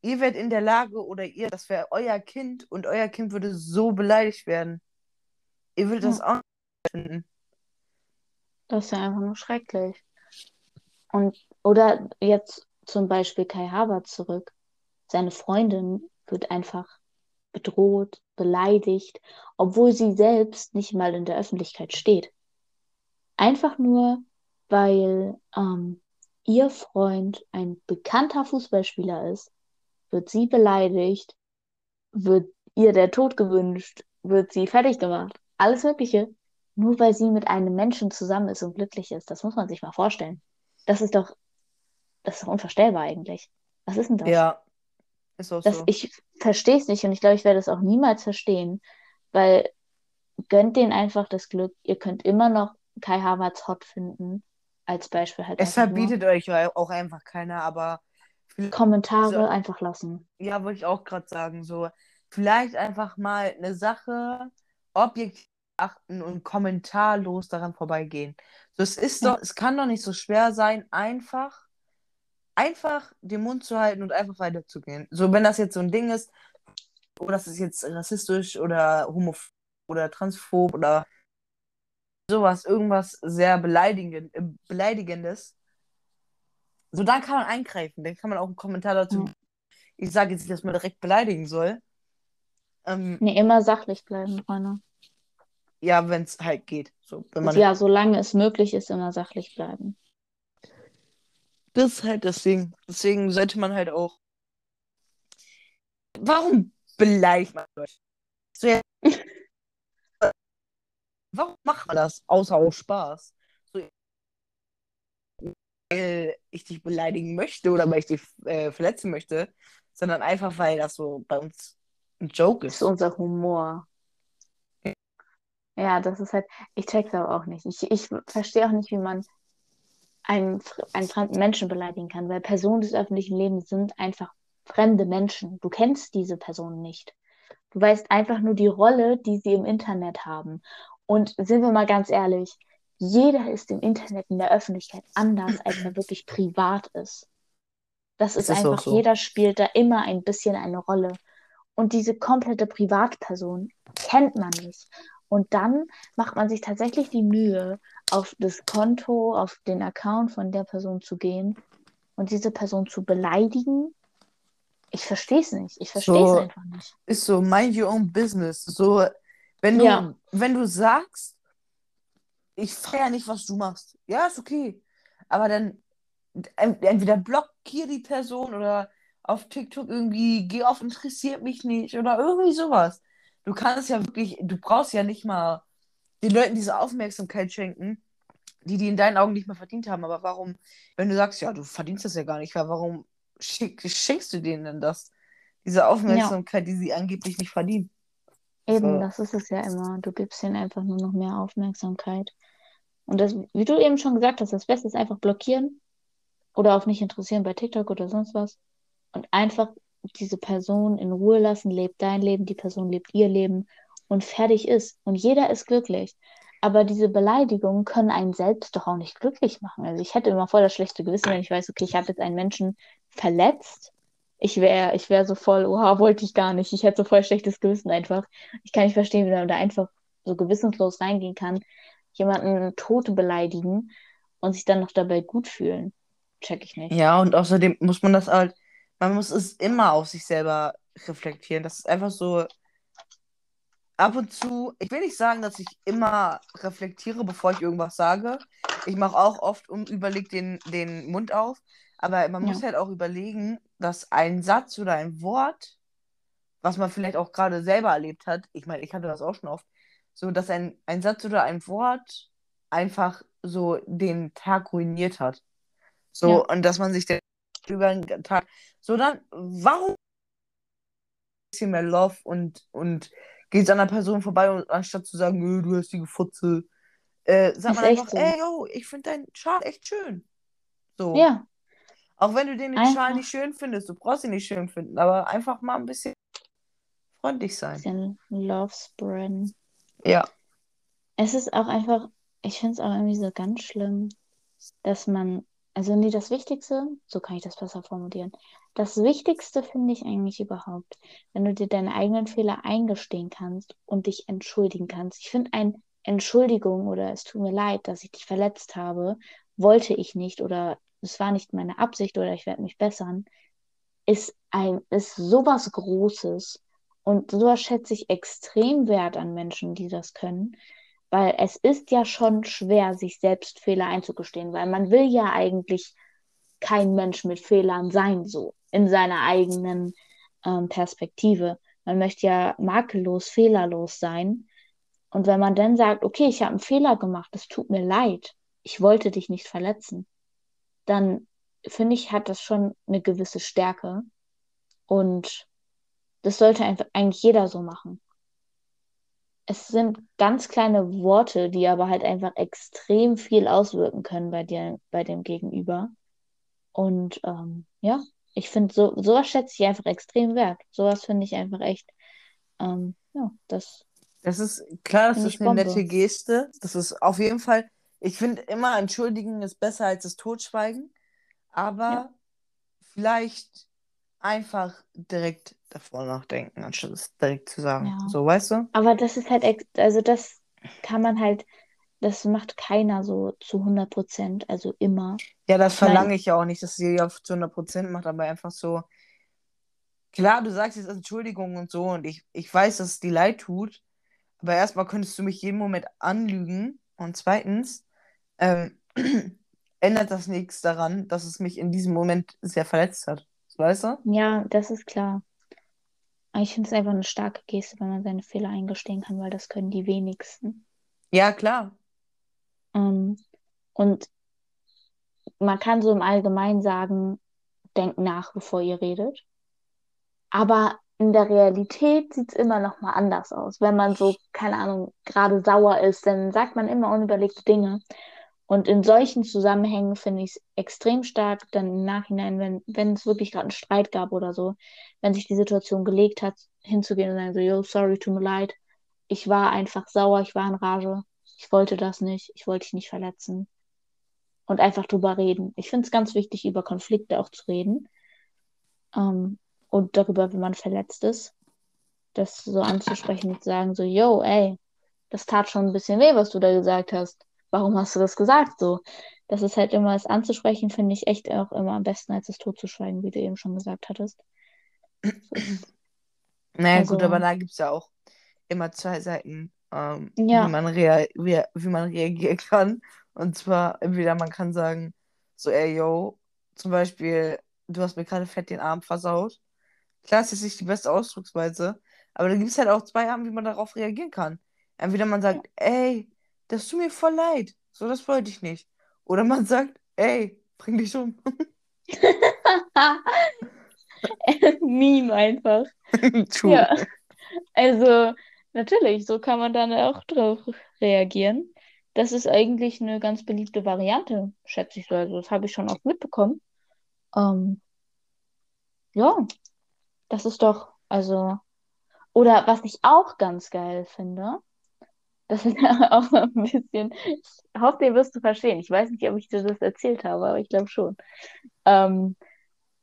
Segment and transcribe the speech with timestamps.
[0.01, 3.55] ihr wärt in der Lage oder ihr, das wäre euer Kind und euer Kind würde
[3.55, 4.81] so beleidigt werden.
[5.75, 7.25] Ihr würdet das ja, auch nicht finden.
[8.67, 10.03] das ist ja einfach nur schrecklich.
[11.11, 14.53] Und, oder jetzt zum Beispiel Kai Havertz zurück.
[15.07, 16.87] Seine Freundin wird einfach
[17.51, 19.19] bedroht, beleidigt,
[19.57, 22.31] obwohl sie selbst nicht mal in der Öffentlichkeit steht.
[23.37, 24.19] Einfach nur,
[24.69, 26.01] weil ähm,
[26.45, 29.51] ihr Freund ein bekannter Fußballspieler ist,
[30.11, 31.35] wird sie beleidigt,
[32.11, 35.39] wird ihr der Tod gewünscht, wird sie fertig gemacht.
[35.57, 36.29] Alles Mögliche.
[36.75, 39.29] Nur weil sie mit einem Menschen zusammen ist und glücklich ist.
[39.29, 40.41] Das muss man sich mal vorstellen.
[40.85, 41.35] Das ist doch,
[42.23, 43.49] das ist doch unvorstellbar eigentlich.
[43.85, 44.29] Was ist denn das?
[44.29, 44.61] Ja,
[45.37, 45.83] ist auch Das, so.
[45.87, 48.81] ich verstehe es nicht und ich glaube, ich werde es auch niemals verstehen,
[49.31, 49.69] weil
[50.49, 51.75] gönnt denen einfach das Glück.
[51.83, 54.43] Ihr könnt immer noch Kai Havertz hot finden.
[54.85, 55.85] Als Beispiel halt Es nur.
[55.87, 58.01] verbietet euch auch einfach keiner, aber
[58.69, 60.27] Kommentare so, einfach lassen.
[60.39, 61.89] ja, wollte ich auch gerade sagen, so,
[62.29, 64.51] vielleicht einfach mal eine Sache
[64.93, 68.35] objektiv achten und kommentarlos daran vorbeigehen.
[68.73, 71.67] So, es ist doch, es kann doch nicht so schwer sein, einfach,
[72.55, 75.07] einfach den Mund zu halten und einfach weiterzugehen.
[75.09, 76.31] So, wenn das jetzt so ein Ding ist,
[77.19, 79.51] oder das ist jetzt rassistisch oder homophob
[79.87, 81.05] oder transphob oder
[82.29, 85.55] sowas, irgendwas sehr beleidigend, äh, beleidigendes,
[86.91, 88.03] so dann kann man eingreifen.
[88.03, 89.25] Dann kann man auch einen Kommentar dazu.
[89.25, 89.33] ja.
[89.97, 91.79] Ich sage jetzt nicht, dass man direkt beleidigen soll.
[92.85, 94.79] Ähm, Nee, immer sachlich bleiben, Freunde.
[95.81, 96.93] ja, wenn es halt geht.
[97.01, 99.97] So, wenn man Ja, solange es möglich ist, immer sachlich bleiben.
[101.73, 102.73] das ist halt das Ding.
[102.87, 104.19] Deswegen sollte man halt auch.
[106.19, 107.93] Warum beleidigt man Leute?
[108.53, 108.81] So, ja,
[111.31, 112.23] warum macht man das?
[112.27, 113.33] Außer aus Spaß.
[115.89, 119.53] Weil ich dich beleidigen möchte oder weil ich dich äh, verletzen möchte,
[119.93, 121.77] sondern einfach, weil das so bei uns
[122.19, 122.83] ein Joke Das ist ist.
[122.83, 123.87] unser Humor.
[125.77, 127.65] Ja, das ist halt, ich check's aber auch nicht.
[127.65, 129.23] Ich, ich verstehe auch nicht, wie man
[130.23, 130.61] einen,
[130.93, 134.33] einen fremden Menschen beleidigen kann, weil Personen des öffentlichen Lebens sind einfach
[134.65, 135.59] fremde Menschen.
[135.61, 137.15] Du kennst diese Personen nicht.
[137.71, 140.61] Du weißt einfach nur die Rolle, die sie im Internet haben.
[141.05, 142.55] Und sind wir mal ganz ehrlich,
[142.99, 147.27] jeder ist im Internet in der Öffentlichkeit anders, als er wirklich privat ist.
[148.17, 148.95] Das ist ist einfach, so.
[148.95, 151.13] jeder spielt da immer ein bisschen eine Rolle.
[151.75, 154.89] und diese komplette Privatperson kennt man nicht.
[155.29, 155.85] Und dann
[156.17, 157.79] macht man sich tatsächlich die Mühe,
[158.11, 161.55] auf das Konto, auf den Account von der Person zu gehen
[162.15, 163.95] und diese Person zu beleidigen.
[164.91, 165.77] Ich verstehe es nicht.
[165.79, 166.93] Ich verstehe es So, einfach nicht.
[167.05, 168.65] ist so, mind your own business.
[168.65, 169.05] So,
[169.61, 170.13] wenn du, Ja.
[170.31, 171.35] wenn du sagst,
[172.59, 174.81] ich feiere nicht, was du machst, ja, ist okay.
[175.29, 175.81] Aber dann
[176.57, 178.89] en- entweder blockier die Person oder
[179.23, 183.01] auf TikTok irgendwie, geh auf interessiert mich nicht oder irgendwie sowas.
[183.45, 185.63] Du kannst ja wirklich, du brauchst ja nicht mal
[186.23, 188.03] den Leuten diese Aufmerksamkeit schenken,
[188.63, 190.05] die die in deinen Augen nicht mehr verdient haben.
[190.05, 190.57] Aber warum,
[190.97, 193.05] wenn du sagst, ja, du verdienst das ja gar nicht, warum
[193.39, 195.11] schick, schenkst du denen denn das?
[195.65, 197.91] Diese Aufmerksamkeit, die sie angeblich nicht verdienen.
[198.67, 198.99] Eben, So.
[198.99, 199.97] das ist es ja immer.
[199.99, 202.31] Du gibst ihnen einfach nur noch mehr Aufmerksamkeit.
[203.05, 205.81] Und das, wie du eben schon gesagt hast, das Beste ist einfach blockieren
[206.55, 208.57] oder auf nicht interessieren bei TikTok oder sonst was.
[209.11, 209.69] Und einfach
[210.15, 213.67] diese Person in Ruhe lassen, lebt dein Leben, die Person lebt ihr Leben
[214.07, 214.99] und fertig ist.
[215.03, 216.15] Und jeder ist glücklich.
[216.61, 219.85] Aber diese Beleidigungen können einen selbst doch auch nicht glücklich machen.
[219.85, 222.19] Also ich hätte immer voll das schlechte Gewissen, wenn ich weiß, okay, ich habe jetzt
[222.19, 222.77] einen Menschen
[223.09, 223.93] verletzt.
[224.39, 226.71] Ich wäre ich wär so voll, oha, wollte ich gar nicht.
[226.73, 228.23] Ich hätte so voll schlechtes Gewissen einfach.
[228.63, 229.89] Ich kann nicht verstehen, wie man da einfach
[230.23, 231.59] so gewissenslos reingehen kann,
[232.13, 233.91] jemanden tot beleidigen
[234.39, 235.93] und sich dann noch dabei gut fühlen.
[236.41, 236.93] Check ich nicht.
[236.93, 238.55] Ja, und außerdem muss man das halt,
[238.99, 240.73] man muss es immer auf sich selber
[241.07, 241.63] reflektieren.
[241.63, 242.45] Das ist einfach so
[243.97, 248.39] ab und zu, ich will nicht sagen, dass ich immer reflektiere, bevor ich irgendwas sage.
[248.85, 251.59] Ich mache auch oft unüberlegt den, den Mund auf,
[251.99, 252.67] aber man muss Ja.
[252.67, 255.77] halt auch überlegen, dass ein Satz oder ein Wort,
[256.61, 259.49] was man vielleicht auch gerade selber erlebt hat, ich meine, ich hatte das auch schon
[259.49, 259.65] oft,
[260.13, 262.29] so dass ein, ein Satz oder ein Wort
[262.69, 265.43] einfach so den Tag ruiniert hat.
[266.11, 266.53] So, Ja.
[266.53, 267.19] und dass man sich dann
[267.67, 268.47] über den Tag,
[268.81, 269.95] so dann, warum ein
[271.51, 273.11] bisschen mehr Love und, und
[273.49, 276.63] geht an einer Person vorbei und anstatt zu sagen, "Äh, du hast die Gefutze,
[277.25, 278.17] äh, sagt man einfach, so.
[278.17, 280.27] ey, yo, ich finde deinen Schal echt schön.
[280.97, 281.15] So.
[281.17, 281.47] Ja,
[282.19, 284.99] Auch wenn du den Einfach- Schal nicht schön findest, du brauchst ihn nicht schön finden,
[284.99, 286.13] aber einfach mal ein bisschen
[287.21, 287.75] freundlich sein.
[287.77, 289.55] bisschen Love spreaden.
[290.03, 290.27] Ja.
[291.15, 292.09] Es ist auch einfach,
[292.41, 294.09] ich finde es auch irgendwie so ganz schlimm,
[294.83, 298.31] dass man, also nee, das Wichtigste, so kann ich das besser formulieren.
[298.73, 300.97] Das Wichtigste finde ich eigentlich überhaupt,
[301.33, 305.21] wenn du dir deine eigenen Fehler eingestehen kannst und dich entschuldigen kannst.
[305.21, 309.17] Ich finde ein Entschuldigung oder es tut mir leid, dass ich dich verletzt habe,
[309.59, 313.25] wollte ich nicht oder es war nicht meine Absicht oder ich werde mich bessern,
[314.05, 316.61] ist ein, ist sowas Großes
[317.03, 320.57] und sowas schätze ich extrem wert an Menschen, die das können.
[321.11, 325.95] Weil es ist ja schon schwer, sich selbst Fehler einzugestehen, weil man will ja eigentlich
[326.59, 329.93] kein Mensch mit Fehlern sein, so in seiner eigenen
[330.45, 331.57] ähm, Perspektive.
[331.85, 334.47] Man möchte ja makellos, fehlerlos sein.
[335.09, 338.35] Und wenn man dann sagt, okay, ich habe einen Fehler gemacht, es tut mir leid,
[338.63, 340.07] ich wollte dich nicht verletzen,
[340.85, 341.27] dann
[341.67, 344.01] finde ich, hat das schon eine gewisse Stärke.
[344.85, 345.47] Und
[346.21, 348.01] das sollte eigentlich jeder so machen
[349.49, 354.79] es sind ganz kleine Worte, die aber halt einfach extrem viel auswirken können bei dir,
[354.91, 355.89] bei dem Gegenüber.
[356.71, 357.99] Und ähm, ja,
[358.35, 360.61] ich finde, so, sowas schätze ich einfach extrem wert.
[360.69, 361.89] Sowas finde ich einfach echt,
[362.59, 363.87] ähm, ja, das,
[364.21, 365.63] Das ist klar, das ist eine Bombe.
[365.65, 366.51] nette Geste.
[366.61, 367.67] Das ist auf jeden Fall,
[367.99, 370.93] ich finde immer, entschuldigen ist besser als das Totschweigen.
[371.51, 372.13] Aber Ja.
[372.93, 373.67] vielleicht
[374.19, 377.93] einfach direkt davor nachdenken, anstatt es direkt zu sagen.
[377.99, 378.09] Ja.
[378.09, 378.69] So, weißt du?
[378.73, 379.45] aber das ist halt,
[379.77, 380.41] also das
[380.81, 381.45] kann man halt,
[382.01, 385.17] das macht keiner so zu 100 Prozent, also immer.
[385.47, 388.05] Ja, das Ich mein- verlange ich ja auch nicht, dass sie auf zu 100% macht,
[388.05, 388.83] aber einfach so.
[390.11, 393.41] Klar, du sagst jetzt Entschuldigung und so und ich, ich weiß, dass es dir leid
[393.41, 393.81] tut,
[394.39, 397.85] aber erstmal könntest du mich jeden Moment anlügen und zweitens
[398.39, 398.77] ähm,
[399.79, 403.25] ändert das nichts daran, dass es mich in diesem Moment sehr verletzt hat.
[403.57, 403.97] Weißt du?
[404.05, 405.21] Ja, das ist klar.
[406.31, 409.29] Aber ich finde es einfach eine starke Geste, wenn man seine Fehler eingestehen kann, weil
[409.29, 410.65] das können die wenigsten.
[411.11, 411.75] Ja, klar.
[412.73, 413.17] Ähm,
[413.73, 414.07] und
[415.39, 417.19] man kann so im Allgemeinen sagen,
[417.75, 419.25] denkt nach, bevor ihr redet.
[420.29, 423.61] Aber in der Realität sieht es immer noch mal anders aus.
[423.61, 427.79] Wenn man so, keine Ahnung, gerade sauer ist, dann sagt man immer unüberlegte Dinge.
[428.49, 433.05] Und in solchen Zusammenhängen finde ich es extrem stark, dann im Nachhinein, wenn, wenn es
[433.05, 434.55] wirklich gerade einen Streit gab oder so,
[435.01, 438.55] wenn sich die Situation gelegt hat, hinzugehen und sagen so, yo, sorry, tut mir leid.
[439.07, 441.03] Ich war einfach sauer, ich war in Rage.
[441.37, 443.47] Ich wollte das nicht, ich wollte dich nicht verletzen.
[444.45, 445.53] Und einfach drüber reden.
[445.55, 447.87] Ich finde es ganz wichtig, über Konflikte auch zu reden.
[448.95, 449.37] Ähm,
[449.69, 451.35] und darüber, wenn man verletzt ist.
[452.13, 454.57] das so anzusprechen und zu sagen, so, yo, ey,
[455.11, 457.25] das tat schon ein bisschen weh, was du da gesagt hast.
[457.51, 458.59] Warum hast du das gesagt?
[458.59, 458.79] So,
[459.27, 462.37] das ist halt immer, das anzusprechen, finde ich echt auch immer am besten, als es
[462.37, 464.19] totzuschweigen, wie du eben schon gesagt hattest.
[465.03, 465.11] So.
[466.57, 467.89] Naja, Also- gut, aber da gibt es ja auch
[468.47, 470.45] immer zwei Seiten, ähm, Ja.
[470.47, 472.81] wie, man rea wie, wie man reagieren kann.
[473.13, 474.93] Und zwar, entweder man kann sagen,
[475.35, 476.17] so, ey, yo,
[476.55, 479.39] zum Beispiel, du hast mir gerade fett den Arm versaut.
[480.03, 481.79] Klar, es ist nicht die beste Ausdrucksweise,
[482.13, 484.39] aber da gibt es halt auch zwei Arten, wie man darauf reagieren kann.
[484.77, 486.09] Entweder man sagt, ey,
[486.49, 488.67] das tut mir voll leid, so, das wollte ich nicht.
[489.05, 491.17] Oder man sagt, ey, bring dich um.
[494.61, 495.65] Meme einfach.
[496.29, 496.53] True.
[496.53, 496.75] Ja.
[497.53, 498.13] Also,
[498.53, 500.39] natürlich, so kann man dann auch drauf
[500.81, 501.53] reagieren.
[501.93, 504.95] Das ist eigentlich eine ganz beliebte Variante, schätze ich so.
[504.95, 506.41] Also, das habe ich schon oft mitbekommen.
[507.15, 507.61] Ähm,
[508.93, 509.15] ja,
[510.09, 511.37] das ist doch, also,
[512.13, 514.39] oder was ich auch ganz geil finde,
[515.29, 515.55] das ist
[515.91, 518.59] auch ein bisschen, ich hoffe, den wirst du verstehen.
[518.59, 520.97] Ich weiß nicht, ob ich dir das erzählt habe, aber ich glaube schon.
[521.65, 522.17] Ähm,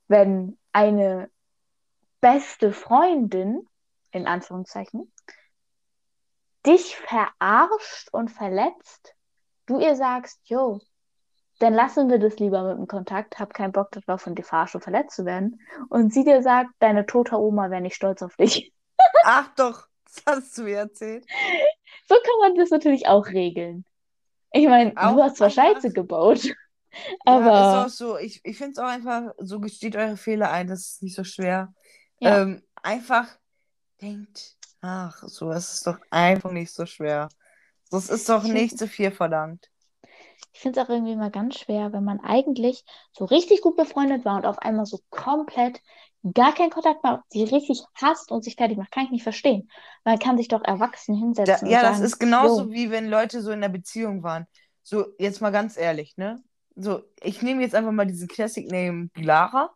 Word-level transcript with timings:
wenn 0.09 0.57
eine 0.73 1.29
beste 2.21 2.73
Freundin, 2.73 3.67
in 4.13 4.27
Anführungszeichen, 4.27 5.13
dich 6.65 6.97
verarscht 6.97 8.09
und 8.13 8.31
verletzt, 8.31 9.15
du 9.67 9.81
ihr 9.81 9.97
sagst, 9.97 10.41
yo, 10.49 10.81
dann 11.59 11.75
lassen 11.75 12.09
wir 12.09 12.19
das 12.19 12.39
lieber 12.39 12.63
mit 12.63 12.79
dem 12.79 12.87
Kontakt, 12.87 13.39
hab 13.41 13.55
keinen 13.55 13.73
Bock 13.73 13.91
darauf, 13.91 14.23
von 14.23 14.35
dir 14.35 14.45
verarscht 14.45 14.77
und 14.77 14.83
verletzt 14.83 15.17
zu 15.17 15.25
werden. 15.25 15.61
Und 15.89 16.13
sie 16.13 16.23
dir 16.23 16.43
sagt, 16.43 16.71
deine 16.79 17.07
tote 17.07 17.39
Oma 17.39 17.71
wäre 17.71 17.81
nicht 17.81 17.97
stolz 17.97 18.23
auf 18.23 18.37
dich. 18.37 18.73
Ach 19.25 19.49
doch, 19.57 19.89
das 20.05 20.23
hast 20.27 20.59
du 20.59 20.63
mir 20.63 20.79
erzählt. 20.79 21.27
So 22.09 22.15
kann 22.17 22.39
man 22.41 22.55
das 22.57 22.71
natürlich 22.71 23.07
auch 23.07 23.27
regeln. 23.29 23.85
Ich 24.53 24.67
meine, 24.67 24.93
du 24.95 25.23
hast 25.23 25.37
zwar 25.37 25.51
Scheiße 25.51 25.93
gebaut, 25.93 26.41
Ja, 27.27 27.51
aber 27.51 27.61
ist 27.61 27.75
auch 27.75 27.89
so. 27.89 28.19
Ich, 28.19 28.41
ich 28.45 28.57
finde 28.57 28.73
es 28.73 28.79
auch 28.79 28.85
einfach, 28.89 29.33
so 29.39 29.61
gesteht 29.61 29.97
eure 29.97 30.17
Fehler 30.17 30.51
ein, 30.51 30.67
das 30.69 30.81
ist 30.93 31.03
nicht 31.03 31.15
so 31.17 31.25
schwer. 31.25 31.75
Ja. 32.21 32.43
Ähm, 32.43 32.63
einfach 32.83 33.29
denkt 34.01 34.57
nach. 34.83 35.23
So, 35.29 35.51
es 35.53 35.75
ist 35.75 35.87
doch 35.87 35.99
einfach 36.11 36.53
nicht 36.53 36.73
so 36.73 36.87
schwer. 36.87 37.29
Es 37.93 38.11
ist 38.11 38.29
doch 38.29 38.45
Ich 38.45 38.53
nicht 38.53 38.79
so 38.79 38.87
viel 38.87 39.11
verlangt. 39.13 39.71
ich 40.53 40.61
finde 40.61 40.81
es 40.81 40.87
auch 40.87 40.91
irgendwie 40.91 41.13
immer 41.13 41.31
ganz 41.31 41.59
schwer, 41.59 41.93
wenn 41.93 42.03
man 42.05 42.21
eigentlich 42.21 42.85
so 43.13 43.25
richtig 43.27 43.61
gut 43.63 43.77
befreundet 43.77 44.25
war 44.25 44.37
und 44.37 44.47
auf 44.47 44.59
einmal 44.59 44.87
so 44.87 45.01
komplett 45.11 45.81
gar 46.33 46.55
keinen 46.55 46.71
Kontakt 46.71 47.03
mehr, 47.05 47.23
sie 47.29 47.45
richtig 47.45 47.83
hasst 47.95 48.31
und 48.31 48.45
sich 48.45 48.57
fertig 48.57 48.79
macht. 48.79 48.91
Kann 48.91 49.05
ich 49.05 49.11
nicht 49.11 49.23
verstehen. 49.23 49.71
Man 50.05 50.19
kann 50.19 50.37
sich 50.37 50.49
doch 50.49 50.63
erwachsen 50.65 51.15
Da, 51.15 51.21
hinsetzen 51.21 51.69
ja, 51.69 51.79
und 51.79 51.85
das 51.85 51.97
sagen, 51.97 52.07
ist 52.07 52.19
genauso 52.19 52.63
jo, 52.65 52.71
wie 52.73 52.91
wenn 52.91 53.09
Leute 53.09 53.43
so 53.43 53.51
in 53.51 53.59
einer 53.63 53.69
Beziehung 53.69 54.23
waren. 54.23 54.47
So, 54.83 55.07
jetzt 55.19 55.41
mal 55.41 55.51
ganz 55.51 55.77
ehrlich, 55.77 56.17
ne? 56.17 56.43
So, 56.75 57.03
ich 57.23 57.43
nehme 57.43 57.63
jetzt 57.63 57.75
einfach 57.75 57.93
mal 57.93 58.07
diesen 58.07 58.29
Classic 58.29 58.71
Name 58.71 59.09
Dilara. 59.17 59.71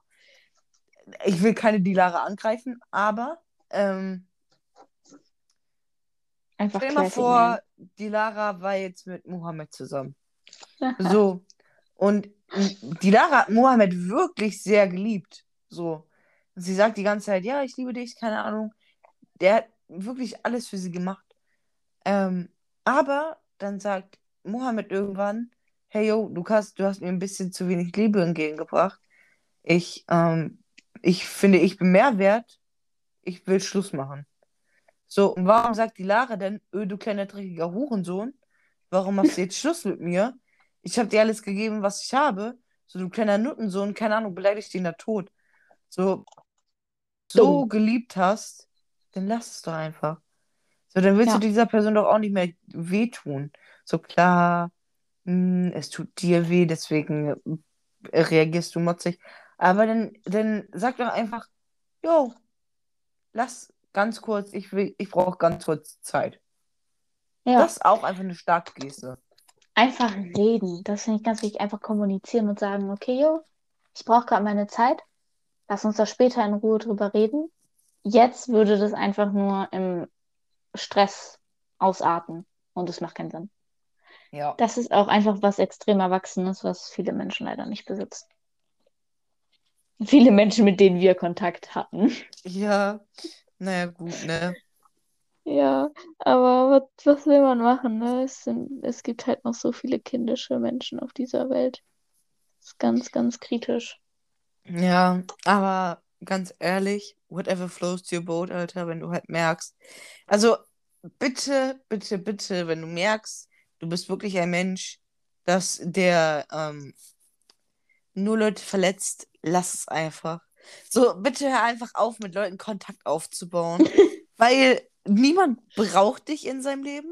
Ich 1.24 1.42
will 1.42 1.54
keine 1.54 1.80
Dilara 1.80 2.24
angreifen, 2.24 2.78
aber 2.90 3.38
ähm, 3.70 4.26
einfach 6.58 6.80
Stell 6.80 6.90
dir 6.90 6.94
mal 6.94 7.10
vor, 7.10 7.40
Name. 7.40 7.62
die 7.98 8.08
Lara 8.08 8.60
war 8.60 8.76
jetzt 8.76 9.06
mit 9.06 9.26
Mohammed 9.26 9.72
zusammen. 9.72 10.14
So. 10.98 11.44
Und 11.94 12.28
die 13.02 13.10
Lara 13.10 13.40
hat 13.40 13.50
Mohammed 13.50 14.08
wirklich 14.08 14.62
sehr 14.62 14.88
geliebt. 14.88 15.44
So. 15.68 16.09
Sie 16.60 16.74
sagt 16.74 16.98
die 16.98 17.02
ganze 17.02 17.26
Zeit, 17.26 17.44
ja, 17.44 17.62
ich 17.62 17.76
liebe 17.76 17.92
dich, 17.92 18.16
keine 18.16 18.42
Ahnung. 18.42 18.72
Der 19.40 19.54
hat 19.56 19.66
wirklich 19.88 20.44
alles 20.44 20.68
für 20.68 20.78
sie 20.78 20.90
gemacht. 20.90 21.24
Ähm, 22.04 22.50
aber 22.84 23.38
dann 23.58 23.80
sagt 23.80 24.18
Mohammed 24.42 24.90
irgendwann, 24.90 25.50
hey 25.88 26.08
yo, 26.08 26.28
du 26.28 26.44
hast, 26.48 26.78
du 26.78 26.84
hast 26.84 27.00
mir 27.00 27.08
ein 27.08 27.18
bisschen 27.18 27.52
zu 27.52 27.68
wenig 27.68 27.94
Liebe 27.96 28.22
entgegengebracht. 28.22 29.00
Ich, 29.62 30.04
ähm, 30.08 30.62
ich 31.02 31.26
finde, 31.26 31.58
ich 31.58 31.78
bin 31.78 31.92
mehr 31.92 32.18
wert. 32.18 32.60
Ich 33.22 33.46
will 33.46 33.60
Schluss 33.60 33.92
machen. 33.92 34.26
So, 35.06 35.34
und 35.34 35.46
warum 35.46 35.74
sagt 35.74 35.98
die 35.98 36.04
Lara 36.04 36.36
denn, 36.36 36.60
öh, 36.72 36.86
du 36.86 36.96
kleiner 36.96 37.26
dreckiger 37.26 37.72
Hurensohn, 37.72 38.32
warum 38.90 39.16
machst 39.16 39.36
du 39.36 39.42
jetzt 39.42 39.58
Schluss 39.58 39.84
mit 39.84 40.00
mir? 40.00 40.38
Ich 40.82 40.98
habe 40.98 41.08
dir 41.08 41.20
alles 41.20 41.42
gegeben, 41.42 41.82
was 41.82 42.04
ich 42.04 42.14
habe. 42.14 42.58
So, 42.86 42.98
du 42.98 43.08
kleiner 43.08 43.38
Nuttensohn, 43.38 43.94
keine 43.94 44.16
Ahnung, 44.16 44.34
beleidigst 44.34 44.72
den 44.72 44.84
da 44.84 44.92
tot. 44.92 45.30
So, 45.88 46.24
so 47.32 47.66
geliebt 47.66 48.16
hast, 48.16 48.68
dann 49.12 49.26
lass 49.26 49.56
es 49.56 49.62
doch 49.62 49.72
einfach. 49.74 50.20
So, 50.88 51.00
dann 51.00 51.18
willst 51.18 51.30
Ja. 51.30 51.36
du 51.36 51.40
dieser 51.40 51.66
Person 51.66 51.94
doch 51.94 52.06
auch 52.06 52.18
nicht 52.18 52.32
mehr 52.34 52.50
wehtun. 52.68 53.52
So, 53.84 53.98
klar, 53.98 54.72
hm, 55.26 55.72
es 55.74 55.90
tut 55.90 56.22
dir 56.22 56.48
weh, 56.50 56.66
deswegen 56.66 57.62
äh, 58.12 58.20
reagierst 58.22 58.74
du 58.74 58.80
motzig. 58.80 59.20
Aber 59.58 59.86
dann, 59.86 60.12
dann 60.24 60.68
sag 60.72 60.96
doch 60.98 61.08
einfach, 61.10 61.46
yo, 62.04 62.34
lass 63.32 63.72
ganz 63.92 64.20
kurz, 64.20 64.52
ich 64.52 64.72
will, 64.72 64.94
ich 64.98 65.10
brauche 65.10 65.36
ganz 65.38 65.64
kurz 65.64 66.00
Zeit. 66.00 66.40
Ja, 67.44 67.60
Das 67.60 67.72
ist 67.72 67.84
auch 67.84 68.02
einfach 68.02 68.24
eine 68.24 68.34
starke 68.34 68.72
Geste. 68.74 69.18
einfach 69.74 70.14
reden. 70.16 70.82
Das 70.84 71.02
finde 71.04 71.18
ich 71.18 71.24
ganz 71.24 71.42
wichtig. 71.42 71.60
Einfach 71.60 71.80
kommunizieren 71.80 72.48
und 72.48 72.58
sagen, 72.60 72.90
okay, 72.90 73.20
jo, 73.20 73.40
ich 73.96 74.04
brauche 74.04 74.26
gerade 74.26 74.44
meine 74.44 74.66
Zeit. 74.68 75.00
Lass 75.70 75.84
uns 75.84 75.98
da 75.98 76.04
später 76.04 76.44
in 76.44 76.54
Ruhe 76.54 76.80
drüber 76.80 77.14
reden. 77.14 77.48
Jetzt 78.02 78.48
würde 78.48 78.76
das 78.76 78.92
einfach 78.92 79.30
nur 79.30 79.68
im 79.70 80.08
Stress 80.74 81.38
ausarten 81.78 82.44
und 82.74 82.90
es 82.90 83.00
macht 83.00 83.14
keinen 83.14 83.30
Sinn. 83.30 83.50
Ja. 84.32 84.54
Das 84.56 84.78
ist 84.78 84.90
auch 84.90 85.06
einfach 85.06 85.42
was 85.42 85.60
extrem 85.60 86.00
Erwachsenes, 86.00 86.64
was 86.64 86.90
viele 86.90 87.12
Menschen 87.12 87.46
leider 87.46 87.66
nicht 87.66 87.84
besitzen. 87.84 88.26
Viele 90.04 90.32
Menschen, 90.32 90.64
mit 90.64 90.80
denen 90.80 90.98
wir 90.98 91.14
Kontakt 91.14 91.72
hatten. 91.72 92.10
Ja, 92.42 92.98
naja, 93.60 93.86
gut, 93.86 94.24
ne? 94.26 94.56
Ja, 95.44 95.88
aber 96.18 96.88
was, 96.96 97.06
was 97.06 97.26
will 97.26 97.42
man 97.42 97.58
machen, 97.58 98.00
ne? 98.00 98.24
Es 98.24 98.42
sind, 98.42 98.82
es 98.82 99.04
gibt 99.04 99.28
halt 99.28 99.44
noch 99.44 99.54
so 99.54 99.70
viele 99.70 100.00
kindische 100.00 100.58
Menschen 100.58 100.98
auf 100.98 101.12
dieser 101.12 101.48
Welt. 101.48 101.80
Das 102.58 102.70
ist 102.70 102.78
ganz, 102.80 103.12
ganz 103.12 103.38
kritisch. 103.38 103.99
Ja, 104.64 105.22
aber 105.44 106.02
ganz 106.24 106.54
ehrlich, 106.58 107.16
whatever 107.28 107.68
flows 107.68 108.02
to 108.02 108.16
your 108.16 108.22
boat, 108.24 108.50
Alter, 108.50 108.86
wenn 108.86 109.00
du 109.00 109.10
halt 109.10 109.28
merkst. 109.28 109.74
Also, 110.26 110.56
bitte, 111.18 111.80
bitte, 111.88 112.18
bitte, 112.18 112.66
wenn 112.68 112.82
du 112.82 112.86
merkst, 112.86 113.48
du 113.78 113.88
bist 113.88 114.08
wirklich 114.08 114.38
ein 114.38 114.50
Mensch, 114.50 115.00
dass 115.44 115.80
der 115.82 116.46
ähm, 116.52 116.94
nur 118.14 118.38
Leute 118.38 118.62
verletzt, 118.62 119.28
lass 119.42 119.74
es 119.74 119.88
einfach. 119.88 120.40
So, 120.88 121.14
bitte 121.14 121.48
hör 121.50 121.62
einfach 121.62 121.90
auf, 121.94 122.18
mit 122.18 122.34
Leuten 122.34 122.58
Kontakt 122.58 123.04
aufzubauen, 123.06 123.88
weil 124.36 124.82
niemand 125.06 125.60
braucht 125.74 126.28
dich 126.28 126.46
in 126.46 126.62
seinem 126.62 126.82
Leben 126.82 127.10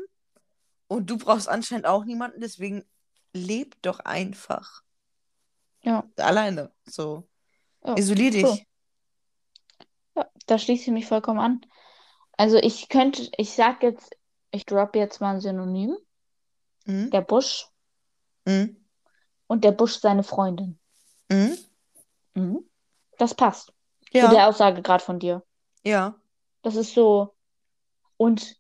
und 0.88 1.10
du 1.10 1.18
brauchst 1.18 1.48
anscheinend 1.48 1.86
auch 1.86 2.04
niemanden, 2.04 2.40
deswegen 2.40 2.84
leb 3.32 3.80
doch 3.82 4.00
einfach 4.00 4.82
Ja, 5.82 6.04
alleine. 6.16 6.72
So, 6.86 7.27
ja, 7.84 7.96
isolier 7.96 8.30
dich. 8.30 8.66
Ja, 10.16 10.28
da 10.46 10.58
schließe 10.58 10.84
ich 10.84 10.90
mich 10.90 11.06
vollkommen 11.06 11.40
an. 11.40 11.60
Also 12.36 12.56
ich 12.56 12.88
könnte, 12.88 13.28
ich 13.36 13.52
sag 13.52 13.82
jetzt, 13.82 14.16
ich 14.50 14.64
droppe 14.64 14.98
jetzt 14.98 15.20
mal 15.20 15.34
ein 15.34 15.40
Synonym. 15.40 15.96
Mhm. 16.86 17.10
Der 17.10 17.20
Busch 17.20 17.68
Mhm. 18.46 18.76
und 19.46 19.64
der 19.64 19.72
Busch 19.72 19.98
seine 19.98 20.22
Freundin. 20.22 20.78
Mhm. 21.28 21.58
Mhm. 22.34 22.64
Das 23.18 23.34
passt 23.34 23.66
zu 23.68 23.74
Ja, 24.12 24.30
der 24.30 24.48
Aussage 24.48 24.82
gerade 24.82 25.04
von 25.04 25.18
dir. 25.18 25.44
ja. 25.84 26.14
Das 26.62 26.74
ist 26.76 26.92
so. 26.92 27.34
Und 28.16 28.56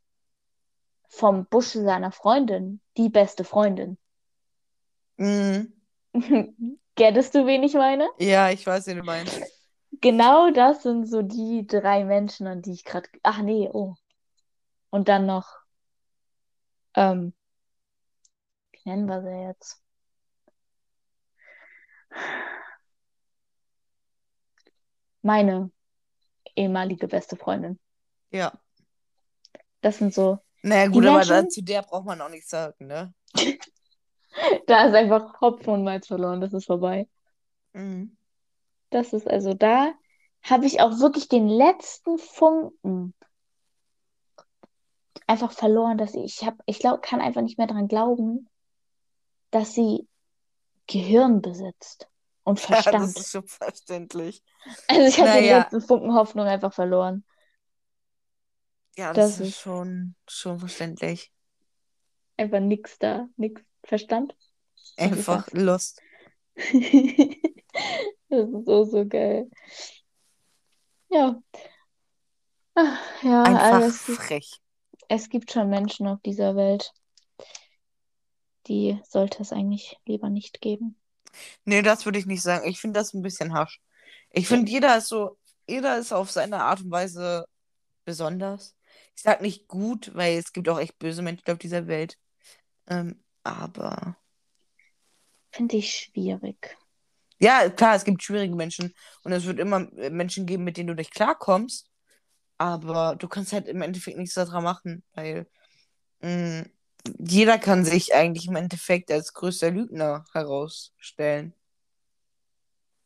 vom 1.08 1.46
Busch 1.46 1.72
seiner 1.72 2.12
Freundin, 2.12 2.80
die 2.96 3.08
beste 3.08 3.42
Freundin. 3.44 3.98
Mhm. 5.16 5.72
Gettest 6.98 7.32
du, 7.36 7.46
wen 7.46 7.62
ich 7.62 7.74
meine? 7.74 8.08
Ja, 8.18 8.50
ich 8.50 8.66
weiß, 8.66 8.88
wie 8.88 8.94
du 8.96 9.04
meinst. 9.04 9.40
genau 10.00 10.50
das 10.50 10.82
sind 10.82 11.06
so 11.08 11.22
die 11.22 11.64
drei 11.64 12.04
Menschen, 12.04 12.48
an 12.48 12.60
die 12.60 12.72
ich 12.72 12.82
gerade. 12.84 13.08
Ach 13.22 13.40
nee, 13.40 13.70
oh. 13.72 13.94
Und 14.90 15.08
dann 15.08 15.24
noch. 15.24 15.46
Ähm, 16.94 17.32
wie 18.72 18.90
nennen 18.90 19.06
wir 19.06 19.22
sie 19.22 19.46
jetzt? 19.46 19.80
Meine 25.22 25.70
ehemalige 26.56 27.06
beste 27.06 27.36
Freundin. 27.36 27.78
Ja. 28.32 28.52
Das 29.82 29.98
sind 29.98 30.12
so. 30.12 30.40
Naja, 30.62 30.88
gut, 30.88 31.06
aber 31.06 31.18
Menschen- 31.18 31.50
zu 31.50 31.62
der 31.62 31.82
braucht 31.82 32.06
man 32.06 32.20
auch 32.20 32.28
nichts 32.28 32.50
sagen, 32.50 32.88
ne? 32.88 33.14
Da 34.66 34.86
ist 34.86 34.94
einfach 34.94 35.40
Hopfen 35.40 35.72
und 35.74 35.84
Malz 35.84 36.06
verloren, 36.06 36.40
das 36.40 36.52
ist 36.52 36.66
vorbei. 36.66 37.08
Mhm. 37.74 38.16
Das 38.90 39.12
ist 39.12 39.26
also 39.28 39.54
da, 39.54 39.92
habe 40.42 40.66
ich 40.66 40.80
auch 40.80 40.98
wirklich 41.00 41.28
den 41.28 41.48
letzten 41.48 42.18
Funken 42.18 43.14
einfach 45.26 45.52
verloren, 45.52 45.98
dass 45.98 46.14
ich, 46.14 46.24
ich 46.40 46.44
habe, 46.46 46.58
ich 46.66 46.78
glaube, 46.78 47.00
kann 47.00 47.20
einfach 47.20 47.42
nicht 47.42 47.58
mehr 47.58 47.66
daran 47.66 47.88
glauben, 47.88 48.48
dass 49.50 49.74
sie 49.74 50.06
Gehirn 50.86 51.42
besitzt 51.42 52.08
und 52.44 52.58
Ja, 52.70 52.82
das 52.82 52.84
Verstand. 52.84 53.18
ist 53.18 53.30
schon 53.30 53.46
verständlich. 53.46 54.42
Also 54.88 55.02
ich 55.02 55.18
habe 55.18 55.30
den 55.30 55.42
Naja. 55.42 55.58
letzten 55.60 55.80
Funken 55.80 56.14
Hoffnung 56.14 56.46
einfach 56.46 56.72
verloren. 56.72 57.24
Ja, 58.96 59.12
das, 59.14 59.26
Das 59.26 59.40
ist 59.40 59.48
ist- 59.48 59.60
schon, 59.60 60.14
schon 60.28 60.58
verständlich. 60.58 61.32
Einfach 62.36 62.60
nix 62.60 62.98
da, 62.98 63.28
nix 63.36 63.62
Verstand. 63.88 64.36
Einfach 64.96 65.50
Lust. 65.52 66.00
Das 68.30 68.46
ist 68.46 68.66
so, 68.66 68.84
so 68.84 69.06
geil. 69.06 69.48
Ja. 71.08 71.40
Ach, 72.74 73.22
ja, 73.22 73.42
Einfach 73.42 73.62
also 73.72 73.86
es, 73.88 74.04
gibt- 74.06 74.18
frech. 74.18 74.50
es 75.08 75.28
gibt 75.30 75.50
schon 75.52 75.70
Menschen 75.70 76.06
auf 76.06 76.20
dieser 76.20 76.54
Welt, 76.54 76.92
die 78.66 79.00
sollte 79.08 79.40
es 79.42 79.52
eigentlich 79.52 79.96
lieber 80.04 80.28
nicht 80.28 80.60
geben. 80.60 81.00
Nee, 81.64 81.80
das 81.82 82.04
würde 82.04 82.18
ich 82.18 82.26
nicht 82.26 82.42
sagen. 82.42 82.68
Ich 82.68 82.80
finde 82.80 83.00
das 83.00 83.14
ein 83.14 83.22
bisschen 83.22 83.54
harsch. 83.54 83.80
Ich 84.30 84.46
finde, 84.48 84.70
jeder 84.70 84.98
ist 84.98 85.08
so, 85.08 85.38
jeder 85.66 85.96
ist 85.98 86.12
auf 86.12 86.30
seine 86.30 86.62
Art 86.62 86.80
und 86.82 86.90
Weise 86.90 87.46
besonders. 88.04 88.74
Ich 89.16 89.22
sag 89.22 89.40
nicht 89.40 89.68
gut, 89.68 90.14
weil 90.14 90.36
es 90.36 90.52
gibt 90.52 90.68
auch 90.68 90.78
echt 90.78 90.98
böse 90.98 91.22
Menschen 91.22 91.50
auf 91.50 91.58
dieser 91.58 91.86
Welt. 91.86 92.18
Ähm, 92.88 93.22
aber 93.48 94.16
Finde 95.52 95.76
ich 95.76 95.90
schwierig. 95.94 96.78
ja, 97.40 97.68
klar, 97.70 97.94
es 97.94 98.04
gibt 98.04 98.22
schwierige 98.22 98.54
Menschen 98.56 98.94
und 99.22 99.32
es 99.32 99.44
wird 99.46 99.58
immer 99.60 99.80
äh, 99.98 100.10
Menschen 100.10 100.46
geben, 100.46 100.64
mit 100.64 100.76
denen 100.76 100.88
du 100.88 100.94
nicht 100.94 101.14
klarkommst. 101.14 101.88
Aber 102.58 103.16
du 103.16 103.28
kannst 103.28 103.52
halt 103.52 103.68
im 103.68 103.82
Endeffekt 103.82 104.18
nichts 104.18 104.34
daran 104.34 104.64
machen, 104.64 105.04
weil 105.14 105.48
mh, 106.22 106.66
jeder 107.18 107.58
kann 107.58 107.84
sich 107.84 108.14
eigentlich 108.14 108.48
im 108.48 108.56
Endeffekt 108.56 109.10
als 109.12 109.34
größter 109.34 109.70
Lügner 109.72 110.24
herausstellen. 110.34 111.54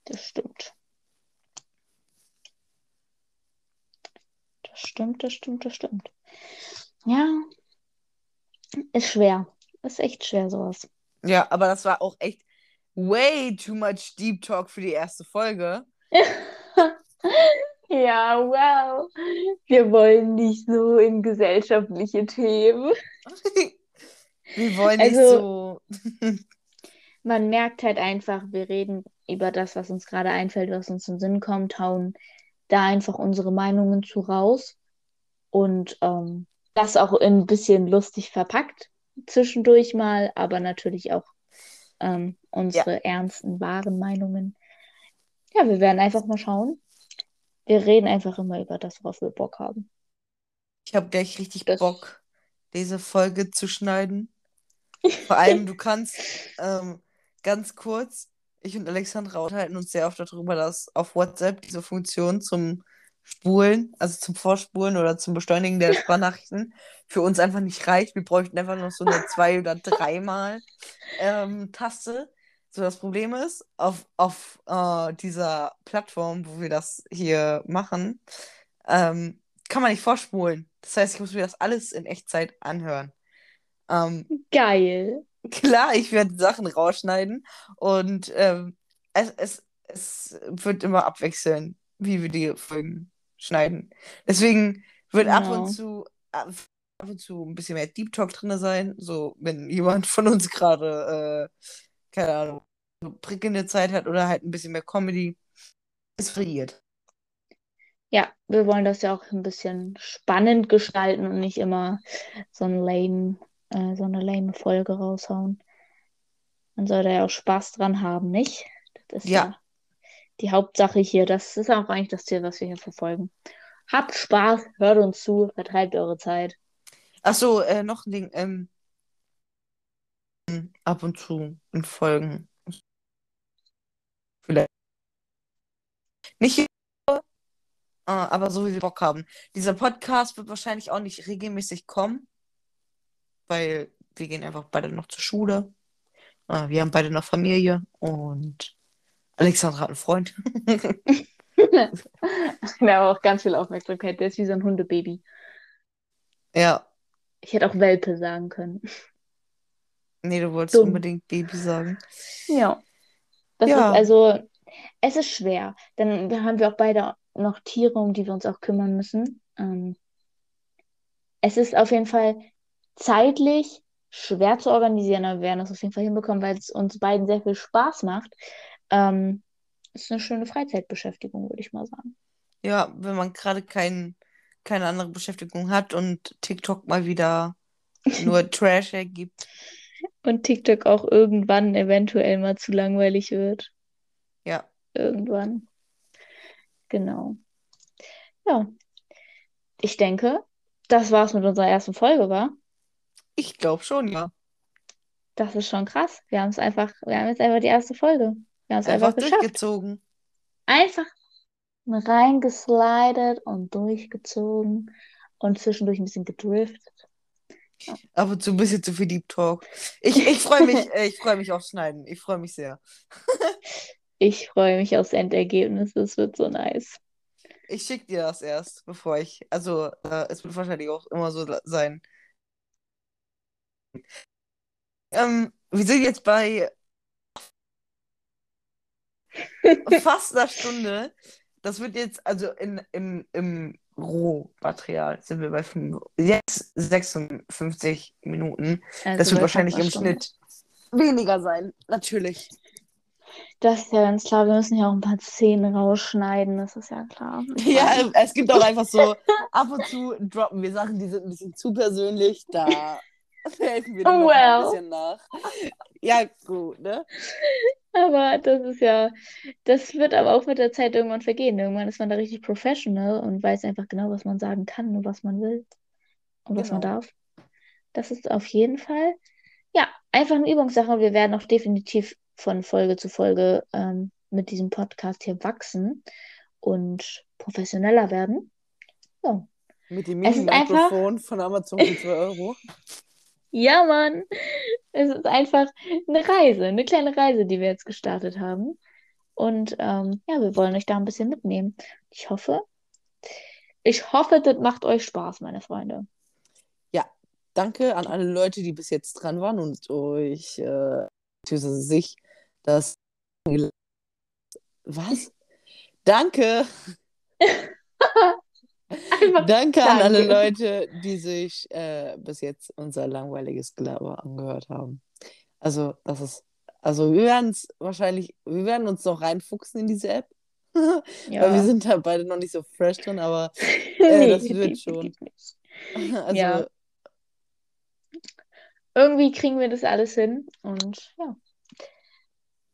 Das 0.05 0.25
stimmt. 0.29 0.77
Das 4.65 4.81
stimmt, 4.81 5.23
das 5.23 5.33
stimmt, 5.35 5.65
das 5.65 5.75
stimmt. 5.77 6.11
Ja, 7.07 7.27
ist 8.93 9.09
schwer. 9.11 9.47
Ist 9.83 10.01
echt 10.01 10.25
schwer, 10.25 10.49
sowas. 10.51 10.89
Ja, 11.25 11.47
aber 11.51 11.67
das 11.67 11.85
war 11.85 12.01
auch 12.03 12.17
echt 12.19 12.43
way 12.95 13.57
too 13.57 13.75
much 13.75 14.15
Deep 14.17 14.43
Talk 14.43 14.71
für 14.71 14.81
die 14.81 14.93
erste 14.93 15.25
Folge. 15.25 15.85
Ja, 17.89 18.39
wow. 18.39 19.07
Wir 19.67 19.91
wollen 19.93 20.35
nicht 20.35 20.67
so 20.67 20.97
in 20.97 21.23
gesellschaftliche 21.23 22.25
Themen. 22.25 22.91
Wir 24.55 24.77
wollen 24.79 24.99
nicht 24.99 25.17
Also- 25.17 25.81
so. 25.91 25.99
Man 27.23 27.51
merkt 27.51 27.83
halt 27.85 27.99
einfach, 27.99 28.43
wir 28.51 28.69
reden 28.69 29.05
über 29.29 29.53
das, 29.53 29.77
was 29.77 29.91
uns 29.91 30.07
gerade 30.07 30.31
einfällt, 30.31 30.71
was 30.71 30.91
uns 30.91 31.07
in 31.07 31.15
den 31.15 31.21
Sinn 31.21 31.41
kommt, 31.41 31.79
hauen 31.79 32.15
da 32.67 32.85
einfach 32.85 33.15
unsere 33.17 33.53
Meinungen 33.53 34.03
zu 34.03 34.19
raus 34.21 34.77
und 35.51 35.97
ähm, 36.01 36.47
das 36.75 36.97
auch 36.97 37.13
ein 37.21 37.47
bisschen 37.47 37.87
lustig 37.87 38.31
verpackt 38.31 38.91
zwischendurch 39.27 39.95
mal, 39.95 40.33
aber 40.35 40.61
natürlich 40.61 41.13
auch 41.13 41.25
ähm, 42.01 42.37
unsere 42.51 43.05
ernsten, 43.05 43.61
wahren 43.61 43.99
Meinungen. 43.99 44.57
Ja, 45.55 45.69
wir 45.69 45.81
werden 45.81 46.01
einfach 46.01 46.25
mal 46.27 46.39
schauen. 46.39 46.81
Wir 47.67 47.85
reden 47.87 48.09
einfach 48.09 48.39
immer 48.39 48.61
über 48.61 48.79
das, 48.79 49.03
worauf 49.03 49.21
wir 49.21 49.31
Bock 49.31 49.59
haben. 49.59 49.91
Ich 50.87 50.95
habe 50.95 51.09
gleich 51.09 51.39
richtig 51.39 51.65
Das- 51.65 51.79
Bock, 51.79 52.23
diese 52.75 52.99
Folge 52.99 53.51
zu 53.51 53.69
schneiden. 53.69 54.33
Vor 55.27 55.37
allem, 55.37 55.67
du 55.67 55.75
kannst 55.75 56.17
ähm, 56.59 57.03
ganz 57.43 57.75
kurz, 57.75 58.31
ich 58.61 58.77
und 58.77 58.89
Alexandra 58.89 59.41
unterhalten 59.41 59.77
uns 59.77 59.91
sehr 59.91 60.07
oft 60.07 60.19
darüber, 60.21 60.55
dass 60.55 60.95
auf 60.95 61.15
WhatsApp 61.15 61.61
diese 61.63 61.83
Funktion 61.83 62.41
zum 62.41 62.85
Spulen, 63.23 63.95
also 63.99 64.19
zum 64.19 64.35
Vorspulen 64.35 64.97
oder 64.97 65.19
zum 65.19 65.35
Beschleunigen 65.35 65.81
der 65.81 65.93
Sprachnachrichten 65.95 66.75
für 67.07 67.23
uns 67.23 67.39
einfach 67.39 67.61
nicht 67.61 67.87
reicht. 67.87 68.15
Wir 68.15 68.25
bräuchten 68.25 68.59
einfach 68.59 68.77
noch 68.77 68.91
so 68.91 69.05
eine 69.05 69.25
zwei- 69.27 69.59
oder 69.59 69.75
dreimal 69.77 70.61
ähm, 71.21 71.71
Taste. 71.73 72.31
So, 72.71 72.81
das 72.81 72.99
Problem 72.99 73.35
ist, 73.35 73.67
auf, 73.77 74.07
auf 74.17 74.59
äh, 74.67 75.13
dieser 75.15 75.75
Plattform, 75.85 76.47
wo 76.47 76.61
wir 76.61 76.71
das 76.71 77.05
hier 77.11 77.63
machen, 77.67 78.21
ähm, 78.89 79.41
kann 79.69 79.83
man 79.83 79.91
nicht 79.91 80.03
vorspulen. 80.03 80.69
Das 80.81 80.97
heißt, 80.97 81.15
ich 81.15 81.21
muss 81.21 81.35
mir 81.35 81.43
das 81.43 81.61
alles 81.61 81.93
in 81.93 82.07
Echtzeit 82.07 82.55
anhören. 82.61 83.13
Ähm, 83.91 84.27
Geil. 84.51 85.27
klar, 85.51 85.95
ich 85.95 86.13
werde 86.13 86.35
Sachen 86.35 86.67
rausschneiden 86.67 87.47
und 87.77 88.33
ähm, 88.35 88.77
es, 89.13 89.31
es, 89.37 89.63
es 89.85 90.41
wird 90.49 90.83
immer 90.83 91.05
abwechseln, 91.05 91.77
wie 91.99 92.23
wir 92.23 92.31
die 92.31 92.55
Folgen 92.57 93.12
schneiden. 93.43 93.91
Deswegen 94.27 94.85
wird 95.11 95.29
ab 95.29 95.49
Genau. 95.49 95.51
und 95.51 95.67
zu 95.67 96.05
ab, 96.33 96.53
ab 96.99 97.09
und 97.09 97.21
zu 97.21 97.45
ein 97.45 97.55
bisschen 97.55 97.75
mehr 97.75 97.87
Deep 97.89 98.13
Talk 98.13 98.33
drin 98.33 98.59
sein. 98.59 98.95
So, 98.99 99.37
wenn 99.41 99.69
jemand 99.71 100.07
von 100.07 100.29
uns 100.29 100.51
gerade, 100.51 101.51
äh, 101.53 101.67
keine 102.13 102.35
Ahnung, 102.37 102.63
so 103.03 103.13
prickelnde 103.21 103.67
Zeit 103.67 103.93
hat 103.93 104.07
oder 104.07 104.29
halt 104.29 104.43
ein 104.45 104.51
bisschen 104.51 104.73
mehr 104.73 104.83
Comedy. 104.83 105.37
Es 106.17 106.37
variiert. 106.37 106.83
Ja, 108.11 108.29
wir 108.49 108.67
wollen 108.67 108.85
das 108.85 109.03
ja 109.03 109.13
auch 109.15 109.25
ein 109.33 109.43
bisschen 109.43 109.95
spannend 109.99 110.69
gestalten 110.69 111.27
und 111.27 111.41
nicht 111.41 111.59
immer 111.59 111.99
so 112.53 112.65
ein 112.67 112.79
lame, 112.81 113.39
äh, 113.71 113.97
so 113.97 114.05
eine 114.05 114.21
lame 114.23 114.53
Folge 114.53 114.93
raushauen. 114.93 115.61
Man 116.77 116.87
soll 116.87 117.03
da 117.03 117.11
ja 117.11 117.25
auch 117.25 117.31
Spaß 117.31 117.73
dran 117.73 118.03
haben, 118.03 118.31
nicht? 118.31 118.67
Das 119.09 119.25
ist 119.25 119.31
Ja. 119.31 119.41
ja 119.41 119.57
die 120.43 120.51
Hauptsache 120.51 121.01
hier. 121.01 121.25
Das 121.25 121.57
ist 121.57 121.71
auch 121.71 121.89
eigentlich 121.89 122.09
das 122.09 122.25
Ziel, 122.25 122.43
was 122.43 122.61
wir 122.61 122.67
hier 122.67 122.77
verfolgen. 122.77 123.31
Habt 123.91 124.15
Spaß, 124.15 124.63
hört 124.79 124.99
uns 124.99 125.23
zu, 125.23 125.51
vertreibt 125.55 125.95
eure 125.95 126.19
Zeit. 126.19 126.57
Ach 127.23 127.35
so, 127.35 127.61
äh, 127.61 127.83
noch 127.83 128.05
ein 128.07 128.11
Ding. 128.11 128.31
Ähm, 128.33 128.69
ab 130.85 131.03
und 131.03 131.19
zu 131.19 131.59
in 131.73 131.85
Folgen. 131.85 132.49
Vielleicht. 134.43 134.69
Nicht 136.39 136.59
äh, 136.59 136.67
aber 138.07 138.51
so 138.51 138.67
wie 138.67 138.73
wir 138.73 138.81
Bock 138.81 139.01
haben. 139.01 139.25
Dieser 139.55 139.75
Podcast 139.75 140.37
wird 140.37 140.49
wahrscheinlich 140.49 140.91
auch 140.91 140.99
nicht 140.99 141.29
regelmäßig 141.29 141.87
kommen, 141.87 142.27
weil 143.47 143.93
wir 144.17 144.29
gehen 144.29 144.43
einfach 144.43 144.65
beide 144.65 144.89
noch 144.89 145.07
zur 145.07 145.23
Schule. 145.23 145.73
Äh, 146.49 146.69
wir 146.69 146.81
haben 146.81 146.91
beide 146.91 147.11
noch 147.11 147.25
Familie 147.25 147.83
und 148.01 148.77
Alexandra 149.43 149.81
hat 149.81 149.89
einen 149.89 149.97
Freund. 149.97 150.35
Der 152.81 152.97
hat 152.97 153.17
auch 153.17 153.23
ganz 153.23 153.43
viel 153.43 153.55
Aufmerksamkeit. 153.55 154.21
Der 154.21 154.29
ist 154.29 154.39
wie 154.39 154.47
so 154.47 154.53
ein 154.53 154.63
Hundebaby. 154.63 155.23
ja, 156.55 156.87
Ich 157.41 157.53
hätte 157.53 157.69
auch 157.69 157.75
Welpe 157.79 158.17
sagen 158.17 158.49
können. 158.49 158.81
nee, 160.23 160.41
du 160.41 160.53
wolltest 160.53 160.77
Dumm. 160.77 160.89
unbedingt 160.89 161.27
Baby 161.29 161.57
sagen. 161.57 161.99
Ja. 162.49 162.81
Das 163.59 163.71
Ja. 163.71 163.91
ist 163.91 163.97
also, 163.97 164.39
es 165.01 165.17
ist 165.17 165.31
schwer. 165.31 165.77
Dann 165.97 166.45
haben 166.45 166.59
wir 166.59 166.69
auch 166.69 166.77
beide 166.77 167.15
noch 167.35 167.61
Tiere, 167.61 167.95
um 167.99 168.13
die 168.13 168.27
wir 168.27 168.33
uns 168.33 168.47
auch 168.47 168.61
kümmern 168.61 168.97
müssen. 168.97 169.41
Ähm, 169.59 169.97
es 171.41 171.57
ist 171.57 171.77
auf 171.77 171.91
jeden 171.91 172.07
Fall 172.07 172.37
zeitlich 172.97 173.83
schwer 174.11 174.59
zu 174.59 174.71
organisieren, 174.71 175.25
aber 175.25 175.41
wir 175.41 175.49
werden 175.49 175.61
das 175.61 175.71
auf 175.73 175.81
jeden 175.83 175.93
Fall 175.95 176.05
hinbekommen, 176.05 176.43
weil 176.43 176.57
es 176.59 176.71
uns 176.71 176.99
beiden 176.99 177.27
sehr 177.27 177.41
viel 177.43 177.55
Spaß 177.55 178.03
macht. 178.03 178.35
Ähm, 178.93 179.43
ist 179.93 180.13
eine 180.13 180.21
schöne 180.21 180.47
Freizeitbeschäftigung, 180.47 181.51
würde 181.51 181.61
ich 181.61 181.73
mal 181.73 181.87
sagen. 181.87 182.17
Ja, 182.63 182.95
wenn 182.97 183.17
man 183.17 183.33
gerade 183.33 183.63
kein, 183.63 184.15
keine 184.63 184.87
andere 184.87 185.09
Beschäftigung 185.09 185.71
hat 185.71 185.93
und 185.95 186.37
TikTok 186.41 186.87
mal 186.87 187.05
wieder 187.05 187.57
nur 188.23 188.49
Trash 188.49 188.95
ergibt. 188.95 189.49
Und 190.23 190.45
TikTok 190.45 190.87
auch 190.87 191.11
irgendwann 191.11 191.75
eventuell 191.75 192.39
mal 192.39 192.57
zu 192.57 192.71
langweilig 192.71 193.33
wird. 193.33 193.73
Ja, 194.45 194.69
Irgendwann. 194.95 195.69
Genau. 196.89 197.37
Ja. 198.47 198.67
Ich 199.81 199.97
denke, 199.97 200.45
das 200.89 201.11
war's 201.11 201.35
mit 201.35 201.45
unserer 201.45 201.69
ersten 201.69 201.95
Folge, 201.95 202.29
war? 202.29 202.51
Ich 203.35 203.57
glaube 203.59 203.83
schon, 203.83 204.09
ja. 204.09 204.31
Das 205.35 205.55
ist 205.55 205.69
schon 205.69 205.87
krass. 205.87 206.23
Wir 206.29 206.43
haben 206.43 206.51
es 206.51 206.59
einfach, 206.59 206.93
wir 207.07 207.19
haben 207.19 207.29
jetzt 207.29 207.41
einfach 207.41 207.61
die 207.61 207.69
erste 207.69 207.95
Folge. 207.95 208.35
Wir 208.73 208.77
haben 208.77 208.83
es 208.85 208.89
einfach, 208.89 209.09
Einfach 209.09 209.29
durchgezogen. 209.29 210.01
Einfach 210.65 211.05
reingeslidet 211.87 213.45
und 213.45 213.75
durchgezogen 213.75 214.91
und 215.37 215.59
zwischendurch 215.59 215.99
ein 215.99 216.07
bisschen 216.07 216.25
gedriftet. 216.25 217.09
Ab 218.15 218.31
und 218.31 218.43
zu 218.43 218.53
ein 218.53 218.57
bisschen 218.57 218.83
zu 218.83 218.95
viel 218.95 219.05
Deep 219.05 219.29
Talk. 219.29 219.67
Ich, 220.01 220.27
ich 220.27 220.39
freue 220.39 220.65
mich, 220.65 220.91
äh, 220.95 221.07
ich 221.07 221.19
freue 221.19 221.37
mich 221.37 221.53
aufs 221.53 221.69
Schneiden. 221.69 222.07
Ich 222.07 222.21
freue 222.21 222.39
mich 222.39 222.55
sehr. 222.55 222.81
Ich 224.19 224.51
freue 224.51 224.77
mich 224.77 224.97
aufs 224.97 225.13
Endergebnis. 225.13 225.97
Es 225.97 226.17
wird 226.17 226.37
so 226.37 226.49
nice. 226.49 227.01
Ich 227.67 227.83
schicke 227.83 228.07
dir 228.07 228.23
das 228.23 228.41
erst, 228.41 228.87
bevor 228.87 229.19
ich. 229.19 229.41
Also, 229.51 229.91
äh, 230.05 230.29
es 230.29 230.45
wird 230.45 230.55
wahrscheinlich 230.55 230.89
auch 230.89 231.09
immer 231.09 231.33
so 231.33 231.45
sein. 231.65 232.01
Ähm, 235.11 235.53
wir 235.73 235.85
sind 235.85 236.05
jetzt 236.05 236.23
bei 236.23 236.71
fast 240.01 240.37
einer 240.37 240.49
Stunde. 240.49 241.13
Das 241.63 241.81
wird 241.81 241.95
jetzt, 241.95 242.27
also 242.27 242.51
in, 242.53 242.81
im, 242.93 243.27
im 243.33 243.79
Rohmaterial 243.97 245.21
sind 245.23 245.41
wir 245.41 245.51
bei 245.51 245.63
fünf, 245.63 245.99
jetzt 246.19 246.73
56 246.75 248.15
Minuten. 248.23 248.83
Also 249.05 249.19
Das 249.19 249.31
wird 249.31 249.41
wahrscheinlich 249.43 249.79
im 249.79 249.91
Stunde. 249.91 250.11
Schnitt 250.11 250.33
weniger 250.93 251.41
sein, 251.41 251.73
natürlich. 251.89 252.49
Das 253.61 253.81
ist 253.81 253.93
ja 253.93 254.03
ganz 254.03 254.25
klar. 254.25 254.47
Wir 254.47 254.55
müssen 254.55 254.77
ja 254.77 254.89
auch 254.89 254.93
ein 254.93 255.01
paar 255.01 255.19
Szenen 255.21 255.75
rausschneiden. 255.75 256.59
Das 256.59 256.77
ist 256.77 256.91
ja 256.91 257.07
klar. 257.09 257.43
Ja, 257.65 258.11
es 258.15 258.35
gibt 258.35 258.53
auch 258.53 258.61
einfach 258.61 258.85
so, 258.85 259.15
ab 259.53 259.69
und 259.71 259.87
zu 259.87 260.15
droppen 260.21 260.63
wir 260.63 260.73
Sachen, 260.73 260.99
die 260.99 261.09
sind 261.09 261.25
ein 261.25 261.31
bisschen 261.31 261.55
zu 261.55 261.73
persönlich. 261.73 262.45
Da 262.49 262.67
helfen 263.59 263.97
wir 263.97 264.05
noch 264.05 264.29
Well. 264.29 264.35
ein 264.35 264.65
bisschen 264.65 264.89
nach. 264.89 265.19
Ja, 266.01 266.25
gut, 266.45 266.81
ne? 266.81 267.07
Aber 267.95 268.39
das 268.39 268.63
ist 268.63 268.81
ja, 268.81 269.11
das 269.65 269.95
wird 269.95 270.15
aber 270.15 270.35
auch 270.35 270.47
mit 270.47 270.59
der 270.59 270.73
Zeit 270.73 270.95
irgendwann 270.95 271.21
vergehen. 271.21 271.59
Irgendwann 271.59 271.89
ist 271.89 271.99
man 271.99 272.09
da 272.09 272.17
richtig 272.17 272.41
professional 272.43 273.21
und 273.21 273.43
weiß 273.43 273.65
einfach 273.65 273.87
genau, 273.89 274.11
was 274.11 274.25
man 274.25 274.39
sagen 274.39 274.65
kann 274.67 274.97
und 274.97 275.05
was 275.05 275.23
man 275.23 275.41
will 275.41 275.67
und 276.45 276.57
was 276.57 276.71
man 276.71 276.81
Genau. 276.81 276.95
darf. 276.95 277.09
Das 277.93 278.11
ist 278.11 278.31
auf 278.31 278.47
jeden 278.47 278.79
Fall, 278.79 279.15
ja, 279.75 279.87
einfach 280.13 280.37
eine 280.37 280.51
Übungssache 280.51 280.91
und 280.91 281.01
wir 281.01 281.13
werden 281.13 281.35
auch 281.35 281.43
definitiv 281.43 282.17
von 282.37 282.63
Folge 282.63 282.97
zu 282.97 283.09
Folge 283.11 283.65
ähm, 283.75 284.11
mit 284.31 284.51
diesem 284.51 284.71
Podcast 284.71 285.23
hier 285.25 285.37
wachsen 285.45 286.03
und 286.61 287.25
professioneller 287.37 288.11
werden. 288.11 288.51
Ja, 289.23 289.47
Mit 289.91 290.07
dem 290.07 290.25
Es 290.25 290.37
ist 290.39 290.49
einfach- 290.49 290.91
Mini-Mikrofon 290.91 291.19
von 291.19 291.41
Amazon 291.41 291.79
für 291.79 291.97
2 292.01 292.09
Euro. 292.09 292.57
Ja, 293.53 293.85
Mann, 293.85 294.25
es 294.93 295.11
ist 295.11 295.27
einfach 295.27 295.67
eine 296.09 296.29
Reise, 296.29 296.67
eine 296.67 296.85
kleine 296.85 297.17
Reise, 297.17 297.47
die 297.47 297.61
wir 297.61 297.69
jetzt 297.69 297.87
gestartet 297.87 298.39
haben. 298.39 298.79
Und 299.35 299.77
ähm, 299.79 300.21
ja, 300.29 300.41
wir 300.41 300.57
wollen 300.57 300.75
euch 300.75 300.87
da 300.87 300.97
ein 300.97 301.05
bisschen 301.05 301.29
mitnehmen. 301.29 301.77
Ich 302.11 302.29
hoffe, 302.29 302.63
ich 303.85 304.13
hoffe, 304.13 304.41
das 304.41 304.59
macht 304.59 304.85
euch 304.85 305.05
Spaß, 305.05 305.41
meine 305.41 305.61
Freunde. 305.61 306.07
Danke 307.55 307.97
an 307.97 308.07
alle 308.07 308.25
Leute, 308.25 308.63
die 308.63 308.73
bis 308.73 308.89
jetzt 308.91 309.15
dran 309.15 309.41
waren 309.41 309.59
und 309.59 309.91
euch, 309.91 310.59
äh, 310.59 311.07
sich, 311.47 312.17
das. 312.63 312.95
Was? 314.85 315.33
Danke! 316.05 316.67
Danke 319.47 319.83
an 319.83 320.01
alle. 320.03 320.27
Leute, 320.27 320.89
die 321.03 321.17
sich 321.19 321.67
äh, 321.71 322.17
bis 322.19 322.41
jetzt 322.41 322.73
unser 322.77 323.07
langweiliges 323.07 323.75
Gelaber 323.75 324.23
angehört 324.23 324.69
haben. 324.69 325.01
Also, 325.61 325.95
das 326.05 326.21
ist. 326.21 326.45
Also, 326.81 327.13
wir 327.13 327.23
werden 327.23 327.51
es 327.51 327.69
wahrscheinlich, 327.79 328.35
wir 328.45 328.65
werden 328.65 328.89
uns 328.89 329.05
noch 329.05 329.21
reinfuchsen 329.23 329.81
in 329.83 329.87
diese 329.87 330.09
App. 330.09 330.27
Weil 330.75 331.03
wir 331.29 331.33
Ja. 331.33 331.63
sind 331.63 331.85
da 331.85 331.97
beide 331.99 332.25
noch 332.25 332.39
nicht 332.39 332.53
so 332.53 332.63
fresh 332.63 332.97
drin, 332.99 333.19
aber 333.19 333.53
äh, 333.99 334.29
das 334.29 334.49
wird 334.49 334.79
schon. 334.79 335.15
also, 335.95 336.35
Ja. 336.35 336.67
Irgendwie 338.95 339.33
kriegen 339.33 339.59
wir 339.59 339.69
das 339.69 339.85
alles 339.85 340.15
hin. 340.15 340.47
Und 340.63 341.15
ja, 341.19 341.37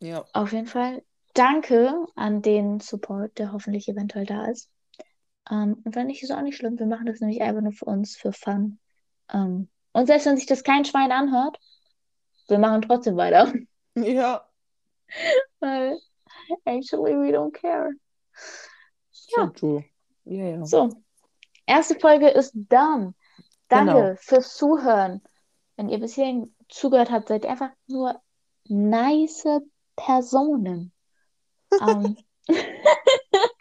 ja. 0.00 0.24
auf 0.32 0.52
jeden 0.52 0.66
Fall 0.66 1.02
danke 1.34 1.92
an 2.16 2.42
den 2.42 2.80
Support, 2.80 3.38
der 3.38 3.52
hoffentlich 3.52 3.88
eventuell 3.88 4.26
da 4.26 4.46
ist. 4.46 4.68
Ähm, 5.50 5.80
und 5.84 5.94
wenn 5.96 6.06
nicht, 6.08 6.22
ist 6.22 6.30
auch 6.30 6.42
nicht 6.42 6.56
schlimm. 6.56 6.78
Wir 6.78 6.86
machen 6.86 7.06
das 7.06 7.20
nämlich 7.20 7.40
einfach 7.42 7.62
nur 7.62 7.72
für 7.72 7.86
uns, 7.86 8.16
für 8.16 8.32
Fun. 8.32 8.78
Ähm, 9.32 9.68
und 9.92 10.06
selbst 10.06 10.26
wenn 10.26 10.36
sich 10.36 10.46
das 10.46 10.62
kein 10.62 10.84
Schwein 10.84 11.12
anhört, 11.12 11.58
wir 12.48 12.58
machen 12.58 12.82
trotzdem 12.82 13.16
weiter. 13.16 13.52
Ja, 13.94 14.46
Weil 15.58 15.98
actually 16.64 17.14
we 17.14 17.36
don't 17.36 17.52
care. 17.52 17.90
schon 19.12 19.52
true. 19.54 19.84
Ja, 20.24 20.44
ja. 20.44 20.64
So, 20.64 20.90
erste 21.66 21.98
Folge 21.98 22.28
ist 22.28 22.52
done. 22.54 23.14
Danke 23.68 23.92
Genau. 23.92 24.14
fürs 24.20 24.54
Zuhören. 24.54 25.20
Wenn 25.76 25.88
ihr 25.88 25.98
bis 25.98 26.14
hierhin 26.14 26.54
zugehört 26.68 27.10
habt, 27.10 27.28
seid 27.28 27.44
ihr 27.44 27.50
einfach 27.50 27.70
nur 27.86 28.20
nice 28.64 29.44
Personen. 29.96 30.92
Ähm, 31.82 32.16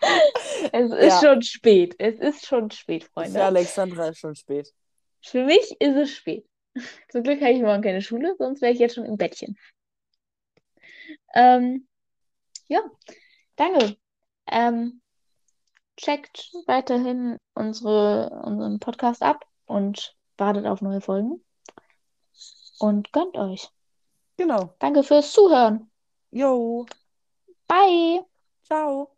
es 0.72 0.92
ist 0.92 1.22
Ja. 1.22 1.22
schon 1.22 1.42
spät. 1.42 1.96
Es 1.98 2.16
ist 2.20 2.46
schon 2.46 2.72
spät, 2.72 3.04
Für 3.06 3.10
Freunde. 3.12 3.44
Alexandra 3.44 4.10
ist 4.10 4.20
schon 4.20 4.36
spät. 4.36 4.74
Für 5.22 5.44
mich 5.44 5.76
ist 5.80 5.96
es 5.96 6.12
spät. 6.12 6.46
Zum 7.10 7.24
Glück 7.24 7.42
habe 7.42 7.52
ich 7.52 7.62
morgen 7.62 7.82
keine 7.82 8.02
Schule, 8.02 8.36
sonst 8.38 8.62
wäre 8.62 8.72
ich 8.74 8.80
jetzt 8.80 8.96
schon 8.96 9.06
im 9.06 9.18
Bettchen. 9.18 9.58
Ähm, 11.34 11.88
ja, 12.68 12.82
danke. 13.56 13.98
Ähm, 14.48 15.02
checkt 15.98 16.52
weiterhin 16.68 17.38
unsere, 17.54 18.30
unseren 18.46 18.80
Podcast 18.80 19.22
ab 19.24 19.46
und 19.66 20.16
wartet 20.38 20.66
auf 20.66 20.82
neue 20.82 21.02
Folgen. 21.02 21.44
Und 22.80 23.12
gönnt 23.12 23.36
euch. 23.38 23.70
Genau. 24.38 24.76
Danke 24.80 25.04
fürs 25.04 25.32
Zuhören. 25.32 25.90
Jo. 26.30 26.86
Bye. 27.68 28.24
Ciao. 28.64 29.17